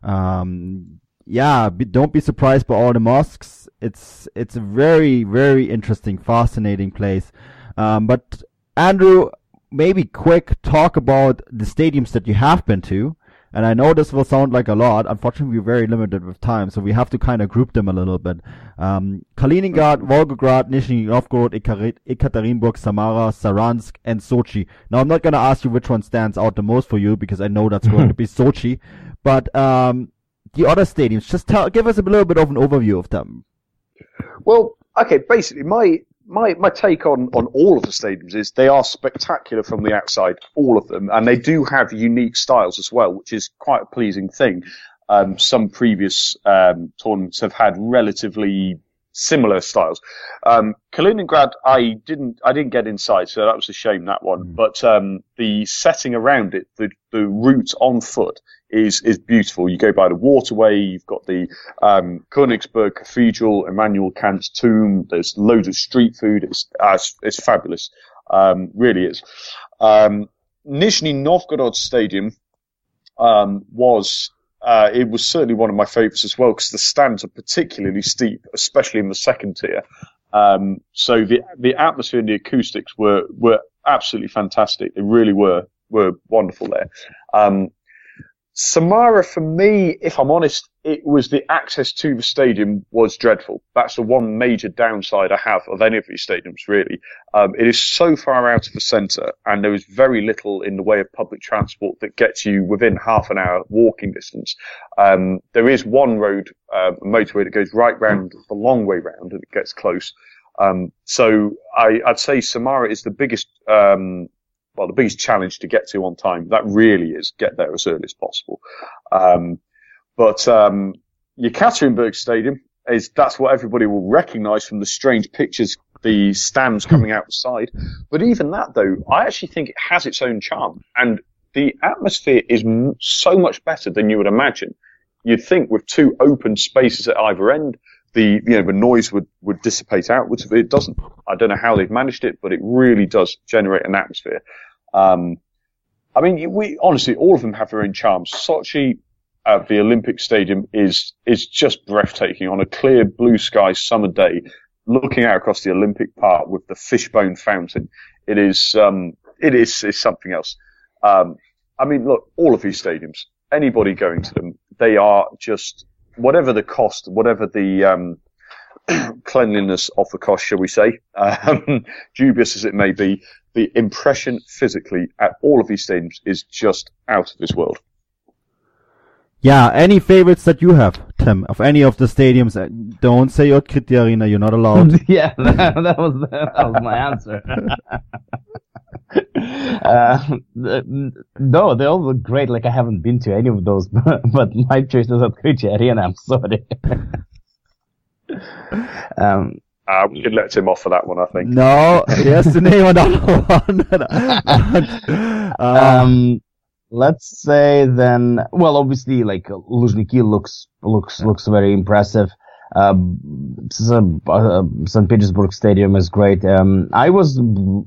Um, 0.03 0.99
yeah, 1.26 1.70
be, 1.70 1.86
don't 1.86 2.13
be 2.13 2.20
surprised 2.20 2.67
by 2.67 2.76
all 2.76 2.93
the 2.93 2.99
mosques. 2.99 3.67
It's 3.82 4.28
it's 4.36 4.55
a 4.55 4.61
very 4.61 5.24
very 5.24 5.70
interesting, 5.70 6.17
fascinating 6.17 6.91
place. 6.91 7.32
Um, 7.78 8.07
but 8.07 8.43
Andrew, 8.76 9.30
maybe 9.72 10.03
quick 10.03 10.61
talk 10.61 10.97
about 10.97 11.41
the 11.51 11.65
stadiums 11.65 12.11
that 12.11 12.28
you 12.28 12.34
have 12.34 12.65
been 12.65 12.82
to. 12.84 13.15
And 13.54 13.66
I 13.66 13.74
know 13.74 13.93
this 13.93 14.14
will 14.14 14.24
sound 14.24 14.54
like 14.54 14.68
a 14.68 14.76
lot. 14.76 15.06
Unfortunately, 15.10 15.58
we're 15.58 15.64
very 15.64 15.88
limited 15.88 16.24
with 16.24 16.39
time, 16.39 16.70
so 16.70 16.82
we 16.82 16.91
have 16.91 17.10
to 17.10 17.18
kind 17.18 17.41
of 17.41 17.50
group 17.50 17.74
them 17.74 17.89
a 17.89 17.93
little 17.93 18.20
bit. 18.20 18.41
Um, 18.78 19.26
Kaliningrad, 19.36 20.02
Volgograd, 20.02 20.70
Nizhny 20.70 21.06
Novgorod, 21.06 21.54
Ekaterinburg, 21.54 22.78
Samara, 22.78 23.32
Saransk, 23.32 23.95
and 24.06 24.20
Sochi. 24.20 24.68
Now, 24.91 25.00
I'm 25.00 25.08
not 25.08 25.24
going 25.24 25.34
to 25.34 25.39
ask 25.39 25.64
you 25.64 25.72
which 25.72 25.89
one 25.89 26.04
stands 26.04 26.38
out 26.38 26.56
the 26.56 26.64
most 26.64 26.89
for 26.89 26.97
you 26.97 27.18
because 27.18 27.41
I 27.41 27.47
know 27.47 27.70
that's 27.70 27.88
going 27.88 28.08
to 28.08 28.14
be 28.14 28.28
Sochi. 28.28 28.80
But 29.24 29.54
um, 29.56 30.12
the 30.54 30.68
other 30.68 30.84
stadiums, 30.84 31.28
just 31.28 31.47
tell, 31.47 31.70
give 31.70 31.88
us 31.88 31.97
a 31.97 32.02
little 32.02 32.26
bit 32.26 32.38
of 32.38 32.50
an 32.50 32.56
overview 32.56 33.00
of 33.00 33.10
them. 33.10 33.45
Well, 34.45 34.78
okay, 34.97 35.20
basically, 35.28 35.64
my 35.64 36.00
my 36.30 36.53
my 36.53 36.69
take 36.69 37.05
on 37.05 37.30
on 37.34 37.47
all 37.47 37.77
of 37.77 37.84
the 37.84 37.89
stadiums 37.89 38.36
is 38.36 38.51
they 38.51 38.67
are 38.67 38.84
spectacular 38.84 39.63
from 39.63 39.84
the 39.84 39.93
outside, 39.93 40.38
all 40.55 40.77
of 40.77 40.88
them, 40.88 41.09
and 41.11 41.27
they 41.27 41.38
do 41.38 41.65
have 41.65 41.91
unique 41.91 42.38
styles 42.38 42.80
as 42.80 42.91
well, 42.91 43.13
which 43.13 43.34
is 43.34 43.49
quite 43.59 43.82
a 43.82 43.86
pleasing 43.86 44.30
thing. 44.30 44.63
Um, 45.09 45.39
some 45.39 45.69
previous 45.69 46.38
um, 46.45 46.93
tournaments 47.01 47.39
have 47.39 47.53
had 47.53 47.73
relatively 47.77 48.80
similar 49.11 49.59
styles. 49.59 49.99
Um, 50.45 50.75
Kaliningrad, 50.93 51.51
I 51.65 51.95
didn't, 52.05 52.39
I 52.45 52.53
didn't 52.53 52.71
get 52.71 52.86
inside, 52.86 53.27
so 53.27 53.45
that 53.45 53.55
was 53.55 53.67
a 53.67 53.73
shame 53.73 54.05
that 54.05 54.21
one. 54.21 54.43
Mm. 54.43 54.55
But 54.55 54.84
um, 54.84 55.23
the 55.38 55.65
setting 55.65 56.13
around 56.13 56.53
it, 56.53 56.67
the 56.77 56.89
the 57.11 57.27
route 57.27 57.73
on 57.82 58.01
foot 58.01 58.39
is 58.70 59.01
is 59.01 59.17
beautiful. 59.17 59.70
You 59.70 59.78
go 59.78 59.91
by 59.91 60.09
the 60.09 60.15
waterway. 60.15 60.78
You've 60.78 61.05
got 61.05 61.26
the 61.26 61.47
um, 61.82 62.26
Königsberg 62.32 62.95
Cathedral, 62.95 63.65
Immanuel 63.65 64.11
Kant's 64.11 64.49
tomb. 64.49 65.07
There's 65.09 65.38
loads 65.38 65.67
of 65.67 65.76
street 65.76 66.15
food. 66.15 66.43
It's 66.43 66.67
uh, 66.80 66.93
it's, 66.93 67.15
it's, 67.24 67.43
fabulous. 67.43 67.89
Um, 68.30 68.70
really 68.76 69.05
is. 69.05 69.24
Um, 69.80 70.30
Nizhny 70.67 71.15
Novgorod 71.15 71.76
Stadium 71.76 72.36
um, 73.17 73.65
was 73.72 74.32
uh, 74.61 74.89
it 74.93 75.09
was 75.09 75.26
certainly 75.26 75.55
one 75.55 75.70
of 75.70 75.76
my 75.76 75.86
favourites 75.86 76.24
as 76.24 76.38
well 76.38 76.51
because 76.51 76.70
the 76.70 76.78
stands 76.78 77.24
are 77.24 77.30
particularly 77.30 78.01
steep, 78.01 78.45
especially 78.53 78.99
in 78.99 79.09
the 79.09 79.15
second 79.15 79.57
tier. 79.57 79.84
Um, 80.32 80.82
so 80.93 81.26
the 81.26 81.41
the 81.57 81.76
atmosphere 81.76 82.20
and 82.20 82.30
the 82.30 82.36
acoustics 82.36 82.97
were 82.97 83.24
were 83.36 83.61
absolutely 83.88 84.28
fantastic. 84.28 84.93
They 84.93 85.01
really 85.01 85.34
were 85.34 85.65
were 85.89 86.11
wonderful 86.28 86.67
there. 86.67 86.89
Um, 87.34 87.70
Samara, 88.54 89.24
for 89.24 89.41
me, 89.41 89.97
if 90.02 90.20
I'm 90.20 90.32
honest, 90.32 90.70
it 90.84 91.06
was 91.06 91.30
the 91.30 91.50
access 91.50 91.93
to 91.93 92.16
the 92.16 92.24
stadium 92.24 92.86
was 92.91 93.16
dreadful. 93.16 93.62
That's 93.76 93.95
the 93.95 94.02
one 94.02 94.38
major 94.38 94.68
downside 94.70 95.32
I 95.32 95.38
have 95.38 95.62
of 95.70 95.82
any 95.82 95.97
of 95.97 96.06
these 96.10 96.26
stadiums, 96.26 96.68
really. 96.68 97.00
Um, 97.34 97.54
it 97.58 97.68
is 97.68 97.82
so 97.82 98.16
far 98.16 98.50
out 98.52 98.68
of 98.68 98.74
the 98.74 98.82
centre, 98.82 99.32
and 99.45 99.64
there 99.64 99.74
is 99.74 99.86
very 99.86 100.26
little 100.26 100.62
in 100.62 100.76
the 100.76 100.84
way 100.84 101.00
of 101.00 101.12
public 101.14 101.41
transport 101.41 102.00
that 102.02 102.18
gets 102.18 102.45
you 102.45 102.64
within 102.64 102.97
half 102.97 103.30
an 103.30 103.38
hour 103.38 103.64
walking 103.70 104.12
distance. 104.12 104.56
Um, 104.97 105.39
there 105.54 105.70
is 105.70 105.86
one 105.86 106.18
road, 106.18 106.50
uh, 106.74 106.91
motorway 107.02 107.45
that 107.45 107.54
goes 107.54 107.74
right 107.74 108.00
round 108.02 108.34
the 108.50 108.56
long 108.56 108.86
way 108.86 108.97
round, 108.97 109.32
and 109.32 109.41
it 109.41 109.52
gets 109.54 109.72
close. 109.74 110.14
Um, 110.60 110.91
so 111.06 111.52
I, 111.78 112.02
would 112.06 112.20
say 112.20 112.41
Samara 112.41 112.91
is 112.91 113.04
the 113.04 113.12
biggest 113.12 113.47
um, 113.70 114.28
well, 114.80 114.88
the 114.88 114.93
biggest 114.93 115.19
challenge 115.19 115.59
to 115.59 115.67
get 115.67 115.89
to 115.89 116.05
on 116.05 116.15
time. 116.15 116.47
That 116.49 116.65
really 116.65 117.09
is 117.11 117.34
get 117.38 117.57
there 117.57 117.73
as 117.73 117.86
early 117.86 118.05
as 118.05 118.13
possible. 118.13 118.61
Um, 119.11 119.59
but 120.15 120.47
um, 120.47 120.93
Yekaterinburg 121.38 122.15
Stadium 122.15 122.61
is 122.89 123.09
that's 123.09 123.38
what 123.38 123.51
everybody 123.51 123.86
will 123.88 124.09
recognise 124.09 124.63
from 124.63 124.80
the 124.80 124.86
strange 124.86 125.34
pictures, 125.34 125.75
the 126.01 126.34
stands 126.34 126.86
coming 126.86 127.11
outside. 127.11 127.71
But 128.09 128.21
even 128.21 128.51
that, 128.51 128.73
though, 128.73 128.95
I 129.11 129.23
actually 129.25 129.49
think 129.49 129.67
it 129.67 129.75
has 129.89 130.05
its 130.05 130.21
own 130.21 130.39
charm, 130.39 130.82
and 130.95 131.19
the 131.53 131.75
atmosphere 131.84 132.43
is 132.47 132.63
m- 132.63 132.95
so 133.01 133.38
much 133.38 133.61
better 133.65 133.89
than 133.89 134.09
you 134.09 134.17
would 134.17 134.27
imagine. 134.27 134.75
You'd 135.25 135.43
think 135.43 135.69
with 135.69 135.86
two 135.88 136.15
open 136.21 136.55
spaces 136.55 137.09
at 137.09 137.17
either 137.17 137.51
end, 137.51 137.77
the 138.13 138.41
you 138.45 138.57
know 138.57 138.63
the 138.63 138.73
noise 138.73 139.11
would 139.11 139.27
would 139.41 139.61
dissipate 139.61 140.09
outwards, 140.09 140.49
it 140.51 140.69
doesn't. 140.69 140.97
I 141.27 141.36
don't 141.36 141.49
know 141.49 141.57
how 141.61 141.75
they've 141.75 141.91
managed 141.91 142.23
it, 142.23 142.39
but 142.41 142.53
it 142.53 142.59
really 142.63 143.05
does 143.05 143.38
generate 143.45 143.86
an 143.86 143.95
atmosphere. 143.95 144.41
Um, 144.94 145.38
I 146.16 146.22
mean, 146.22 146.52
we 146.52 146.78
honestly, 146.82 147.16
all 147.16 147.36
of 147.36 147.42
them 147.42 147.54
have 147.54 147.70
their 147.70 147.84
own 147.84 147.94
charms. 147.94 148.32
Sochi 148.32 149.00
at 149.46 149.68
the 149.68 149.80
Olympic 149.80 150.20
Stadium 150.20 150.68
is 150.74 151.14
is 151.26 151.48
just 151.48 151.86
breathtaking 151.86 152.48
on 152.48 152.60
a 152.60 152.66
clear 152.66 153.06
blue 153.06 153.38
sky 153.38 153.74
summer 153.74 154.08
day, 154.08 154.42
looking 154.86 155.24
out 155.24 155.38
across 155.38 155.62
the 155.62 155.72
Olympic 155.72 156.16
Park 156.16 156.48
with 156.48 156.66
the 156.68 156.76
fishbone 156.76 157.36
fountain. 157.36 157.90
It 158.28 158.38
is 158.38 158.76
um, 158.76 159.14
it 159.42 159.56
is 159.56 159.84
is 159.84 160.00
something 160.00 160.34
else. 160.34 160.56
Um, 161.04 161.36
I 161.78 161.86
mean, 161.86 162.06
look, 162.06 162.32
all 162.36 162.54
of 162.54 162.62
these 162.62 162.82
stadiums, 162.82 163.26
anybody 163.52 163.94
going 163.94 164.22
to 164.22 164.34
them, 164.34 164.58
they 164.78 164.98
are 164.98 165.28
just 165.40 165.86
whatever 166.18 166.52
the 166.52 166.64
cost, 166.64 167.08
whatever 167.08 167.48
the 167.48 167.86
um, 167.86 168.18
cleanliness 169.24 169.90
of 169.98 170.10
the 170.12 170.18
cost, 170.18 170.46
shall 170.46 170.58
we 170.58 170.68
say, 170.68 171.00
um, 171.16 171.86
dubious 172.16 172.56
as 172.56 172.66
it 172.66 172.74
may 172.74 172.92
be, 172.92 173.24
the 173.54 173.72
impression 173.76 174.39
physically 174.47 175.10
at 175.20 175.36
all 175.41 175.60
of 175.60 175.68
these 175.68 175.86
stadiums 175.86 176.20
is 176.26 176.43
just 176.43 176.91
out 177.08 177.32
of 177.32 177.38
this 177.38 177.54
world. 177.54 177.80
Yeah, 179.41 179.72
any 179.74 180.00
favorites 180.00 180.43
that 180.43 180.62
you 180.62 180.74
have, 180.74 181.00
Tim, 181.18 181.45
of 181.47 181.62
any 181.62 181.82
of 181.82 181.95
the 181.95 182.06
stadiums? 182.06 182.60
Uh, 182.60 182.68
don't 183.00 183.30
say 183.30 183.50
Otkritie 183.50 184.04
Arena, 184.04 184.28
you're 184.28 184.38
not 184.38 184.54
allowed. 184.54 185.00
yeah, 185.08 185.34
that, 185.38 185.76
that, 185.84 185.97
was 185.97 186.28
that 186.30 186.52
was 186.56 186.82
my 186.84 186.97
answer. 186.97 187.41
uh, 189.86 190.38
no, 191.39 191.76
they 191.76 191.86
all 191.86 192.04
look 192.04 192.22
great. 192.22 192.50
Like 192.50 192.66
I 192.66 192.70
haven't 192.70 193.00
been 193.00 193.20
to 193.22 193.34
any 193.34 193.47
of 193.47 193.64
those, 193.64 193.88
but, 193.88 194.22
but 194.30 194.50
my 194.54 194.82
choice 194.82 195.06
is 195.06 195.22
Otkritie 195.22 195.80
Arena. 195.80 196.02
I'm 196.02 196.16
sorry. 196.16 196.66
um, 199.18 199.62
uh, 199.90 200.08
we 200.12 200.22
could 200.22 200.34
let 200.34 200.56
him 200.56 200.70
off 200.70 200.82
for 200.82 200.90
that 200.90 201.08
one, 201.08 201.20
I 201.20 201.26
think. 201.28 201.48
No, 201.48 202.04
he 202.18 202.30
has 202.30 202.52
to 202.54 202.62
name 202.62 202.86
another 202.86 203.20
one. 203.20 203.88
um, 205.60 206.42
let's 206.92 207.42
say 207.42 207.88
then, 207.90 208.42
well, 208.52 208.78
obviously, 208.78 209.24
like 209.24 209.46
Luzhniki 209.48 210.24
looks 210.24 210.68
looks 210.82 211.22
looks 211.22 211.48
very 211.48 211.74
impressive. 211.74 212.30
Uh, 212.76 212.94
uh, 214.28 214.64
St. 214.86 215.10
Petersburg 215.10 215.54
Stadium 215.54 215.96
is 215.96 216.08
great. 216.08 216.46
Um, 216.46 216.88
I 216.94 217.10
was, 217.10 217.40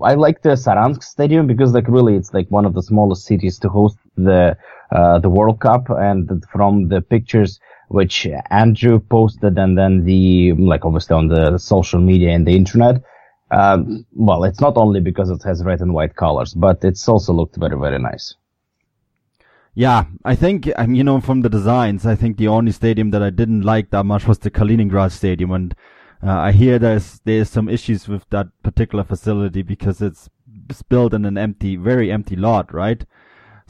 I 0.02 0.14
like 0.14 0.42
the 0.42 0.50
Saransk 0.50 1.04
Stadium 1.04 1.46
because 1.46 1.72
like 1.72 1.86
really 1.86 2.16
it's 2.16 2.34
like 2.34 2.48
one 2.48 2.64
of 2.64 2.74
the 2.74 2.82
smallest 2.82 3.24
cities 3.24 3.60
to 3.60 3.68
host 3.68 3.96
the, 4.16 4.56
uh, 4.90 5.20
the 5.20 5.30
World 5.30 5.60
Cup 5.60 5.88
and 5.88 6.44
from 6.52 6.88
the 6.88 7.00
pictures, 7.00 7.60
which 7.92 8.26
Andrew 8.50 8.98
posted 8.98 9.58
and 9.58 9.76
then 9.76 10.04
the, 10.04 10.52
like 10.54 10.84
obviously 10.84 11.14
on 11.14 11.28
the 11.28 11.58
social 11.58 12.00
media 12.00 12.30
and 12.30 12.46
the 12.46 12.56
internet. 12.56 13.02
Um, 13.50 14.06
well, 14.14 14.44
it's 14.44 14.60
not 14.60 14.76
only 14.76 15.00
because 15.00 15.28
it 15.28 15.42
has 15.44 15.62
red 15.62 15.80
and 15.80 15.92
white 15.92 16.16
colors, 16.16 16.54
but 16.54 16.82
it's 16.82 17.06
also 17.06 17.34
looked 17.34 17.56
very, 17.56 17.78
very 17.78 17.98
nice. 17.98 18.34
Yeah, 19.74 20.04
I 20.24 20.34
think, 20.34 20.70
um, 20.76 20.94
you 20.94 21.04
know, 21.04 21.20
from 21.20 21.42
the 21.42 21.48
designs, 21.48 22.06
I 22.06 22.14
think 22.14 22.36
the 22.36 22.48
only 22.48 22.72
stadium 22.72 23.10
that 23.10 23.22
I 23.22 23.30
didn't 23.30 23.62
like 23.62 23.90
that 23.90 24.04
much 24.04 24.26
was 24.26 24.38
the 24.38 24.50
Kaliningrad 24.50 25.12
stadium. 25.12 25.50
And 25.50 25.74
uh, 26.22 26.30
I 26.30 26.52
hear 26.52 26.78
there's, 26.78 27.20
there's 27.24 27.50
some 27.50 27.68
issues 27.68 28.08
with 28.08 28.28
that 28.30 28.48
particular 28.62 29.04
facility 29.04 29.62
because 29.62 30.00
it's, 30.00 30.30
it's 30.68 30.82
built 30.82 31.12
in 31.12 31.24
an 31.24 31.36
empty, 31.36 31.76
very 31.76 32.10
empty 32.10 32.36
lot, 32.36 32.72
right? 32.72 33.04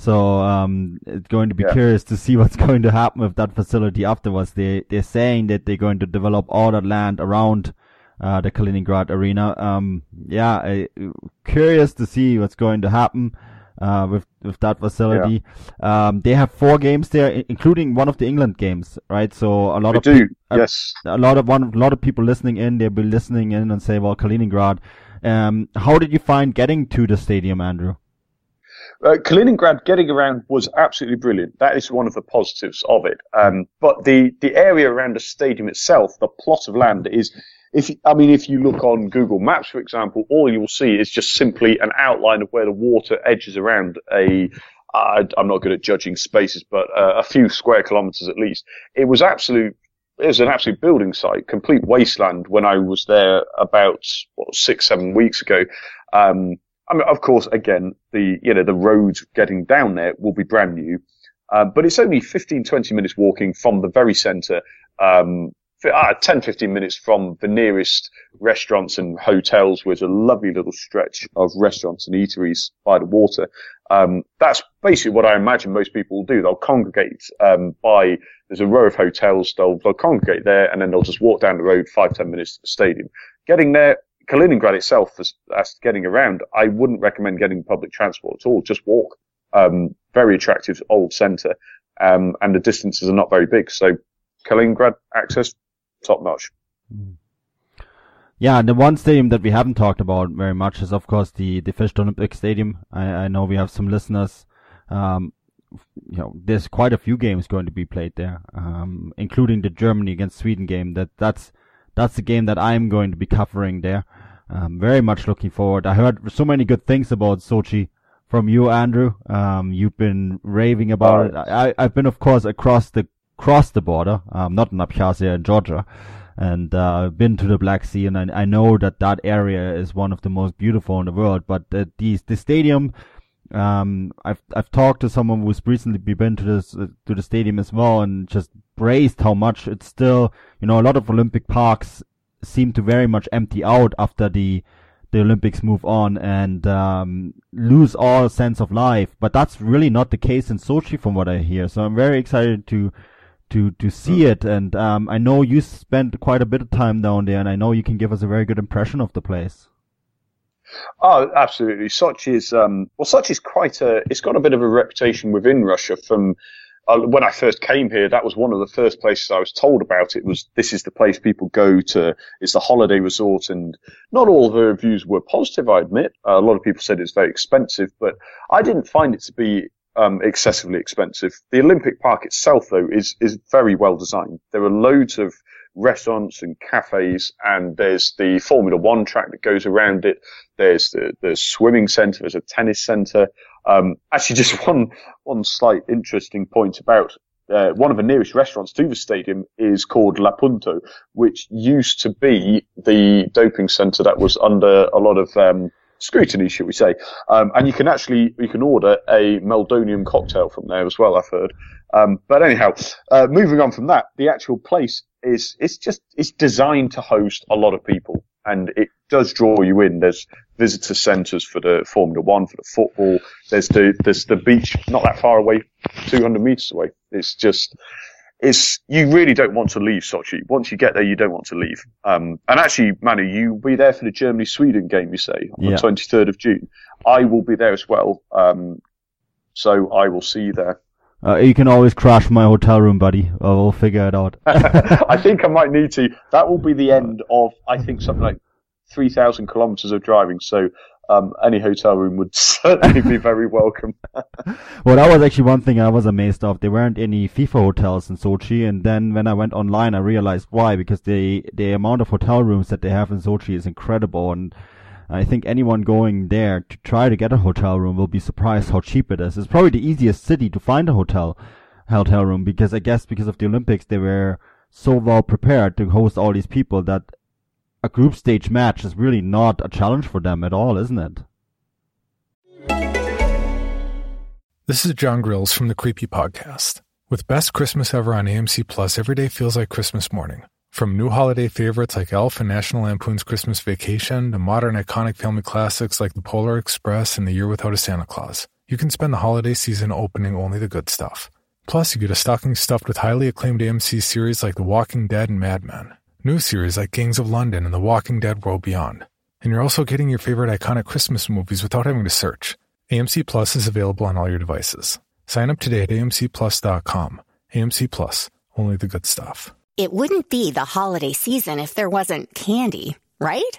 So 0.03 0.39
um, 0.39 0.99
it's 1.07 1.29
going 1.29 1.49
to 1.51 1.55
be 1.55 1.63
yeah. 1.63 1.73
curious 1.73 2.03
to 2.05 2.17
see 2.17 2.37
what's 2.41 2.57
going 2.57 2.83
to 2.83 2.91
happen 2.91 3.23
with 3.23 3.37
that 3.37 3.55
facility 3.55 4.05
afterwards. 4.05 4.53
They 4.53 4.83
they're 4.89 5.03
saying 5.03 5.47
that 5.47 5.65
they're 5.65 5.77
going 5.77 6.01
to 6.01 6.07
develop 6.07 6.47
all 6.49 6.73
that 6.73 6.85
land 6.85 7.21
around 7.21 7.73
uh, 8.21 8.41
the 8.41 8.51
Kaliningrad 8.51 9.11
arena. 9.11 9.55
Um, 9.57 10.03
yeah, 10.27 10.57
uh, 10.57 11.13
curious 11.45 11.95
to 11.95 12.07
see 12.07 12.37
what's 12.37 12.57
going 12.57 12.83
to 12.83 12.91
happen 12.91 13.37
uh, 13.81 14.09
with 14.11 14.27
with 14.43 14.59
that 14.59 14.81
facility. 14.81 15.45
Yeah. 15.81 16.09
Um, 16.09 16.21
they 16.23 16.35
have 16.35 16.51
four 16.51 16.79
games 16.79 17.11
there, 17.11 17.45
including 17.49 17.95
one 17.95 18.09
of 18.09 18.19
the 18.19 18.27
England 18.27 18.59
games, 18.59 18.99
right? 19.09 19.33
So 19.33 19.77
a 19.77 19.79
lot 19.79 19.93
we 19.93 19.99
of 19.99 20.03
do. 20.03 20.29
Pe- 20.51 20.57
yes, 20.57 20.95
a, 21.07 21.15
a, 21.15 21.19
lot 21.19 21.39
of 21.39 21.47
one, 21.47 21.63
a 21.63 21.79
lot 21.79 21.93
of 21.93 22.01
people 22.01 22.25
listening 22.25 22.57
in, 22.57 22.79
they'll 22.79 22.91
be 22.91 23.05
listening 23.05 23.53
in 23.53 23.71
and 23.71 23.81
say, 23.81 24.01
"Well, 24.01 24.17
Kaliningrad." 24.17 24.79
Um, 25.23 25.69
how 25.77 26.01
did 26.01 26.13
you 26.13 26.19
find 26.19 26.53
getting 26.53 26.89
to 26.89 27.07
the 27.07 27.17
stadium, 27.17 27.61
Andrew? 27.61 27.95
Uh, 29.05 29.17
Kaliningrad 29.17 29.85
getting 29.85 30.11
around 30.11 30.43
was 30.49 30.69
absolutely 30.77 31.17
brilliant. 31.17 31.59
That 31.59 31.77
is 31.77 31.91
one 31.91 32.07
of 32.07 32.15
the 32.15 32.23
positives 32.23 32.85
of 32.89 33.05
it. 33.05 33.19
Um, 33.37 33.67
but 33.81 34.05
the, 34.05 34.31
the 34.41 34.55
area 34.55 34.89
around 34.89 35.17
the 35.17 35.21
stadium 35.21 35.69
itself, 35.69 36.13
the 36.21 36.29
plot 36.29 36.69
of 36.69 36.77
land 36.77 37.09
is, 37.11 37.35
if, 37.73 37.91
I 38.05 38.15
mean, 38.15 38.31
if 38.31 38.49
you 38.49 38.63
look 38.63 38.85
on 38.85 39.09
Google 39.09 39.41
Maps, 39.41 39.71
for 39.71 39.81
example, 39.81 40.25
all 40.31 40.53
you 40.53 40.61
will 40.61 40.69
see 40.69 40.95
is 40.95 41.11
just 41.11 41.33
simply 41.35 41.81
an 41.81 41.91
outline 41.99 42.43
of 42.43 42.49
where 42.53 42.65
the 42.65 42.71
water 42.71 43.19
edges 43.27 43.57
around 43.57 43.99
a, 44.13 44.49
I'm 44.95 45.49
not 45.49 45.63
good 45.63 45.73
at 45.73 45.83
judging 45.83 46.15
spaces, 46.15 46.65
but 46.71 46.87
uh, 46.97 47.15
a 47.17 47.25
few 47.25 47.49
square 47.49 47.83
kilometers 47.83 48.29
at 48.29 48.37
least. 48.37 48.65
It 48.95 49.07
was 49.07 49.21
absolute, 49.21 49.75
it 50.19 50.27
was 50.29 50.39
an 50.39 50.49
absolute 50.49 50.81
building 50.81 51.13
site, 51.13 51.49
complete 51.49 51.85
wasteland 51.85 52.47
when 52.47 52.65
I 52.65 52.77
was 52.77 53.05
there 53.07 53.47
about, 53.59 54.05
what, 54.37 54.55
six, 54.55 54.87
seven 54.87 55.13
weeks 55.13 55.43
ago. 55.43 55.65
Um, 56.13 56.59
I 56.93 56.95
mean, 56.95 57.09
of 57.09 57.23
course, 57.23 57.47
again, 57.53 57.95
the, 58.13 58.39
you 58.43 58.53
know, 58.53 58.63
the 58.63 58.75
roads 58.75 59.25
getting 59.35 59.65
down 59.65 59.95
there 59.95 60.13
will 60.19 60.35
be 60.35 60.43
brand 60.43 60.75
new. 60.75 60.99
Uh, 61.51 61.65
but 61.65 61.87
it's 61.87 61.99
only 61.99 62.21
15, 62.21 62.65
20 62.65 62.95
minutes 62.95 63.17
walking 63.17 63.55
from 63.55 63.81
the 63.81 63.89
very 63.89 64.13
centre, 64.13 64.61
um, 64.99 65.53
uh, 65.91 66.13
10, 66.21 66.43
15 66.43 66.71
minutes 66.71 66.95
from 66.95 67.39
the 67.41 67.49
nearest 67.49 68.11
restaurants 68.41 68.99
and 68.99 69.19
hotels 69.19 69.87
with 69.87 70.03
a 70.03 70.07
lovely 70.07 70.53
little 70.53 70.71
stretch 70.71 71.27
of 71.35 71.51
restaurants 71.57 72.07
and 72.07 72.15
eateries 72.15 72.71
by 72.85 72.99
the 72.99 73.07
water. 73.07 73.49
Um, 73.91 74.23
that's 74.39 74.63
basically 74.83 75.13
what 75.13 75.25
I 75.25 75.35
imagine 75.35 75.73
most 75.73 75.95
people 75.95 76.19
will 76.19 76.27
do. 76.27 76.43
They'll 76.43 76.55
congregate, 76.55 77.23
um, 77.41 77.75
by, 77.83 78.19
there's 78.49 78.61
a 78.61 78.67
row 78.67 78.85
of 78.85 78.95
hotels, 78.95 79.55
they'll, 79.57 79.79
they'll 79.79 79.95
congregate 79.95 80.45
there 80.45 80.71
and 80.71 80.83
then 80.83 80.91
they'll 80.91 81.03
just 81.03 81.23
walk 81.23 81.41
down 81.41 81.57
the 81.57 81.63
road 81.63 81.89
five, 81.89 82.13
ten 82.13 82.31
minutes 82.31 82.57
to 82.57 82.61
the 82.61 82.69
stadium. 82.69 83.09
Getting 83.47 83.73
there, 83.73 83.97
Kaliningrad 84.29 84.75
itself, 84.75 85.19
as, 85.19 85.35
as 85.57 85.77
getting 85.83 86.07
around, 86.07 86.43
I 86.55 86.69
wouldn't 86.69 87.01
recommend 87.01 87.39
getting 87.39 87.65
public 87.65 87.93
transport 87.93 88.41
at 88.41 88.47
all. 88.47 88.63
Just 88.63 88.87
walk. 88.87 89.17
Um, 89.55 89.95
very 90.15 90.35
attractive 90.35 90.83
old 90.89 91.13
centre, 91.13 91.55
um, 92.01 92.35
and 92.41 92.55
the 92.55 92.61
distances 92.61 93.09
are 93.09 93.15
not 93.15 93.29
very 93.29 93.47
big. 93.47 93.71
So 93.71 93.99
Kaliningrad 94.47 94.95
access, 95.15 95.55
top 96.05 96.23
notch. 96.23 96.51
Yeah, 98.39 98.63
the 98.63 98.75
one 98.75 98.97
stadium 98.97 99.29
that 99.29 99.43
we 99.43 99.51
haven't 99.51 99.75
talked 99.75 100.01
about 100.01 100.31
very 100.31 100.55
much 100.55 100.83
is, 100.83 100.93
of 100.93 101.07
course, 101.07 101.31
the 101.31 101.61
the 101.61 101.73
Fisht 101.73 101.99
Olympic 101.99 102.35
Stadium. 102.35 102.79
I, 102.91 103.05
I 103.05 103.29
know 103.29 103.45
we 103.45 103.57
have 103.57 103.71
some 103.71 103.89
listeners. 103.89 104.47
Um, 104.89 105.33
you 106.11 106.19
know, 106.19 106.33
there's 106.35 106.67
quite 106.69 106.93
a 106.93 106.99
few 106.99 107.17
games 107.17 107.47
going 107.47 107.67
to 107.67 107.73
be 107.73 107.85
played 107.85 108.15
there, 108.17 108.41
um, 108.55 109.13
including 109.17 109.63
the 109.63 109.71
Germany 109.71 110.13
against 110.13 110.39
Sweden 110.39 110.67
game. 110.67 110.95
That 110.95 111.11
that's 111.19 111.53
that's 111.95 112.17
the 112.17 112.23
game 112.23 112.47
that 112.47 112.59
I'm 112.59 112.89
going 112.89 113.11
to 113.11 113.17
be 113.17 113.27
covering 113.27 113.81
there. 113.81 114.05
Um, 114.49 114.79
very 114.79 115.01
much 115.01 115.27
looking 115.27 115.51
forward. 115.51 115.87
I 115.87 115.95
heard 115.95 116.31
so 116.31 116.45
many 116.45 116.65
good 116.65 116.87
things 116.87 117.11
about 117.11 117.39
Sochi 117.39 117.89
from 118.29 118.49
you, 118.49 118.71
Andrew. 118.71 119.15
Um, 119.27 119.73
you've 119.73 119.97
been 119.97 120.41
raving 120.43 120.93
about 120.93 121.27
it. 121.27 121.35
I, 121.35 121.75
I've 121.79 121.95
been, 121.95 122.07
of 122.07 122.19
course, 122.19 122.45
across 122.45 122.91
the 122.91 123.07
across 123.39 123.71
the 123.71 123.83
border, 123.83 124.23
um, 124.31 124.55
not 124.55 124.73
in 124.73 124.79
Abkhazia 124.79 125.35
and 125.35 125.45
Georgia, 125.45 125.85
and 126.37 126.75
uh, 126.75 127.09
been 127.09 127.37
to 127.39 127.47
the 127.47 127.59
Black 127.59 127.85
Sea, 127.85 128.07
and 128.07 128.17
I, 128.17 128.43
I, 128.43 128.45
know 128.45 128.79
that 128.79 129.01
that 129.01 129.21
area 129.25 129.75
is 129.75 129.95
one 129.95 130.13
of 130.13 130.21
the 130.21 130.31
most 130.31 130.57
beautiful 130.57 131.01
in 131.01 131.07
the 131.07 131.13
world. 131.13 131.43
But 131.47 131.71
the, 131.71 131.91
the 131.99 132.37
stadium, 132.37 132.93
um, 133.53 134.13
I've 134.25 134.43
I've 134.55 134.71
talked 134.71 135.01
to 135.01 135.11
someone 135.11 135.43
who's 135.43 135.61
recently 135.65 135.99
been 135.99 136.37
to 136.37 136.45
this 136.45 136.75
uh, 136.75 136.87
to 137.07 137.15
the 137.15 137.23
stadium 137.23 137.59
as 137.59 137.73
well, 137.73 138.01
and 138.01 138.29
just 138.29 138.51
praised 138.77 139.21
how 139.21 139.35
much 139.35 139.69
it's 139.69 139.87
still, 139.87 140.33
you 140.61 140.67
know, 140.67 140.81
a 140.81 140.83
lot 140.83 140.97
of 140.97 141.11
Olympic 141.11 141.47
parks 141.47 142.03
seem 142.43 142.73
to 142.73 142.83
very 142.83 143.07
much 143.07 143.29
empty 143.31 143.63
out 143.63 143.95
after 143.99 144.29
the 144.29 144.63
the 145.11 145.21
Olympics 145.21 145.63
move 145.63 145.85
on 145.85 146.17
and 146.17 146.67
um, 146.67 147.35
lose 147.53 147.95
all 147.95 148.29
sense 148.31 148.61
of 148.61 148.73
life. 148.73 149.15
But 149.21 149.35
that's 149.35 149.61
really 149.61 149.91
not 149.91 150.11
the 150.11 150.17
case 150.17 150.51
in 150.51 150.59
Sochi, 150.59 150.99
from 150.99 151.15
what 151.15 151.29
I 151.29 151.39
hear. 151.39 151.69
So 151.69 151.83
I'm 151.85 151.95
very 151.95 152.19
excited 152.19 152.67
to 152.69 152.93
to 153.51 153.71
to 153.73 153.91
see 153.91 154.25
it. 154.25 154.45
And 154.45 154.75
um, 154.75 155.09
I 155.11 155.19
know 155.19 155.43
you 155.43 155.61
spent 155.61 156.19
quite 156.21 156.41
a 156.41 156.47
bit 156.47 156.63
of 156.63 156.71
time 156.71 157.03
down 157.03 157.27
there, 157.27 157.39
and 157.39 157.49
I 157.49 157.57
know 157.57 157.73
you 157.73 157.83
can 157.83 157.99
give 157.99 158.13
us 158.13 158.23
a 158.23 158.27
very 158.27 158.47
good 158.47 158.59
impression 158.59 159.01
of 159.01 159.13
the 159.13 159.21
place. 159.23 159.69
Oh, 161.01 161.31
absolutely. 161.35 161.87
Sochi 161.87 162.35
is 162.35 162.53
um, 162.53 162.91
well, 162.97 163.07
Sochi 163.07 163.31
is 163.31 163.41
quite 163.41 163.81
a. 163.81 164.03
It's 164.11 164.21
got 164.21 164.37
a 164.37 164.41
bit 164.41 164.53
of 164.53 164.63
a 164.63 164.69
reputation 164.69 165.33
within 165.33 165.65
Russia 165.65 165.97
from 165.97 166.37
uh, 166.89 166.99
when 166.99 167.23
I 167.23 167.31
first 167.31 167.61
came 167.61 167.91
here, 167.91 168.09
that 168.09 168.25
was 168.25 168.37
one 168.37 168.53
of 168.53 168.59
the 168.59 168.67
first 168.67 169.01
places 169.01 169.31
I 169.31 169.39
was 169.39 169.53
told 169.53 169.83
about. 169.83 170.17
It 170.17 170.25
was 170.25 170.49
this 170.57 170.73
is 170.73 170.83
the 170.83 170.91
place 170.91 171.19
people 171.19 171.49
go 171.49 171.81
to. 171.81 172.17
It's 172.41 172.55
the 172.55 172.61
holiday 172.61 172.99
resort, 172.99 173.51
and 173.51 173.79
not 174.11 174.29
all 174.29 174.51
the 174.51 174.63
reviews 174.63 175.07
were 175.07 175.21
positive. 175.21 175.69
I 175.69 175.81
admit, 175.81 176.13
uh, 176.27 176.39
a 176.39 176.41
lot 176.41 176.57
of 176.57 176.63
people 176.63 176.83
said 176.83 176.99
it's 176.99 177.13
very 177.13 177.31
expensive, 177.31 177.91
but 178.01 178.17
I 178.51 178.63
didn't 178.63 178.89
find 178.89 179.15
it 179.15 179.23
to 179.23 179.33
be 179.33 179.69
um, 179.95 180.21
excessively 180.23 180.81
expensive. 180.81 181.33
The 181.53 181.61
Olympic 181.61 182.01
Park 182.01 182.25
itself, 182.25 182.67
though, 182.71 182.89
is 182.91 183.15
is 183.21 183.39
very 183.53 183.77
well 183.77 183.97
designed. 183.97 184.41
There 184.51 184.65
are 184.65 184.71
loads 184.71 185.19
of 185.19 185.33
restaurants 185.75 186.43
and 186.43 186.57
cafes, 186.61 187.33
and 187.45 187.77
there's 187.77 188.15
the 188.19 188.39
Formula 188.39 188.77
One 188.77 189.05
track 189.05 189.31
that 189.31 189.43
goes 189.43 189.67
around 189.67 190.05
it. 190.05 190.19
There's 190.57 190.91
the 190.91 191.13
the 191.21 191.37
swimming 191.37 191.89
centre. 191.89 192.21
There's 192.21 192.35
a 192.35 192.41
tennis 192.41 192.85
centre. 192.85 193.29
Um, 193.67 193.97
actually, 194.13 194.37
just 194.43 194.67
one 194.67 194.91
one 195.25 195.45
slight 195.45 195.83
interesting 195.89 196.47
point 196.47 196.79
about 196.79 197.13
uh, 197.53 197.71
one 197.73 197.91
of 197.91 197.97
the 197.97 198.03
nearest 198.03 198.35
restaurants 198.35 198.73
to 198.73 198.89
the 198.89 198.97
stadium 198.97 199.45
is 199.59 199.85
called 199.85 200.19
La 200.19 200.31
Punto, 200.31 200.81
which 201.13 201.47
used 201.51 202.01
to 202.01 202.11
be 202.11 202.67
the 202.77 203.29
doping 203.33 203.69
centre 203.69 204.03
that 204.03 204.19
was 204.19 204.37
under 204.39 204.85
a 204.93 204.99
lot 204.99 205.19
of 205.19 205.37
um, 205.37 205.71
scrutiny, 206.03 206.49
shall 206.49 206.67
we 206.67 206.73
say? 206.73 206.95
Um, 207.29 207.53
and 207.55 207.67
you 207.67 207.73
can 207.73 207.89
actually 207.89 208.35
you 208.39 208.49
can 208.49 208.63
order 208.63 208.99
a 209.09 209.41
Meldonium 209.41 210.05
cocktail 210.05 210.49
from 210.49 210.67
there 210.69 210.87
as 210.87 210.99
well. 210.99 211.17
I've 211.17 211.29
heard. 211.29 211.53
Um, 211.95 212.19
but 212.29 212.43
anyhow, 212.43 212.73
uh, 213.11 213.27
moving 213.31 213.61
on 213.61 213.71
from 213.71 213.87
that, 213.89 214.07
the 214.17 214.29
actual 214.29 214.59
place 214.59 215.03
is 215.23 215.57
it's 215.61 215.77
just 215.77 216.01
it's 216.17 216.33
designed 216.33 216.93
to 216.93 217.01
host 217.01 217.45
a 217.51 217.55
lot 217.55 217.75
of 217.75 217.85
people 217.85 218.25
and 218.45 218.73
it 218.77 218.89
does 219.09 219.33
draw 219.33 219.61
you 219.63 219.81
in. 219.81 220.01
There's 220.01 220.27
visitor 220.59 220.95
centres 220.95 221.45
for 221.45 221.61
the 221.61 221.85
Formula 221.87 222.21
One, 222.21 222.47
for 222.47 222.57
the 222.57 222.65
football. 222.65 223.19
There's 223.51 223.69
the 223.69 223.95
there's 224.05 224.25
the 224.27 224.37
beach 224.37 224.77
not 224.89 225.05
that 225.05 225.21
far 225.21 225.39
away, 225.39 225.63
200 226.07 226.41
metres 226.41 226.73
away. 226.73 226.91
It's 227.11 227.35
just 227.35 227.77
it's 228.43 228.81
you 228.89 229.09
really 229.09 229.35
don't 229.35 229.55
want 229.55 229.71
to 229.71 229.81
leave 229.81 230.03
Sochi. 230.03 230.41
Once 230.49 230.73
you 230.73 230.77
get 230.77 230.95
there, 230.95 231.03
you 231.03 231.15
don't 231.15 231.31
want 231.31 231.47
to 231.47 231.55
leave. 231.55 231.81
Um, 232.03 232.41
and 232.49 232.59
actually, 232.59 232.93
Manu, 233.01 233.23
you 233.23 233.55
will 233.55 233.61
be 233.61 233.77
there 233.77 233.93
for 233.93 234.05
the 234.05 234.11
Germany 234.11 234.45
Sweden 234.45 234.89
game. 234.89 235.13
You 235.13 235.19
say 235.19 235.51
on 235.57 235.65
yeah. 235.65 235.77
the 235.77 235.77
23rd 235.77 236.29
of 236.29 236.39
June. 236.39 236.69
I 237.07 237.25
will 237.25 237.43
be 237.43 237.55
there 237.55 237.73
as 237.73 237.89
well. 237.89 238.23
Um, 238.33 238.83
so 239.55 239.93
I 239.93 240.09
will 240.09 240.21
see 240.21 240.43
you 240.43 240.53
there. 240.53 240.81
Uh, 241.25 241.37
you 241.37 241.55
can 241.55 241.69
always 241.69 241.95
crash 241.95 242.31
my 242.31 242.43
hotel 242.43 242.81
room, 242.81 242.99
buddy. 242.99 243.31
We'll 243.41 243.71
figure 243.71 244.09
it 244.09 244.15
out. 244.15 244.37
I 244.47 245.17
think 245.23 245.45
I 245.45 245.49
might 245.49 245.71
need 245.71 245.93
to. 245.93 246.09
That 246.33 246.49
will 246.49 246.59
be 246.59 246.73
the 246.73 246.91
end 246.91 247.23
of, 247.31 247.53
I 247.69 247.79
think, 247.79 248.01
something 248.01 248.23
like 248.23 248.39
3,000 248.93 249.47
kilometers 249.47 249.93
of 249.93 250.03
driving. 250.03 250.41
So 250.41 250.69
um, 251.13 251.33
any 251.45 251.59
hotel 251.59 251.97
room 251.97 252.17
would 252.17 252.35
certainly 252.35 253.01
be 253.01 253.17
very 253.17 253.47
welcome. 253.47 253.95
well, 254.85 254.97
that 254.97 255.13
was 255.13 255.23
actually 255.23 255.45
one 255.45 255.61
thing 255.61 255.81
I 255.81 255.89
was 255.89 256.07
amazed 256.07 256.45
of. 256.45 256.61
There 256.61 256.71
weren't 256.71 256.99
any 256.99 257.29
FIFA 257.29 257.65
hotels 257.65 258.09
in 258.11 258.17
Sochi, 258.17 258.69
and 258.69 258.85
then 258.85 259.15
when 259.15 259.27
I 259.27 259.35
went 259.35 259.53
online, 259.53 259.95
I 259.95 259.99
realized 259.99 260.49
why. 260.51 260.77
Because 260.77 261.03
the 261.03 261.45
the 261.53 261.73
amount 261.73 262.01
of 262.01 262.09
hotel 262.09 262.43
rooms 262.43 262.69
that 262.69 262.83
they 262.83 262.91
have 262.91 263.11
in 263.11 263.21
Sochi 263.21 263.55
is 263.55 263.67
incredible, 263.67 264.33
and 264.33 264.55
I 265.09 265.25
think 265.25 265.45
anyone 265.45 265.83
going 265.83 266.29
there 266.29 266.61
to 266.61 266.77
try 266.79 267.09
to 267.09 267.17
get 267.17 267.33
a 267.33 267.39
hotel 267.39 267.79
room 267.79 267.97
will 267.97 268.07
be 268.07 268.21
surprised 268.21 268.71
how 268.71 268.81
cheap 268.81 269.11
it 269.11 269.21
is. 269.21 269.37
It's 269.37 269.47
probably 269.47 269.71
the 269.71 269.87
easiest 269.87 270.25
city 270.25 270.49
to 270.51 270.61
find 270.61 270.89
a 270.89 270.95
hotel 270.95 271.37
hotel 271.89 272.25
room 272.25 272.45
because 272.45 272.73
I 272.73 272.79
guess 272.79 273.05
because 273.05 273.27
of 273.27 273.37
the 273.37 273.47
Olympics 273.47 273.85
they 273.85 273.99
were 273.99 274.39
so 274.71 274.95
well 274.95 275.23
prepared 275.23 275.77
to 275.77 275.91
host 275.91 276.17
all 276.17 276.33
these 276.33 276.47
people 276.47 276.83
that 276.85 277.03
a 277.83 277.89
group 277.89 278.15
stage 278.15 278.49
match 278.49 278.85
is 278.85 278.97
really 278.97 279.21
not 279.21 279.61
a 279.65 279.69
challenge 279.69 280.07
for 280.07 280.21
them 280.21 280.45
at 280.45 280.53
all, 280.53 280.79
isn't 280.79 280.99
it? 280.99 281.19
This 284.67 284.87
is 284.87 284.95
John 284.95 285.21
Grills 285.21 285.53
from 285.53 285.67
the 285.69 285.75
Creepy 285.75 286.07
Podcast. 286.07 286.81
With 287.11 287.27
Best 287.27 287.53
Christmas 287.53 287.93
Ever 287.93 288.15
on 288.15 288.27
AMC 288.27 288.67
Plus, 288.69 288.99
every 288.99 289.17
day 289.17 289.29
feels 289.29 289.57
like 289.57 289.69
Christmas 289.69 290.13
morning. 290.13 290.45
From 290.71 290.97
new 290.97 291.11
holiday 291.11 291.49
favorites 291.49 291.97
like 291.97 292.13
Elf 292.13 292.41
and 292.41 292.49
National 292.49 292.85
Lampoon's 292.85 293.25
Christmas 293.25 293.61
Vacation 293.61 294.33
to 294.33 294.39
modern 294.39 294.77
iconic 294.77 295.17
family 295.17 295.43
classics 295.43 296.01
like 296.01 296.15
The 296.15 296.23
Polar 296.23 296.57
Express 296.57 297.19
and 297.19 297.29
The 297.29 297.33
Year 297.33 297.49
Without 297.49 297.75
a 297.75 297.77
Santa 297.77 298.07
Claus, 298.07 298.47
you 298.69 298.79
can 298.79 298.89
spend 298.89 299.13
the 299.13 299.19
holiday 299.19 299.53
season 299.53 299.93
opening 299.93 300.37
only 300.37 300.59
the 300.59 300.69
good 300.69 300.89
stuff. 300.89 301.31
Plus, 301.67 301.95
you 301.95 302.01
get 302.01 302.11
a 302.11 302.15
stocking 302.15 302.55
stuffed 302.55 302.89
with 302.89 302.99
highly 302.99 303.29
acclaimed 303.29 303.61
AMC 303.61 304.03
series 304.03 304.43
like 304.43 304.55
The 304.55 304.63
Walking 304.63 305.09
Dead 305.09 305.29
and 305.29 305.39
Mad 305.39 305.65
Men, 305.65 305.95
new 306.25 306.39
series 306.39 306.77
like 306.77 306.91
Gangs 306.93 307.19
of 307.19 307.29
London 307.29 307.65
and 307.65 307.75
The 307.75 307.81
Walking 307.81 308.21
Dead 308.21 308.45
World 308.45 308.63
Beyond. 308.63 309.07
And 309.41 309.51
you're 309.51 309.63
also 309.63 309.85
getting 309.85 310.09
your 310.09 310.19
favorite 310.19 310.61
iconic 310.61 310.85
Christmas 310.85 311.29
movies 311.29 311.63
without 311.63 311.87
having 311.87 312.05
to 312.05 312.11
search. 312.11 312.57
AMC 312.91 313.27
Plus 313.27 313.57
is 313.57 313.67
available 313.67 314.07
on 314.07 314.17
all 314.17 314.29
your 314.29 314.39
devices. 314.39 314.99
Sign 315.27 315.51
up 315.51 315.59
today 315.59 315.83
at 315.83 315.89
amcplus.com. 315.89 317.23
AMC 317.55 317.91
Plus, 317.91 318.31
only 318.57 318.77
the 318.77 318.87
good 318.87 319.07
stuff. 319.07 319.55
It 319.77 319.93
wouldn't 319.93 320.29
be 320.29 320.51
the 320.51 320.65
holiday 320.65 321.13
season 321.13 321.59
if 321.59 321.75
there 321.75 321.89
wasn't 321.89 322.35
candy, 322.35 322.97
right? 323.19 323.59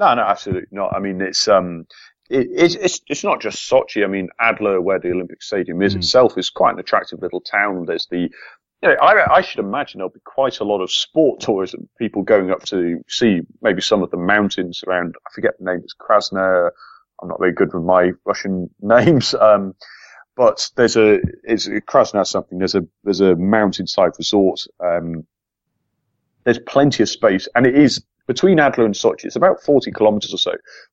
No, 0.00 0.14
no, 0.14 0.22
absolutely 0.22 0.68
not. 0.72 0.94
I 0.96 0.98
mean, 0.98 1.20
it's 1.20 1.46
um, 1.46 1.86
it, 2.30 2.48
it's, 2.50 2.74
it's 2.74 3.00
it's 3.06 3.22
not 3.22 3.40
just 3.40 3.70
Sochi. 3.70 4.02
I 4.02 4.06
mean, 4.06 4.30
Adler, 4.40 4.80
where 4.80 4.98
the 4.98 5.10
Olympic 5.10 5.42
Stadium 5.42 5.82
is 5.82 5.94
mm. 5.94 5.98
itself, 5.98 6.38
is 6.38 6.48
quite 6.48 6.72
an 6.72 6.80
attractive 6.80 7.20
little 7.20 7.42
town. 7.42 7.84
There's 7.84 8.06
the 8.10 8.30
you 8.82 8.88
know, 8.88 8.96
I, 9.02 9.36
I, 9.36 9.40
should 9.42 9.58
imagine 9.58 9.98
there'll 9.98 10.10
be 10.10 10.20
quite 10.24 10.60
a 10.60 10.64
lot 10.64 10.80
of 10.80 10.90
sport 10.90 11.40
tourism, 11.40 11.88
people 11.98 12.22
going 12.22 12.50
up 12.50 12.64
to 12.66 13.04
see 13.08 13.42
maybe 13.60 13.82
some 13.82 14.02
of 14.02 14.10
the 14.10 14.16
mountains 14.16 14.82
around, 14.86 15.16
I 15.26 15.30
forget 15.34 15.58
the 15.58 15.66
name, 15.66 15.82
it's 15.84 15.94
Krasner. 15.94 16.70
I'm 17.22 17.28
not 17.28 17.38
very 17.38 17.52
good 17.52 17.74
with 17.74 17.82
my 17.82 18.12
Russian 18.24 18.70
names. 18.80 19.34
Um, 19.34 19.74
but 20.34 20.70
there's 20.76 20.96
a, 20.96 21.20
it's 21.44 21.68
Krasner 21.68 22.26
something, 22.26 22.58
there's 22.58 22.74
a, 22.74 22.86
there's 23.04 23.20
a 23.20 23.36
mountainside 23.36 24.12
resort. 24.16 24.62
Um, 24.82 25.26
there's 26.44 26.58
plenty 26.60 27.02
of 27.02 27.10
space 27.10 27.48
and 27.54 27.66
it 27.66 27.76
is 27.76 28.02
between 28.30 28.60
Adler 28.60 28.84
and 28.84 28.94
Sochi, 28.94 29.24
it's 29.24 29.34
about 29.34 29.60
40 29.60 29.90
kilometers 29.90 30.32
or 30.32 30.38
so, 30.38 30.52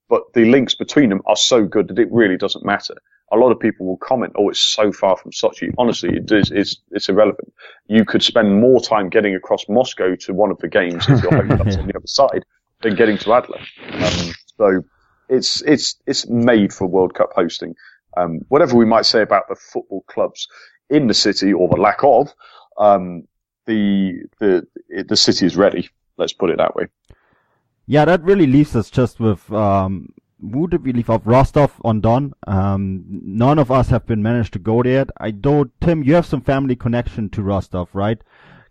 but 0.09 0.23
the 0.33 0.45
links 0.45 0.73
between 0.73 1.09
them 1.09 1.21
are 1.27 1.35
so 1.35 1.65
good 1.65 1.87
that 1.87 1.99
it 1.99 2.07
really 2.11 2.35
doesn't 2.35 2.65
matter. 2.65 2.95
A 3.31 3.37
lot 3.37 3.51
of 3.51 3.59
people 3.59 3.85
will 3.85 3.97
comment, 3.97 4.33
"Oh, 4.35 4.49
it's 4.49 4.59
so 4.59 4.91
far 4.91 5.15
from 5.17 5.29
Sochi." 5.29 5.71
Honestly, 5.77 6.17
it 6.17 6.31
is, 6.31 6.49
it's, 6.49 6.81
it's 6.89 7.09
irrelevant. 7.09 7.53
You 7.85 8.05
could 8.05 8.23
spend 8.23 8.59
more 8.59 8.81
time 8.81 9.09
getting 9.09 9.35
across 9.35 9.69
Moscow 9.69 10.15
to 10.15 10.33
one 10.33 10.49
of 10.49 10.57
the 10.57 10.67
games 10.67 11.05
if 11.07 11.23
on 11.31 11.47
the 11.47 11.93
other 11.95 12.07
side, 12.07 12.43
than 12.81 12.95
getting 12.95 13.19
to 13.19 13.33
Adler. 13.33 13.59
Um, 13.91 14.33
so 14.57 14.83
it's 15.29 15.61
it's 15.61 15.95
it's 16.07 16.27
made 16.27 16.73
for 16.73 16.87
World 16.87 17.13
Cup 17.13 17.33
hosting. 17.35 17.75
Um, 18.15 18.39
whatever 18.47 18.75
we 18.75 18.85
might 18.85 19.05
say 19.05 19.21
about 19.21 19.47
the 19.47 19.55
football 19.55 20.03
clubs 20.07 20.47
in 20.89 21.05
the 21.05 21.13
city 21.13 21.53
or 21.53 21.67
the 21.67 21.79
lack 21.79 22.03
of, 22.03 22.33
um, 22.79 23.27
the 23.67 24.23
the 24.39 24.65
the 25.07 25.15
city 25.15 25.45
is 25.45 25.55
ready. 25.55 25.87
Let's 26.17 26.33
put 26.33 26.49
it 26.49 26.57
that 26.57 26.75
way. 26.75 26.87
Yeah, 27.87 28.03
that 28.03 28.21
really 28.21 28.47
leaves 28.47 28.75
us 28.75 28.89
just 28.89 29.19
with 29.19 29.49
um, 29.51 30.13
who 30.41 30.67
did 30.67 30.83
we 30.83 30.91
leave 30.91 31.09
off? 31.09 31.21
Rostov 31.25 31.79
on 31.83 32.01
Don. 32.01 32.33
Um, 32.45 33.05
none 33.07 33.57
of 33.57 33.71
us 33.71 33.87
have 33.89 34.05
been 34.05 34.21
managed 34.21 34.53
to 34.53 34.59
go 34.59 34.83
there. 34.83 35.05
I 35.17 35.31
don't. 35.31 35.71
Tim, 35.81 36.03
you 36.03 36.13
have 36.15 36.25
some 36.25 36.41
family 36.41 36.75
connection 36.75 37.29
to 37.29 37.41
Rostov, 37.41 37.89
right? 37.93 38.21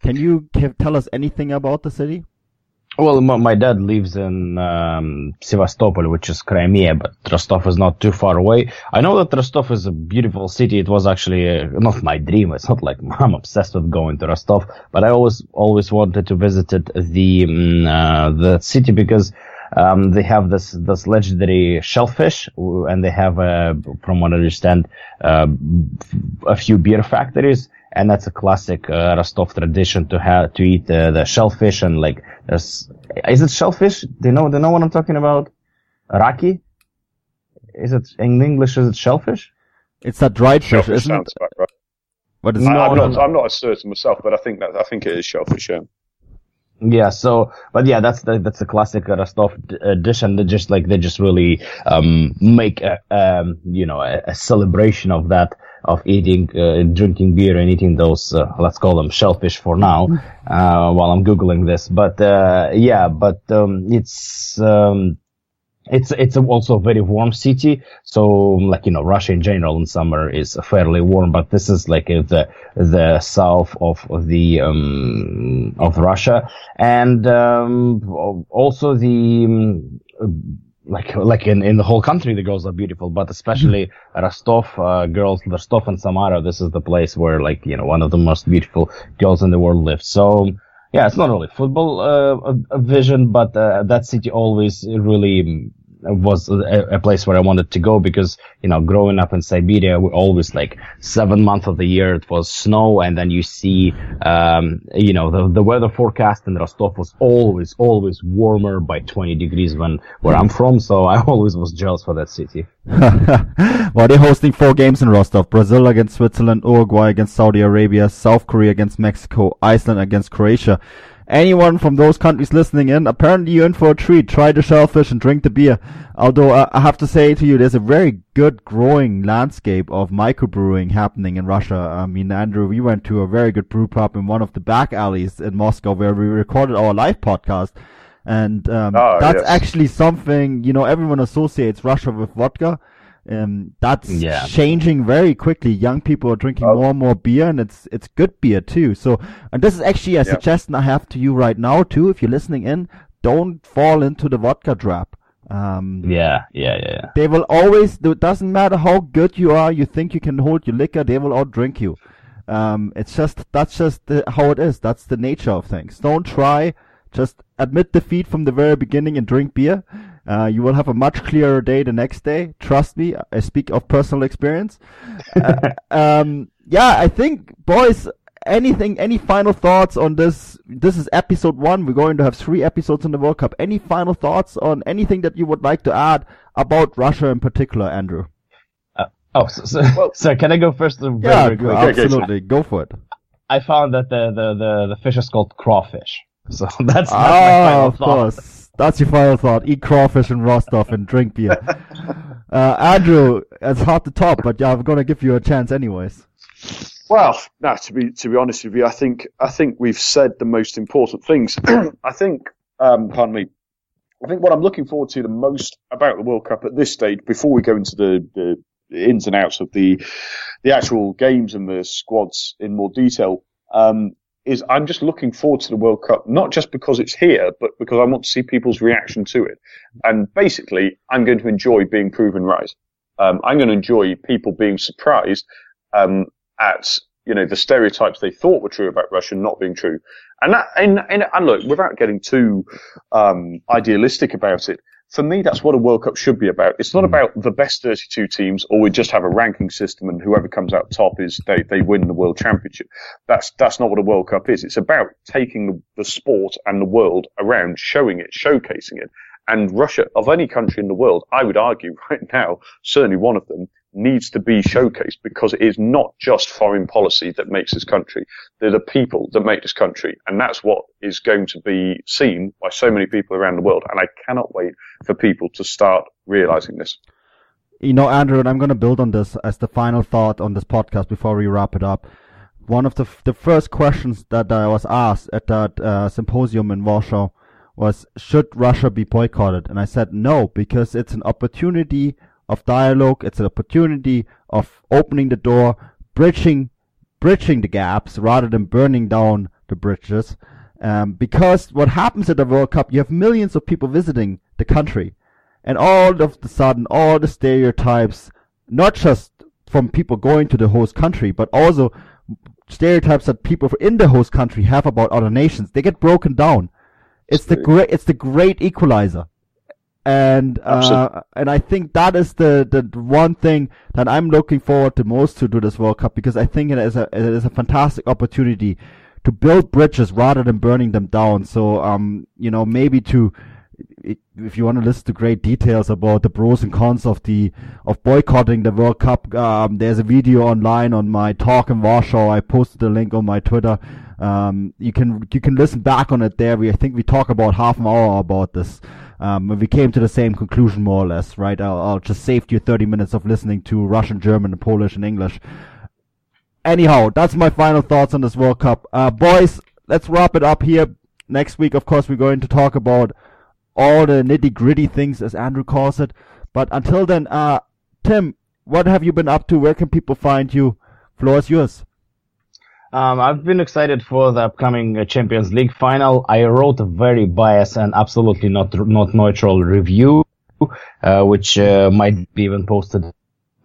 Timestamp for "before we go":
217.24-217.76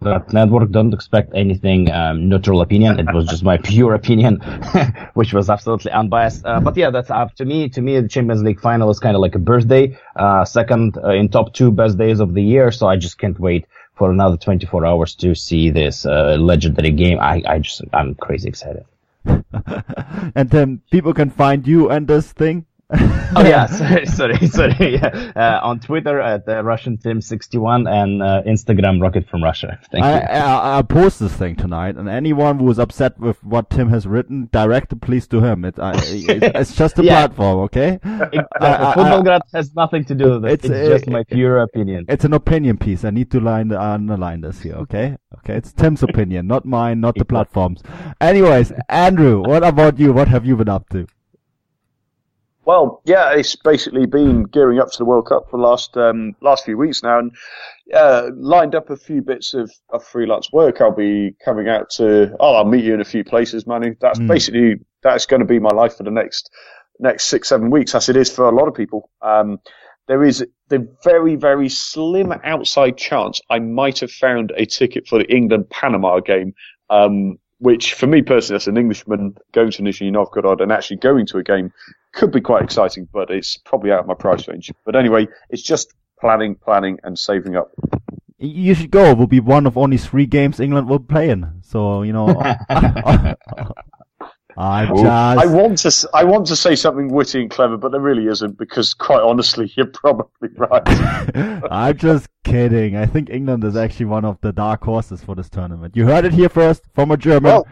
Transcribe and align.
that 0.02 0.34
network 0.34 0.70
don't 0.70 0.92
expect 0.92 1.32
anything 1.34 1.90
um, 1.90 2.28
neutral 2.28 2.60
opinion. 2.60 3.00
It 3.00 3.10
was 3.14 3.26
just 3.26 3.42
my 3.42 3.56
pure 3.72 3.94
opinion, 3.94 4.36
which 5.14 5.32
was 5.32 5.48
absolutely 5.48 5.92
unbiased. 5.92 6.44
Uh, 6.44 6.60
but 6.60 6.76
yeah, 6.76 6.90
that's 6.90 7.08
up 7.08 7.34
to 7.36 7.46
me. 7.46 7.70
To 7.70 7.80
me, 7.80 7.98
the 7.98 8.08
Champions 8.08 8.42
League 8.42 8.60
final 8.60 8.90
is 8.90 8.98
kind 8.98 9.16
of 9.16 9.22
like 9.22 9.34
a 9.34 9.38
birthday, 9.38 9.96
uh, 10.14 10.44
second 10.44 10.98
uh, 10.98 11.08
in 11.08 11.30
top 11.30 11.54
two 11.54 11.72
best 11.72 11.96
days 11.96 12.20
of 12.20 12.34
the 12.34 12.42
year. 12.42 12.70
So 12.70 12.86
I 12.86 12.96
just 12.96 13.16
can't 13.16 13.40
wait 13.40 13.64
for 13.94 14.10
another 14.10 14.36
24 14.36 14.84
hours 14.84 15.14
to 15.14 15.34
see 15.34 15.70
this 15.70 16.04
uh, 16.04 16.36
legendary 16.38 16.90
game. 16.90 17.18
I, 17.18 17.42
I 17.46 17.60
just, 17.60 17.80
I'm 17.94 18.14
crazy 18.16 18.50
excited. 18.50 18.84
and 20.34 20.50
then 20.50 20.80
people 20.90 21.14
can 21.14 21.30
find 21.30 21.66
you 21.66 21.88
and 21.90 22.08
this 22.08 22.32
thing 22.32 22.66
oh 23.36 23.42
yeah, 23.42 23.64
sorry, 23.80 24.04
sorry, 24.04 24.46
sorry. 24.48 24.94
Yeah. 24.96 25.32
Uh, 25.34 25.60
on 25.62 25.80
Twitter 25.80 26.20
at 26.20 26.46
uh, 26.46 26.62
Russian 26.62 26.98
Tim 26.98 27.22
61 27.22 27.86
and 27.86 28.22
uh, 28.22 28.42
Instagram 28.46 29.00
Rocket 29.00 29.26
from 29.28 29.42
Russia. 29.42 29.78
Thank 29.90 30.04
I, 30.04 30.20
you. 30.20 30.26
I, 30.26 30.76
will 30.76 30.82
post 30.84 31.20
this 31.20 31.32
thing 31.32 31.56
tonight, 31.56 31.96
and 31.96 32.06
anyone 32.06 32.58
who 32.58 32.70
is 32.70 32.78
upset 32.78 33.18
with 33.18 33.42
what 33.42 33.70
Tim 33.70 33.88
has 33.88 34.06
written, 34.06 34.50
direct 34.52 34.92
it 34.92 35.00
please 35.00 35.26
to 35.28 35.40
him. 35.40 35.64
It, 35.64 35.78
I, 35.78 35.92
it, 35.96 36.42
it's 36.54 36.74
just 36.74 36.98
a 36.98 37.04
yeah. 37.04 37.26
platform, 37.26 37.60
okay? 37.60 37.98
Football 38.02 39.40
has 39.54 39.74
nothing 39.74 40.04
to 40.04 40.14
do 40.14 40.32
with 40.32 40.44
it. 40.44 40.52
It's, 40.52 40.64
it's 40.66 40.88
just 40.88 41.06
my 41.08 41.24
pure 41.24 41.62
opinion. 41.62 42.04
It's 42.08 42.26
an 42.26 42.34
opinion 42.34 42.76
piece. 42.76 43.04
I 43.04 43.10
need 43.10 43.30
to 43.30 43.40
line 43.40 43.72
underline 43.72 44.42
this 44.42 44.60
here, 44.60 44.74
okay? 44.74 45.16
Okay, 45.38 45.54
it's 45.54 45.72
Tim's 45.72 46.02
opinion, 46.02 46.46
not 46.46 46.66
mine, 46.66 47.00
not 47.00 47.14
the 47.14 47.24
platforms. 47.24 47.82
Anyways, 48.20 48.72
Andrew, 48.90 49.40
what 49.40 49.64
about 49.64 49.98
you? 49.98 50.12
What 50.12 50.28
have 50.28 50.44
you 50.44 50.56
been 50.56 50.68
up 50.68 50.90
to? 50.90 51.06
Well, 52.64 53.02
yeah, 53.04 53.32
it's 53.32 53.56
basically 53.56 54.06
been 54.06 54.44
gearing 54.44 54.78
up 54.78 54.90
to 54.92 54.98
the 54.98 55.04
World 55.04 55.26
Cup 55.26 55.50
for 55.50 55.56
the 55.56 55.62
last 55.64 55.96
um, 55.96 56.36
last 56.40 56.64
few 56.64 56.76
weeks 56.76 57.02
now, 57.02 57.18
and 57.18 57.32
uh, 57.92 58.30
lined 58.36 58.76
up 58.76 58.88
a 58.88 58.96
few 58.96 59.20
bits 59.20 59.52
of, 59.52 59.72
of 59.90 60.04
freelance 60.04 60.52
work. 60.52 60.80
I'll 60.80 60.94
be 60.94 61.34
coming 61.44 61.68
out 61.68 61.90
to. 61.90 62.36
Oh, 62.38 62.54
I'll 62.54 62.64
meet 62.64 62.84
you 62.84 62.94
in 62.94 63.00
a 63.00 63.04
few 63.04 63.24
places, 63.24 63.66
Manu. 63.66 63.96
That's 64.00 64.20
mm. 64.20 64.28
basically 64.28 64.76
that's 65.02 65.26
going 65.26 65.40
to 65.40 65.46
be 65.46 65.58
my 65.58 65.70
life 65.70 65.96
for 65.96 66.04
the 66.04 66.12
next 66.12 66.50
next 67.00 67.24
six 67.26 67.48
seven 67.48 67.70
weeks, 67.70 67.96
as 67.96 68.08
it 68.08 68.16
is 68.16 68.30
for 68.30 68.48
a 68.48 68.54
lot 68.54 68.68
of 68.68 68.74
people. 68.74 69.10
Um, 69.22 69.58
there 70.06 70.22
is 70.22 70.44
the 70.68 70.88
very 71.02 71.34
very 71.34 71.68
slim 71.68 72.32
outside 72.44 72.96
chance 72.96 73.40
I 73.50 73.58
might 73.58 73.98
have 73.98 74.12
found 74.12 74.52
a 74.56 74.66
ticket 74.66 75.08
for 75.08 75.18
the 75.18 75.34
England 75.34 75.68
Panama 75.70 76.20
game. 76.20 76.54
Um, 76.90 77.38
which 77.58 77.94
for 77.94 78.08
me 78.08 78.22
personally, 78.22 78.56
as 78.56 78.66
an 78.66 78.76
Englishman 78.76 79.36
going 79.52 79.70
to 79.70 79.82
Nizhny 79.82 80.10
Novgorod 80.10 80.60
and 80.60 80.72
actually 80.72 80.96
going 80.96 81.26
to 81.26 81.38
a 81.38 81.44
game 81.44 81.72
could 82.12 82.30
be 82.30 82.40
quite 82.40 82.62
exciting, 82.62 83.08
but 83.12 83.30
it's 83.30 83.56
probably 83.56 83.90
out 83.92 84.00
of 84.00 84.06
my 84.06 84.14
price 84.14 84.46
range. 84.48 84.72
But 84.84 84.96
anyway, 84.96 85.28
it's 85.50 85.62
just 85.62 85.94
planning, 86.20 86.54
planning, 86.54 86.98
and 87.02 87.18
saving 87.18 87.56
up. 87.56 87.72
You 88.38 88.74
should 88.74 88.90
go. 88.90 89.10
It 89.12 89.18
will 89.18 89.26
be 89.26 89.40
one 89.40 89.66
of 89.66 89.78
only 89.78 89.98
three 89.98 90.26
games 90.26 90.58
England 90.58 90.88
will 90.88 90.98
play 90.98 91.30
in. 91.30 91.60
So 91.62 92.02
you 92.02 92.12
know. 92.12 92.28
I 94.56 94.86
just... 94.86 95.04
I 95.04 95.46
want 95.46 95.78
to 95.78 96.10
I 96.12 96.24
want 96.24 96.46
to 96.48 96.56
say 96.56 96.74
something 96.74 97.08
witty 97.08 97.40
and 97.40 97.50
clever, 97.50 97.76
but 97.76 97.90
there 97.92 98.00
really 98.00 98.26
isn't 98.26 98.58
because, 98.58 98.94
quite 98.94 99.22
honestly, 99.22 99.72
you're 99.76 99.86
probably 99.86 100.50
right. 100.56 100.82
I'm 101.70 101.96
just 101.96 102.28
kidding. 102.44 102.96
I 102.96 103.06
think 103.06 103.30
England 103.30 103.64
is 103.64 103.76
actually 103.76 104.06
one 104.06 104.24
of 104.24 104.38
the 104.40 104.52
dark 104.52 104.84
horses 104.84 105.22
for 105.22 105.34
this 105.34 105.48
tournament. 105.48 105.96
You 105.96 106.06
heard 106.06 106.24
it 106.24 106.32
here 106.32 106.48
first 106.48 106.82
from 106.94 107.10
a 107.10 107.16
German. 107.16 107.50
Well, 107.50 107.66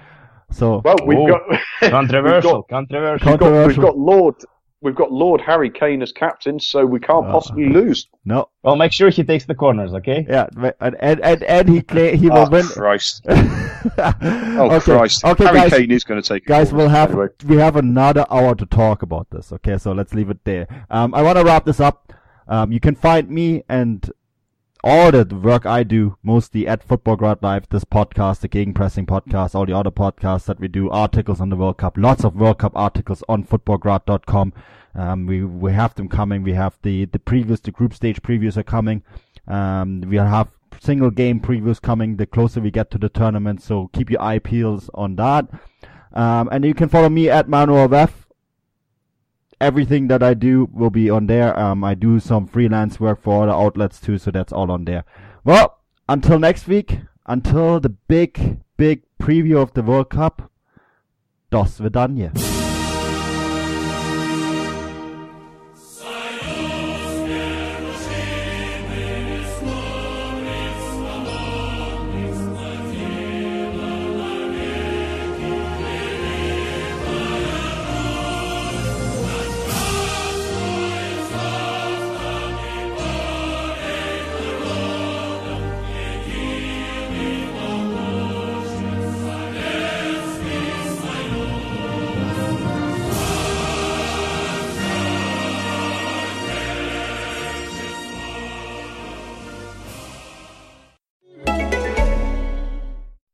so 0.50 0.82
well, 0.84 0.96
we've 1.06 1.28
got 1.28 1.42
controversial, 1.90 2.54
we've 2.54 2.62
got, 2.62 2.68
controversial. 2.68 3.30
We've 3.30 3.40
got, 3.40 3.66
we've 3.66 3.76
got 3.76 3.98
Lord. 3.98 4.34
We've 4.82 4.94
got 4.94 5.12
Lord 5.12 5.42
Harry 5.42 5.68
Kane 5.68 6.00
as 6.00 6.10
captain, 6.10 6.58
so 6.58 6.86
we 6.86 7.00
can't 7.00 7.26
uh, 7.26 7.32
possibly 7.32 7.68
lose. 7.68 8.08
No. 8.24 8.48
Well, 8.62 8.76
make 8.76 8.92
sure 8.92 9.10
he 9.10 9.22
takes 9.22 9.44
the 9.44 9.54
corners, 9.54 9.92
okay? 9.92 10.24
Yeah, 10.26 10.46
and 10.80 10.96
and 11.00 11.20
and, 11.20 11.42
and 11.42 11.68
he 11.68 11.82
play, 11.82 12.16
he 12.16 12.30
will 12.30 12.46
oh, 12.46 12.48
win. 12.48 12.64
Christ. 12.64 13.22
oh 13.28 14.70
okay. 14.70 14.80
Christ! 14.80 15.22
Okay, 15.22 15.44
Harry 15.44 15.58
guys, 15.58 15.72
Kane 15.72 15.90
is 15.90 16.04
going 16.04 16.22
to 16.22 16.26
take. 16.26 16.46
Guys, 16.46 16.72
we'll 16.72 16.88
have 16.88 17.10
anyway. 17.10 17.26
we 17.44 17.56
have 17.56 17.76
another 17.76 18.24
hour 18.30 18.54
to 18.54 18.64
talk 18.64 19.02
about 19.02 19.28
this. 19.30 19.52
Okay, 19.52 19.76
so 19.76 19.92
let's 19.92 20.14
leave 20.14 20.30
it 20.30 20.42
there. 20.44 20.66
Um, 20.88 21.14
I 21.14 21.20
want 21.20 21.36
to 21.36 21.44
wrap 21.44 21.66
this 21.66 21.80
up. 21.80 22.14
Um, 22.48 22.72
you 22.72 22.80
can 22.80 22.94
find 22.94 23.28
me 23.28 23.62
and 23.68 24.10
all 24.82 25.10
the 25.10 25.24
work 25.24 25.66
I 25.66 25.82
do, 25.82 26.16
mostly 26.22 26.66
at 26.66 26.86
Futbolgrad 26.86 27.42
Live, 27.42 27.68
this 27.68 27.84
podcast, 27.84 28.40
the 28.40 28.48
Gegenpressing 28.48 29.06
podcast, 29.06 29.54
all 29.54 29.66
the 29.66 29.76
other 29.76 29.90
podcasts 29.90 30.46
that 30.46 30.58
we 30.58 30.68
do, 30.68 30.88
articles 30.90 31.40
on 31.40 31.50
the 31.50 31.56
World 31.56 31.78
Cup, 31.78 31.98
lots 31.98 32.24
of 32.24 32.34
World 32.34 32.58
Cup 32.58 32.72
articles 32.74 33.22
on 33.28 33.44
futbolgrad.com. 33.44 34.52
Um, 34.94 35.26
we, 35.26 35.44
we 35.44 35.72
have 35.72 35.94
them 35.94 36.08
coming. 36.08 36.42
We 36.42 36.54
have 36.54 36.78
the, 36.82 37.04
the 37.04 37.18
previews, 37.18 37.62
the 37.62 37.70
group 37.70 37.94
stage 37.94 38.22
previews 38.22 38.56
are 38.56 38.62
coming. 38.62 39.02
Um, 39.46 40.02
we 40.02 40.16
have 40.16 40.48
single 40.80 41.10
game 41.10 41.40
previews 41.40 41.80
coming 41.80 42.16
the 42.16 42.26
closer 42.26 42.60
we 42.60 42.70
get 42.70 42.90
to 42.92 42.98
the 42.98 43.08
tournament. 43.08 43.62
So 43.62 43.90
keep 43.92 44.10
your 44.10 44.22
eye 44.22 44.38
peels 44.38 44.88
on 44.94 45.16
that. 45.16 45.46
Um, 46.12 46.48
and 46.50 46.64
you 46.64 46.74
can 46.74 46.88
follow 46.88 47.08
me 47.08 47.28
at 47.28 47.48
Manuel 47.48 47.88
Veth 47.88 48.19
everything 49.60 50.08
that 50.08 50.22
I 50.22 50.34
do 50.34 50.68
will 50.72 50.90
be 50.90 51.10
on 51.10 51.26
there. 51.26 51.58
Um, 51.58 51.84
I 51.84 51.94
do 51.94 52.18
some 52.18 52.46
freelance 52.46 52.98
work 52.98 53.22
for 53.22 53.42
other 53.42 53.52
outlets 53.52 54.00
too, 54.00 54.18
so 54.18 54.30
that's 54.30 54.52
all 54.52 54.70
on 54.70 54.84
there. 54.84 55.04
Well, 55.44 55.78
until 56.08 56.38
next 56.38 56.66
week, 56.66 56.98
until 57.26 57.80
the 57.80 57.90
big, 57.90 58.60
big 58.76 59.02
preview 59.20 59.62
of 59.62 59.74
the 59.74 59.82
World 59.82 60.10
Cup, 60.10 60.50
dos 61.50 61.78
vidania. 61.78 62.49